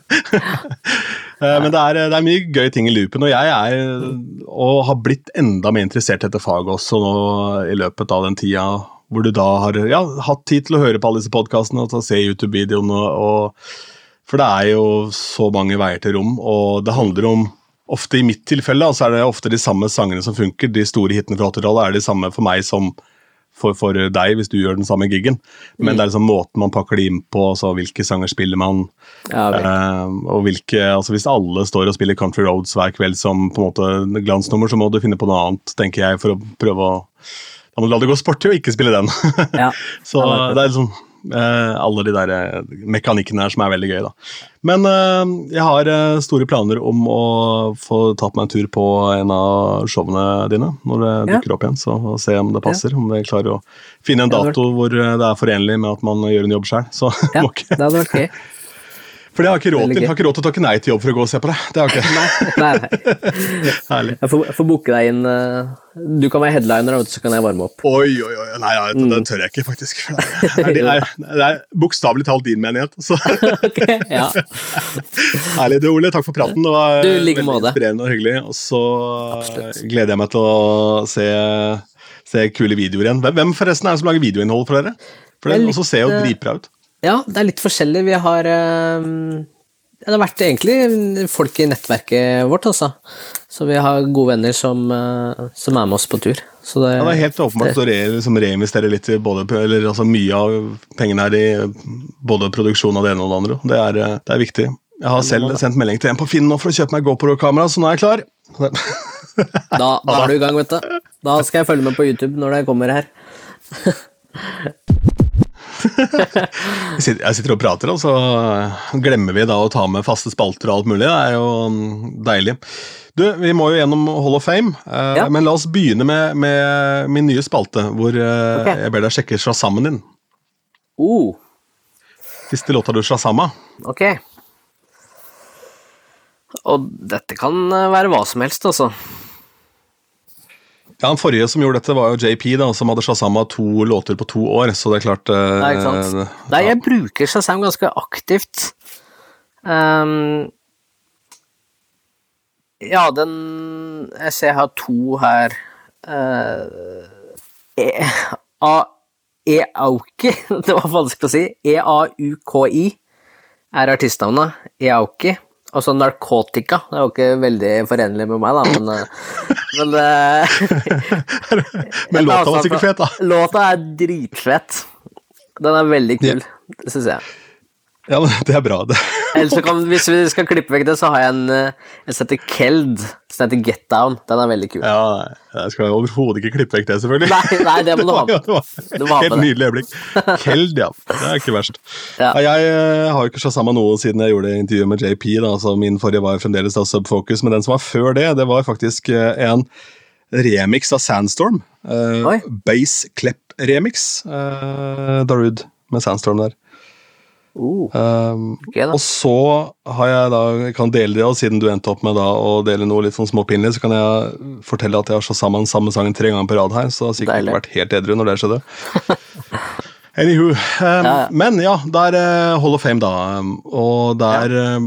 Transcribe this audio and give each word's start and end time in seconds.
Eh, 1.36 1.58
Men 1.60 1.68
det 1.68 1.76
er, 1.76 1.98
det 2.08 2.16
er 2.16 2.24
mye 2.24 2.44
gøy 2.48 2.70
ting 2.72 2.86
i 2.88 2.92
loopen, 2.94 3.20
og 3.26 3.28
jeg 3.28 3.50
er 3.52 4.06
og 4.48 4.86
har 4.88 4.96
blitt 5.04 5.28
enda 5.36 5.68
mer 5.74 5.84
interessert 5.84 6.22
i 6.24 6.30
dette 6.30 6.40
faget 6.40 6.70
også 6.72 6.96
nå 7.02 7.10
i 7.68 7.76
løpet 7.76 8.14
av 8.14 8.24
den 8.24 8.38
tida 8.40 8.62
hvor 9.12 9.22
du 9.22 9.28
da 9.36 9.44
har 9.62 9.76
ja, 9.86 10.00
hatt 10.26 10.46
tid 10.48 10.64
til 10.66 10.78
å 10.78 10.80
høre 10.80 10.98
på 10.98 11.10
alle 11.10 11.20
disse 11.20 11.30
podkastene 11.30 11.84
og 11.84 11.92
se 12.02 12.16
YouTube-videoene. 12.24 13.02
og 13.20 13.52
For 14.26 14.42
det 14.42 14.46
er 14.46 14.72
jo 14.74 14.86
så 15.14 15.50
mange 15.54 15.78
veier 15.78 16.02
til 16.02 16.16
rom, 16.18 16.36
og 16.40 16.84
det 16.86 16.96
handler 16.96 17.30
om 17.30 17.46
Ofte 17.86 18.18
i 18.18 18.24
mitt 18.26 18.40
tilfelle 18.50 18.82
altså 18.82 19.04
så 19.04 19.06
er 19.06 19.12
det 19.14 19.26
ofte 19.28 19.50
de 19.52 19.58
samme 19.62 19.86
sangene 19.86 20.18
som 20.18 20.34
funker. 20.34 20.72
De 20.74 20.82
store 20.82 21.14
hitene 21.14 21.36
fra 21.38 21.52
80-tallet 21.52 21.84
er 21.84 21.94
de 21.94 22.00
samme 22.02 22.32
for 22.34 22.42
meg 22.42 22.64
som 22.66 22.88
for, 23.56 23.76
for 23.78 23.96
deg, 23.96 24.34
hvis 24.36 24.50
du 24.52 24.58
gjør 24.58 24.76
den 24.76 24.86
samme 24.88 25.08
giggen. 25.08 25.38
Men 25.78 25.96
det 25.96 26.04
er 26.04 26.10
liksom 26.10 26.26
måten 26.28 26.60
man 26.60 26.72
pakker 26.74 26.98
de 27.00 27.06
inn 27.08 27.22
på, 27.32 27.44
altså 27.54 27.70
hvilke 27.78 28.04
sanger 28.04 28.30
spiller 28.30 28.60
man. 28.60 28.84
Ja, 29.30 29.46
eh, 29.54 30.16
og 30.26 30.44
hvilke, 30.46 30.82
altså 30.92 31.14
Hvis 31.14 31.28
alle 31.30 31.64
står 31.68 31.88
og 31.88 31.96
spiller 31.96 32.18
Country 32.18 32.44
Roads 32.46 32.76
hver 32.76 32.92
kveld 32.96 33.16
som 33.18 33.48
på 33.54 33.62
en 33.62 33.70
måte 33.70 34.20
glansnummer, 34.26 34.70
så 34.70 34.78
må 34.80 34.90
du 34.92 35.00
finne 35.02 35.18
på 35.20 35.30
noe 35.30 35.40
annet, 35.46 35.76
tenker 35.78 36.04
jeg, 36.04 36.20
for 36.22 36.34
å 36.34 36.40
prøve 36.60 36.90
å 36.90 36.94
Da 37.06 37.82
må 37.82 37.88
du 37.88 37.94
la 37.94 38.02
det 38.02 38.10
gå 38.10 38.18
sport 38.18 38.44
i 38.44 38.50
å 38.50 38.56
ikke 38.58 38.74
spille 38.74 38.92
den. 38.94 39.08
Ja. 39.54 39.70
Så 40.10 40.22
det 40.26 40.58
er 40.58 40.70
liksom 40.70 40.90
alle 41.34 42.04
de 42.06 42.12
der 42.14 42.30
eh, 42.34 42.60
mekanikkene 42.86 43.42
her 43.42 43.50
som 43.54 43.62
er 43.66 43.72
veldig 43.74 43.88
gøy, 43.90 44.02
da. 44.04 44.12
Men 44.66 44.86
eh, 44.90 45.32
jeg 45.54 45.62
har 45.62 45.86
eh, 45.90 46.18
store 46.24 46.46
planer 46.50 46.78
om 46.82 47.04
å 47.10 47.20
få 47.78 48.00
tatt 48.18 48.34
meg 48.38 48.46
en 48.48 48.52
tur 48.54 48.66
på 48.74 48.84
en 49.14 49.30
av 49.34 49.86
showene 49.90 50.26
dine 50.52 50.72
når 50.86 51.04
det 51.04 51.14
Ja. 51.16 51.24
dukker 51.38 51.54
opp 51.56 51.64
igjen, 51.66 51.78
så 51.80 51.94
og 51.96 52.18
se 52.22 52.36
om 52.38 52.52
det 52.54 52.62
passer. 52.64 52.94
Om 52.96 53.08
vi 53.12 53.22
klarer 53.26 53.56
å 53.56 53.62
finne 54.06 54.26
en 54.26 54.32
dato 54.32 54.68
hvor 54.74 54.90
eh, 54.94 55.16
det 55.16 55.26
er 55.30 55.38
forenlig 55.40 55.78
med 55.80 55.90
at 55.96 56.02
man 56.06 56.22
gjør 56.30 56.44
en 56.48 56.56
jobb 56.58 56.66
sjøl. 56.70 56.86
Så 56.94 57.10
Ja, 57.34 57.42
det 57.70 57.80
hadde 57.80 57.96
vært 58.04 58.14
gøy. 58.20 58.28
For 59.36 59.44
det 59.44 59.50
har 59.52 59.60
ikke 59.60 59.70
råd 59.74 59.90
til. 59.92 60.06
Har 60.08 60.16
ikke 60.16 60.24
råd 60.24 60.36
til 60.38 60.42
å 60.42 60.46
takke 60.46 60.62
nei 60.64 60.74
til 60.80 60.94
jobb 60.94 61.02
for 61.04 61.12
å 61.12 61.16
gå 61.18 61.24
og 61.26 61.28
se 61.28 61.40
på 61.44 61.50
det. 61.50 61.56
Det 61.76 61.82
har 61.82 61.92
ikke. 61.92 62.04
Nei, 62.56 62.70
nei. 62.80 62.88
Herlig. 63.92 64.14
Jeg 64.22 64.30
får, 64.32 64.46
får 64.56 64.66
booke 64.70 64.94
deg 64.94 65.10
inn 65.10 65.18
eh, 65.28 65.74
Du 66.22 66.26
kan 66.32 66.40
være 66.42 66.54
headliner, 66.56 66.96
så 67.10 67.20
kan 67.24 67.36
jeg 67.36 67.44
varme 67.44 67.66
opp. 67.68 67.84
Oi, 67.88 68.14
oi, 68.24 68.30
oi. 68.32 68.46
Nei, 68.62 68.72
ja, 68.78 68.86
det, 68.96 69.02
Mm. 69.06 69.10
det 69.12 69.20
tør 69.28 69.42
jeg 69.44 69.52
ikke, 69.52 69.64
faktisk. 69.68 70.00
Det 70.56 70.80
er, 70.80 70.88
er, 70.96 71.42
er 71.50 71.58
bokstavelig 71.84 72.24
talt 72.30 72.46
din 72.48 72.62
menighet. 72.64 72.96
Så 73.02 73.18
Ok, 73.68 73.82
ja. 74.08 74.30
herlig. 75.58 75.80
Du, 75.84 75.90
Ole, 75.92 76.10
takk 76.14 76.24
for 76.26 76.36
praten. 76.36 76.62
Det 76.64 76.72
var 76.72 77.02
Du, 77.04 77.10
like 77.20 77.40
veldig 77.42 77.46
måte. 77.50 77.70
inspirerende 77.72 78.06
og 78.06 78.12
hyggelig. 78.14 78.36
Og 78.46 78.56
så 78.56 78.80
Absolutt. 79.40 79.82
gleder 79.90 80.14
jeg 80.16 80.22
meg 80.22 80.32
til 80.32 80.48
å 80.48 81.04
se, 81.10 81.28
se 82.32 82.48
kule 82.56 82.78
videoer 82.78 83.10
igjen. 83.10 83.22
Hvem, 83.24 83.36
hvem 83.40 83.54
forresten 83.58 83.88
er 83.90 83.96
det 83.96 84.02
som 84.02 84.10
lager 84.10 84.24
videoinnhold 84.24 84.66
for 84.68 84.80
dere? 84.80 84.96
For 85.44 85.52
Det 85.52 85.60
er 85.60 85.68
også 85.70 85.84
ser 85.86 86.06
jo 86.06 86.12
eh, 86.16 86.22
dritbra 86.24 86.56
ut. 86.58 86.70
Ja, 87.06 87.20
det 87.26 87.38
er 87.40 87.48
litt 87.50 87.62
forskjellig. 87.62 88.02
Vi 88.08 88.16
har 88.26 88.48
eh, 88.50 89.06
Det 90.02 90.12
har 90.12 90.20
vært 90.20 90.42
egentlig 90.44 91.26
folk 91.32 91.56
i 91.62 91.68
nettverket 91.70 92.46
vårt, 92.50 92.66
altså. 92.68 92.92
Så 93.50 93.64
vi 93.68 93.78
har 93.80 94.04
gode 94.12 94.34
venner 94.34 94.52
som, 94.56 94.84
eh, 94.92 95.46
som 95.56 95.78
er 95.78 95.86
med 95.88 95.96
oss 95.98 96.08
på 96.10 96.20
tur. 96.22 96.40
Så 96.66 96.82
det, 96.82 96.96
Ja, 96.98 97.04
det 97.06 97.14
er 97.14 97.22
helt 97.28 97.38
åpenbart 97.46 97.78
å 97.78 97.86
re, 97.86 97.98
liksom 98.16 98.40
reinvestere 98.42 98.90
litt 98.90 99.08
i 99.14 99.20
både, 99.22 99.46
eller 99.62 99.86
altså 99.92 100.04
mye 100.08 100.34
av 100.34 100.56
pengene 100.98 101.28
her 101.28 101.36
i 101.38 101.46
både 102.26 102.50
produksjon 102.54 102.98
av 102.98 103.06
det 103.06 103.14
ene 103.14 103.22
og 103.24 103.30
det 103.32 103.38
andre. 103.40 103.60
Det 103.72 103.78
er, 103.84 104.00
eh, 104.02 104.18
det 104.18 104.34
er 104.34 104.42
viktig. 104.42 104.66
Jeg 104.96 105.12
har 105.12 105.22
selv 105.28 105.52
sendt 105.60 105.76
melding 105.76 106.00
til 106.00 106.10
en 106.10 106.16
på 106.16 106.26
Finn 106.28 106.48
nå 106.48 106.56
for 106.58 106.72
å 106.72 106.76
kjøpe 106.76 106.96
meg 106.96 107.04
GoPro-kamera, 107.04 107.68
så 107.68 107.82
nå 107.82 107.90
er 107.90 107.98
jeg 107.98 108.04
klar. 108.04 108.24
da, 109.76 109.90
da 110.00 110.18
er 110.22 110.30
du 110.30 110.34
i 110.38 110.40
gang, 110.40 110.56
vet 110.56 110.72
du. 110.72 111.00
Da 111.26 111.36
skal 111.44 111.60
jeg 111.60 111.68
følge 111.68 111.84
med 111.84 111.98
på 111.98 112.06
YouTube 112.08 112.40
når 112.40 112.56
det 112.56 112.66
kommer 112.68 112.94
her. 112.96 113.10
Jeg 117.06 117.34
sitter, 117.36 117.52
og 117.54 117.60
prater, 117.62 117.90
og 117.92 117.98
så 118.02 118.12
glemmer 119.02 119.36
vi 119.36 119.46
da 119.48 119.56
å 119.62 119.70
ta 119.72 119.86
med 119.90 120.04
faste 120.06 120.32
spalter 120.32 120.70
og 120.72 120.80
alt 120.80 120.90
mulig. 120.92 121.04
Det 121.06 121.12
er 121.14 121.34
jo 121.36 121.48
mm, 121.72 122.06
deilig. 122.26 122.56
Du, 123.16 123.24
Vi 123.40 123.52
må 123.56 123.70
jo 123.72 123.78
gjennom 123.80 124.04
Hall 124.10 124.36
of 124.38 124.44
Fame, 124.44 124.74
eh, 124.84 125.14
Ja. 125.22 125.26
men 125.32 125.46
la 125.46 125.54
oss 125.56 125.66
begynne 125.72 126.04
med, 126.08 126.36
med 126.36 127.10
min 127.12 127.28
nye 127.30 127.44
spalte, 127.44 127.86
hvor 127.96 128.12
eh, 128.16 128.60
Ok. 128.62 128.70
jeg 128.84 128.92
ber 128.96 129.06
deg 129.06 129.14
sjekke 129.16 129.38
shazamen 129.40 129.88
din. 129.90 129.98
Uh, 131.00 131.34
Siste 132.50 132.72
låta 132.76 132.92
du 132.94 133.02
shazama. 133.04 133.50
ok. 133.84 134.02
Og 136.66 136.86
dette 137.10 137.36
kan 137.36 137.56
eh, 137.74 137.88
være 137.92 138.08
hva 138.12 138.22
som 138.28 138.40
helst, 138.44 138.64
altså. 138.68 138.90
Ja, 141.02 141.10
Den 141.10 141.18
forrige 141.20 141.48
som 141.52 141.60
gjorde 141.60 141.80
dette, 141.82 141.94
var 141.96 142.14
jo 142.14 142.20
JP, 142.24 142.44
da, 142.56 142.70
som 142.72 142.88
hadde 142.88 143.04
shazama 143.04 143.44
to 143.52 143.84
låter 143.84 144.16
på 144.16 144.24
to 144.24 144.46
år. 144.48 144.72
Så 144.72 144.92
det 144.92 145.02
er 145.02 145.06
klart 145.10 145.32
eh, 145.32 145.58
Nei, 145.60 145.72
ikke 145.76 145.84
sant? 145.84 146.36
Nei, 146.52 146.62
jeg 146.70 146.80
bruker 146.86 147.28
Shazam 147.28 147.64
ganske 147.64 147.90
aktivt. 148.00 148.70
Um, 149.66 150.48
ja, 152.80 153.08
den 153.10 153.32
Jeg 154.14 154.32
ser 154.32 154.52
jeg 154.52 154.56
har 154.56 154.72
to 154.78 155.18
her. 155.20 155.56
Uh, 156.06 157.04
e, 157.76 157.90
A, 158.64 158.76
Eauki, 159.46 160.32
det 160.64 160.76
var 160.78 160.92
vanskelig 160.92 161.28
å 161.28 161.34
si. 161.34 161.44
E-A-U-K-I 161.74 162.86
er 163.76 163.92
artistnavnet. 163.92 164.56
Eauki. 164.80 165.36
Og 165.74 165.82
så 165.82 165.92
Narkotika. 165.96 166.82
Det 166.90 166.98
er 166.98 167.02
jo 167.02 167.10
ikke 167.10 167.30
veldig 167.42 167.72
forenlig 167.90 168.26
med 168.30 168.42
meg, 168.42 168.58
da, 168.58 168.62
men, 168.76 168.92
eh, 168.94 169.06
men 169.80 169.96
eh, 170.02 170.60
Men 172.14 172.24
låta 172.28 172.52
var 172.54 172.62
sikkert 172.66 172.84
fet, 172.84 173.02
da. 173.02 173.10
Låta 173.26 173.64
er 173.72 173.82
dritfett. 173.98 174.84
Den 175.62 175.74
er 175.74 175.90
veldig 175.90 176.18
kul, 176.20 176.40
yeah. 176.44 176.86
syns 176.86 177.10
jeg. 177.10 177.34
Ja, 178.06 178.20
men 178.22 178.30
Det 178.46 178.54
er 178.54 178.62
bra. 178.62 178.84
det. 178.86 178.96
Kan, 179.64 179.82
Hvis 179.90 180.06
vi 180.08 180.20
skal 180.30 180.46
klippe 180.48 180.72
vekk 180.72 180.84
det, 180.88 180.94
så 181.00 181.10
har 181.12 181.24
jeg 181.24 181.32
en, 181.34 181.50
eh, 181.50 181.72
en 182.06 182.14
som 182.14 182.24
heter 182.24 182.38
Keld, 182.48 183.02
som 183.32 183.44
heter 183.44 183.60
Get 183.66 183.82
Down. 183.92 184.14
Den 184.30 184.38
er 184.40 184.48
veldig 184.52 184.68
kul. 184.72 184.84
Ja, 184.86 185.26
Jeg 185.56 185.72
skal 185.74 185.90
overhodet 185.92 186.40
ikke 186.44 186.54
klippe 186.58 186.78
vekk 186.78 186.86
det, 186.88 187.00
selvfølgelig. 187.02 187.28
Nei, 187.32 187.58
nei, 187.66 187.76
det 187.82 187.96
må 187.98 188.06
du 188.06 188.14
ha 188.14 188.24
med. 188.30 188.46
Det 188.46 189.08
var, 189.10 189.22
Helt 189.26 189.36
nydelig 189.42 189.68
øyeblikk. 189.68 189.92
Keld, 190.44 190.78
ja. 190.78 190.88
Det 191.10 191.18
er 191.32 191.40
ikke 191.42 191.56
verst. 191.56 191.80
Ja. 192.20 192.30
Jeg 192.46 192.70
eh, 192.70 193.10
har 193.12 193.20
jo 193.26 193.32
ikke 193.32 193.42
shazama 193.42 193.74
noe 193.76 193.98
siden 194.00 194.22
jeg 194.24 194.32
gjorde 194.36 194.54
intervjuet 194.62 194.92
med 194.94 195.04
JP. 195.04 195.28
da, 195.44 195.52
så 195.60 195.74
Min 195.76 195.98
forrige 196.00 196.22
var 196.24 196.40
fremdeles 196.40 196.78
da 196.78 196.86
Subfocus, 196.88 197.42
men 197.44 197.52
den 197.56 197.66
som 197.66 197.74
var 197.76 197.82
før 197.84 198.14
det, 198.16 198.30
det 198.38 198.46
var 198.48 198.64
faktisk 198.66 199.10
eh, 199.12 199.34
en 199.50 199.66
remix 200.34 200.92
av 200.94 200.98
Sandstorm. 201.02 201.60
Uh, 201.86 202.40
Base 202.66 203.08
Klepp-remix. 203.14 204.24
Uh, 204.26 205.22
Darude 205.28 205.66
med 205.92 206.02
Sandstorm 206.02 206.40
der. 206.42 206.54
Uh, 207.56 208.56
okay, 208.68 208.84
da. 208.84 208.92
og 208.92 209.00
så 209.00 209.32
har 209.96 210.10
jeg 210.10 210.32
da, 210.34 210.40
kan 210.76 210.92
dele 210.92 211.16
det, 211.16 211.24
og 211.24 211.38
siden 211.38 211.62
du 211.62 211.70
endte 211.72 211.88
opp 211.92 212.04
med 212.04 212.18
da 212.18 212.26
å 212.36 212.60
dele 212.66 212.88
noe 212.88 213.06
litt 213.06 213.16
sånn 213.16 213.30
småpinlig, 213.30 213.72
så 213.76 213.84
kan 213.84 213.94
jeg 213.96 214.60
fortelle 214.66 215.00
at 215.00 215.08
jeg 215.08 215.16
har 215.16 215.24
slått 215.24 215.40
sammen 215.40 215.68
samme 215.68 215.94
sangen 215.94 216.16
tre 216.16 216.32
ganger 216.34 216.50
på 216.50 216.58
rad 216.58 216.76
her, 216.76 216.92
så 216.92 217.06
jeg 217.06 217.08
har 217.08 217.18
sikkert 217.20 217.46
ikke 217.46 217.58
vært 217.60 217.74
helt 217.78 217.98
edru 218.00 218.18
når 218.20 218.32
det 218.32 218.38
skjedde. 218.42 218.62
Anywho. 220.16 220.48
Um, 220.50 220.56
Ja, 220.80 221.00
ja. 221.04 221.28
Men 221.30 221.58
ja, 221.60 221.74
det 221.92 222.04
er 222.08 222.16
eh, 222.16 222.60
Hall 222.62 222.76
of 222.76 222.80
Fame, 222.84 223.00
da. 223.04 223.10
um, 223.36 223.58
Og 223.68 224.16
der 224.20 224.52
um, 224.76 224.86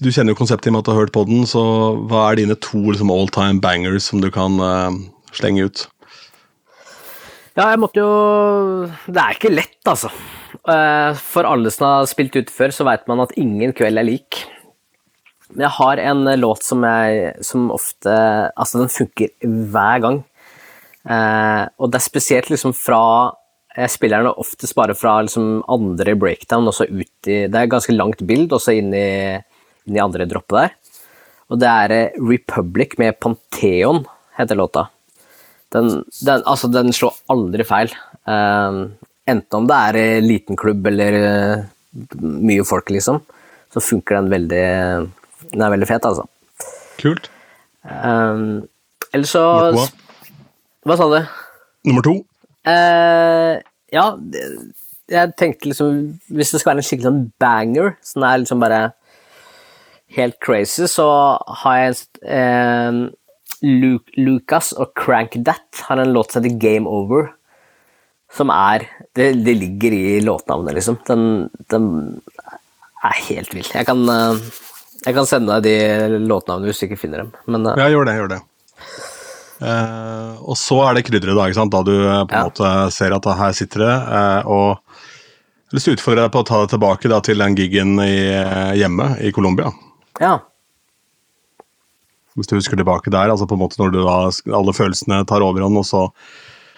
Du 0.00 0.08
kjenner 0.08 0.32
jo 0.32 0.38
konseptet 0.38 0.70
i 0.70 0.72
og 0.72 0.78
med 0.78 0.80
at 0.80 0.88
du 0.88 0.94
har 0.94 1.02
hørt 1.02 1.12
på 1.12 1.26
den, 1.28 1.44
så 1.48 1.60
hva 2.08 2.30
er 2.30 2.40
dine 2.40 2.56
to 2.64 2.80
liksom, 2.88 3.12
all 3.12 3.28
time 3.28 3.60
bangers 3.60 4.08
som 4.08 4.24
du 4.24 4.30
kan 4.32 4.56
uh, 4.62 4.96
slenge 5.36 5.68
ut? 5.68 5.84
Ja, 7.56 7.70
jeg 7.72 7.80
måtte 7.80 8.00
jo 8.00 8.88
Det 9.08 9.20
er 9.20 9.36
ikke 9.36 9.52
lett, 9.52 9.80
altså. 9.84 10.12
Eh, 10.66 11.14
For 11.22 11.46
alle 11.46 11.70
som 11.70 11.86
har 11.86 12.10
spilt 12.10 12.36
ut 12.36 12.50
før, 12.52 12.74
så 12.74 12.86
veit 12.88 13.06
man 13.10 13.22
at 13.22 13.34
ingen 13.38 13.74
kveld 13.76 14.00
er 14.00 14.06
lik. 14.08 14.42
Men 15.52 15.68
jeg 15.68 15.74
har 15.78 16.02
en 16.02 16.24
låt 16.40 16.64
som 16.66 16.82
jeg 16.82 17.44
som 17.46 17.68
ofte 17.70 18.10
Altså, 18.10 18.80
den 18.82 18.90
funker 18.90 19.30
hver 19.46 20.00
gang. 20.02 20.22
Eh, 21.06 21.64
og 21.78 21.92
det 21.92 22.00
er 22.00 22.08
spesielt 22.08 22.50
liksom 22.50 22.74
fra 22.74 23.32
Jeg 23.76 23.92
spiller 23.92 24.24
den 24.24 24.40
oftest 24.42 24.74
bare 24.74 24.96
fra 24.96 25.20
liksom 25.22 25.62
andre 25.70 26.16
breakdown 26.18 26.66
og 26.66 26.74
så 26.74 26.88
ut 26.88 27.28
i 27.30 27.44
Det 27.46 27.60
er 27.60 27.70
ganske 27.70 27.94
langt 27.94 28.24
bild, 28.26 28.50
og 28.52 28.60
så 28.60 28.74
inn 28.74 28.90
i, 28.96 29.38
inn 29.86 29.98
i 29.98 30.02
andre 30.02 30.26
droppet 30.26 30.58
der. 30.58 30.74
Og 31.52 31.60
det 31.62 31.70
er 31.70 31.94
eh, 31.94 32.18
Republic 32.18 32.98
med 32.98 33.20
Pantheon, 33.20 34.02
heter 34.38 34.58
låta. 34.58 34.88
Den, 35.70 36.02
den, 36.24 36.42
altså, 36.42 36.70
den 36.72 36.90
slår 36.94 37.14
aldri 37.30 37.66
feil. 37.68 37.92
Eh, 38.26 38.80
enten 39.26 39.58
om 39.58 39.68
det 39.68 39.78
er 39.88 39.98
eh, 40.00 40.24
liten 40.24 40.58
klubb 40.58 40.86
eller 40.90 41.18
eh, 41.20 41.64
mye 42.20 42.64
folk, 42.66 42.90
liksom, 42.92 43.20
så 43.72 43.82
funker 43.82 44.20
den 44.20 44.32
veldig 44.32 44.66
Den 45.52 45.62
er 45.62 45.72
veldig 45.72 45.88
fet, 45.88 46.04
altså. 46.04 46.26
Kult. 47.00 47.30
Um, 47.86 48.66
eller 49.14 49.28
så 49.30 49.44
Hva 50.86 50.96
sa 50.98 51.06
du? 51.12 51.18
Nummer 51.86 52.02
to. 52.02 52.16
Uh, 52.66 53.62
ja, 53.94 54.06
jeg 55.06 55.34
tenkte 55.38 55.70
liksom 55.70 56.00
Hvis 56.34 56.50
det 56.50 56.60
skal 56.60 56.72
være 56.72 56.82
en 56.82 56.88
skikkelig 56.88 57.06
sånn 57.06 57.26
banger, 57.42 57.94
som 58.02 58.26
er 58.26 58.40
liksom 58.42 58.62
bare 58.64 58.80
helt 60.16 60.38
crazy, 60.42 60.86
så 60.90 61.06
har 61.62 61.78
jeg 61.80 61.96
eh, 62.30 62.98
Lu 63.66 63.98
Lucas 64.16 64.72
og 64.76 64.94
Crank 64.98 65.34
That 65.46 65.82
har 65.88 66.00
en 66.00 66.12
låt 66.14 66.32
som 66.32 66.42
heter 66.42 66.58
Game 66.62 66.88
Over. 66.88 67.32
Som 68.32 68.50
er 68.54 68.86
Det, 69.16 69.30
det 69.46 69.54
ligger 69.56 69.94
i 69.96 70.20
låtnavnet, 70.20 70.74
liksom. 70.76 70.98
Den, 71.08 71.22
den 71.72 71.86
er 73.06 73.16
helt 73.30 73.54
vill. 73.56 73.64
Jeg 73.72 73.86
kan, 73.88 74.02
eh, 74.12 74.40
jeg 75.06 75.16
kan 75.16 75.28
sende 75.28 75.56
deg 75.56 75.66
de 75.66 76.18
låtnavnene 76.28 76.68
hvis 76.68 76.82
du 76.82 76.86
ikke 76.90 77.00
finner 77.00 77.24
dem. 77.24 77.30
Men 77.48 77.66
eh, 77.72 77.78
Ja, 77.80 77.88
gjør 77.94 78.08
det. 78.10 78.16
gjør 78.20 78.32
det. 78.34 78.40
Eh, 79.56 80.32
og 80.44 80.56
så 80.60 80.82
er 80.84 80.98
det 80.98 81.06
krydderet, 81.08 81.32
da, 81.38 81.46
ikke 81.48 81.56
sant? 81.62 81.72
da 81.72 81.80
du 81.86 81.94
på 81.96 82.08
en 82.10 82.34
Ja. 82.36 82.42
måte 82.50 82.72
ser 82.92 83.14
at 83.16 83.24
her 83.38 83.52
sitter 83.56 83.86
det. 83.86 83.94
eh, 84.18 84.42
og 84.52 84.66
jeg 84.76 85.72
har 85.72 85.78
lyst 85.80 85.88
til 85.88 85.94
å 85.94 85.98
utfordre 85.98 86.26
deg 86.26 86.34
på 86.36 86.42
å 86.44 86.46
ta 86.46 86.58
det 86.62 86.70
tilbake 86.74 87.08
da, 87.10 87.20
til 87.24 87.38
den 87.42 87.56
gigen 87.56 87.96
i, 88.04 88.18
hjemme 88.78 89.08
i 89.24 89.32
Colombia. 89.32 89.72
ja. 90.20 90.36
Hvis 92.36 92.50
du 92.50 92.56
husker 92.58 92.76
tilbake 92.76 93.08
der, 93.08 93.30
altså 93.32 93.46
på 93.48 93.56
en 93.56 93.62
måte 93.62 93.78
når 93.80 93.92
du 93.94 94.02
da, 94.04 94.16
alle 94.58 94.72
følelsene 94.76 95.22
tar 95.24 95.40
overhånd, 95.40 95.78
og 95.80 95.86
så 95.88 96.02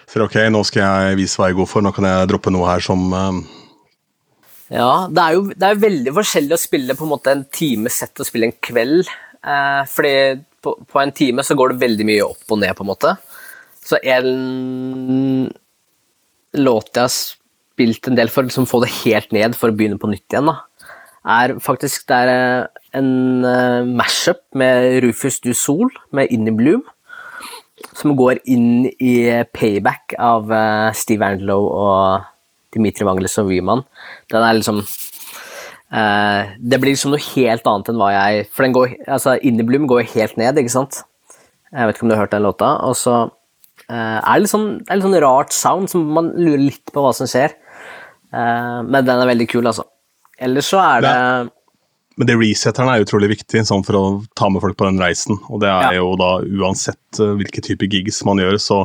sier 0.09 0.25
ok, 0.25 0.35
nå 0.49 0.63
skal 0.67 0.83
jeg 0.83 1.19
vise 1.21 1.39
hva 1.39 1.51
jeg 1.51 1.59
god 1.59 1.69
for, 1.69 1.85
nå 1.85 1.93
kan 1.95 2.07
jeg 2.09 2.29
droppe 2.31 2.53
noe 2.53 2.67
her 2.69 2.83
som 2.83 3.07
eh, 3.13 3.39
Ja, 4.79 5.07
det 5.09 5.23
er 5.23 5.37
jo 5.37 5.47
det 5.53 5.69
er 5.69 5.81
veldig 5.85 6.13
forskjellig 6.17 6.57
å 6.57 6.61
spille 6.61 6.97
på 6.97 7.05
en 7.05 7.13
måte 7.13 7.33
en 7.33 7.45
time 7.53 7.93
sett 7.93 8.17
og 8.17 8.27
spille 8.27 8.49
en 8.49 8.57
kveld. 8.65 9.09
Eh, 9.39 9.81
fordi 9.89 10.15
på, 10.59 10.75
på 10.89 11.01
en 11.01 11.13
time 11.15 11.45
så 11.45 11.55
går 11.57 11.73
det 11.73 11.83
veldig 11.85 12.07
mye 12.09 12.25
opp 12.27 12.55
og 12.55 12.61
ned, 12.61 12.75
på 12.77 12.85
en 12.85 12.91
måte. 12.91 13.15
Så 13.85 13.99
en 14.03 15.49
låt 16.59 16.89
jeg 16.97 17.05
har 17.05 17.13
spilt 17.13 18.09
en 18.09 18.17
del 18.17 18.31
for 18.33 18.45
liksom 18.45 18.67
få 18.69 18.81
det 18.83 18.91
helt 19.03 19.31
ned 19.35 19.55
for 19.57 19.71
å 19.71 19.77
begynne 19.77 19.99
på 20.01 20.09
nytt 20.11 20.25
igjen, 20.33 20.49
da, 20.49 20.57
er 21.29 21.55
faktisk 21.63 22.07
det 22.09 22.17
er 22.25 22.31
eh, 22.33 22.83
en 22.99 23.45
uh, 23.45 23.85
mashup 23.85 24.41
med 24.57 25.03
Rufus 25.03 25.39
Du 25.43 25.51
Sol 25.53 25.91
med 26.15 26.31
In 26.33 26.47
In 26.49 26.57
Bloom. 26.57 26.85
Som 27.97 28.15
går 28.19 28.41
inn 28.49 28.87
i 28.89 29.13
payback 29.55 30.15
av 30.19 30.51
uh, 30.51 30.89
Steve 30.97 31.25
Andlow 31.25 31.67
og 31.69 32.25
Dimitri 32.75 33.07
Vangelis 33.07 33.37
og 33.41 33.49
Wyman. 33.49 33.83
Den 34.31 34.45
er 34.45 34.57
liksom 34.57 34.81
uh, 34.83 36.41
Det 36.59 36.79
blir 36.79 36.93
liksom 36.93 37.15
noe 37.15 37.23
helt 37.31 37.67
annet 37.71 37.89
enn 37.89 37.99
hva 38.01 38.11
jeg 38.13 38.45
For 38.53 38.65
den 38.65 38.75
går 38.77 38.93
altså 39.07 39.37
Innibloom 39.41 39.87
går 39.89 40.05
helt 40.13 40.37
ned, 40.39 40.59
ikke 40.61 40.75
sant? 40.75 41.01
Jeg 41.73 41.87
vet 41.87 41.97
ikke 41.97 42.07
om 42.07 42.11
du 42.11 42.17
har 42.17 42.23
hørt 42.25 42.35
den 42.35 42.45
låta. 42.45 42.73
Og 42.87 42.97
så 42.99 43.15
uh, 43.29 44.17
er 44.19 44.33
det 44.33 44.41
litt 44.43 44.53
sånn, 44.53 44.69
det 44.81 44.89
er 44.89 44.99
litt 44.99 45.07
sånn 45.07 45.23
rart 45.25 45.55
sound, 45.55 45.91
som 45.91 46.07
man 46.17 46.33
lurer 46.37 46.67
litt 46.69 46.93
på 46.93 47.05
hva 47.05 47.13
som 47.15 47.29
skjer. 47.29 47.55
Men 48.29 49.07
den 49.07 49.17
er 49.17 49.25
veldig 49.25 49.45
kul, 49.49 49.65
altså. 49.65 49.81
Ellers 50.37 50.67
så 50.69 50.77
er 50.83 51.01
det 51.01 51.13
Men 52.19 52.27
det 52.27 52.35
resetteren 52.35 52.89
er 52.91 53.05
utrolig 53.05 53.29
viktig 53.31 53.61
sånn 53.69 53.85
for 53.87 53.95
å 53.95 54.03
ta 54.35 54.49
med 54.51 54.59
folk 54.61 54.75
på 54.77 54.89
den 54.89 54.99
reisen. 54.99 55.37
Og 55.47 55.61
det 55.63 55.69
er 55.71 55.93
Ja. 55.93 56.01
jo 56.01 56.15
da 56.19 56.33
uansett 56.43 57.19
uh, 57.23 57.31
hvilke 57.39 57.63
type 57.63 57.87
gigs 57.87 58.19
man 58.27 58.37
gjør, 58.43 58.57
så 58.59 58.81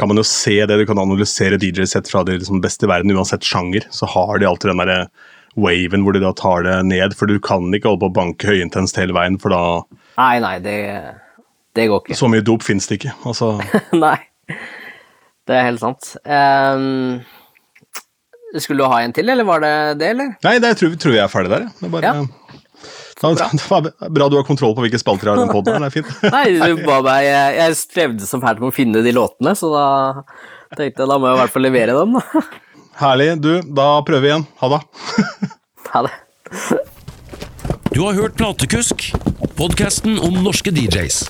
kan 0.00 0.08
man 0.08 0.16
jo 0.16 0.24
se 0.26 0.56
det. 0.66 0.78
Du 0.80 0.86
kan 0.88 0.98
analysere 0.98 1.58
DJ-sett 1.60 2.08
fra 2.10 2.24
de 2.24 2.38
liksom, 2.40 2.62
beste 2.64 2.88
i 2.88 2.90
verden, 2.90 3.12
uansett 3.14 3.44
sjanger. 3.44 3.84
Så 3.92 4.08
har 4.10 4.38
de 4.40 4.48
alltid 4.48 4.72
den 4.72 4.80
derre 4.80 5.02
waven 5.60 6.02
hvor 6.02 6.16
de 6.16 6.22
da 6.24 6.32
tar 6.34 6.64
det 6.66 6.78
ned. 6.88 7.12
For 7.14 7.28
du 7.30 7.36
kan 7.38 7.68
ikke 7.76 7.92
holde 7.92 8.00
på 8.06 8.08
å 8.10 8.16
banke 8.16 8.48
høyintenst 8.48 8.96
hele 8.98 9.12
veien, 9.14 9.36
for 9.38 9.52
da 9.54 9.60
Nei, 10.16 10.38
nei, 10.40 10.56
det, 10.64 10.78
det 11.76 11.88
går 11.90 12.00
ikke. 12.06 12.16
Så 12.16 12.28
mye 12.32 12.42
dop 12.46 12.62
fins 12.64 12.86
det 12.88 12.96
ikke. 13.02 13.12
Altså, 13.28 13.52
Nei, 14.06 14.16
det 15.46 15.54
er 15.60 15.68
helt 15.68 15.82
sant. 15.84 16.14
Um, 16.24 17.20
skulle 18.56 18.84
du 18.84 18.90
ha 18.90 19.00
en 19.02 19.12
til, 19.12 19.28
eller 19.28 19.44
var 19.46 19.60
det 19.64 19.74
det, 20.00 20.10
eller? 20.14 20.32
nei, 20.46 20.56
det 20.62 20.76
tror, 20.78 20.94
tror 21.02 21.16
jeg 21.16 21.24
er 21.24 21.32
ferdig 21.32 21.50
der. 21.54 21.64
jeg. 21.68 21.76
Det 21.82 21.88
er 21.90 21.94
bare, 21.96 22.12
Ja. 22.14 22.26
Da, 23.20 23.30
det 23.52 23.64
var 23.70 23.88
bra 24.10 24.28
du 24.32 24.36
har 24.38 24.46
kontroll 24.46 24.74
på 24.76 24.84
hvilke 24.86 25.00
spalter 25.00 25.30
jeg 25.30 25.34
har 25.36 25.42
i 25.42 25.46
den 25.46 25.54
poden. 25.56 25.80
Det 25.80 25.90
er 25.90 25.94
fint. 25.94 26.12
Nei, 26.34 26.44
du 26.74 26.82
ba 26.86 27.00
meg 27.06 27.26
Jeg, 27.28 27.56
jeg 27.60 27.78
strevde 27.80 28.28
så 28.28 28.40
fælt 28.42 28.62
med 28.62 28.70
å 28.72 28.74
finne 28.74 29.04
de 29.06 29.14
låtene, 29.14 29.54
så 29.58 29.70
da 29.74 29.86
tenkte 30.74 31.04
jeg 31.04 31.10
da 31.12 31.18
må 31.22 31.30
jeg 31.30 31.38
i 31.38 31.42
hvert 31.44 31.54
fall 31.54 31.66
levere 31.68 31.98
dem. 32.00 32.18
da. 32.18 32.44
Herlig. 32.98 33.28
Du, 33.42 33.52
da 33.74 33.88
prøver 34.06 34.22
vi 34.26 34.32
igjen. 34.32 34.46
Ha 34.62 34.72
det. 34.74 34.80
Ha 35.94 36.04
det. 36.06 36.14
Du 37.94 38.00
har 38.02 38.16
hørt 38.18 38.34
Platekusk, 38.38 39.08
podkasten 39.58 40.18
om 40.18 40.40
norske 40.42 40.74
DJs. 40.74 41.22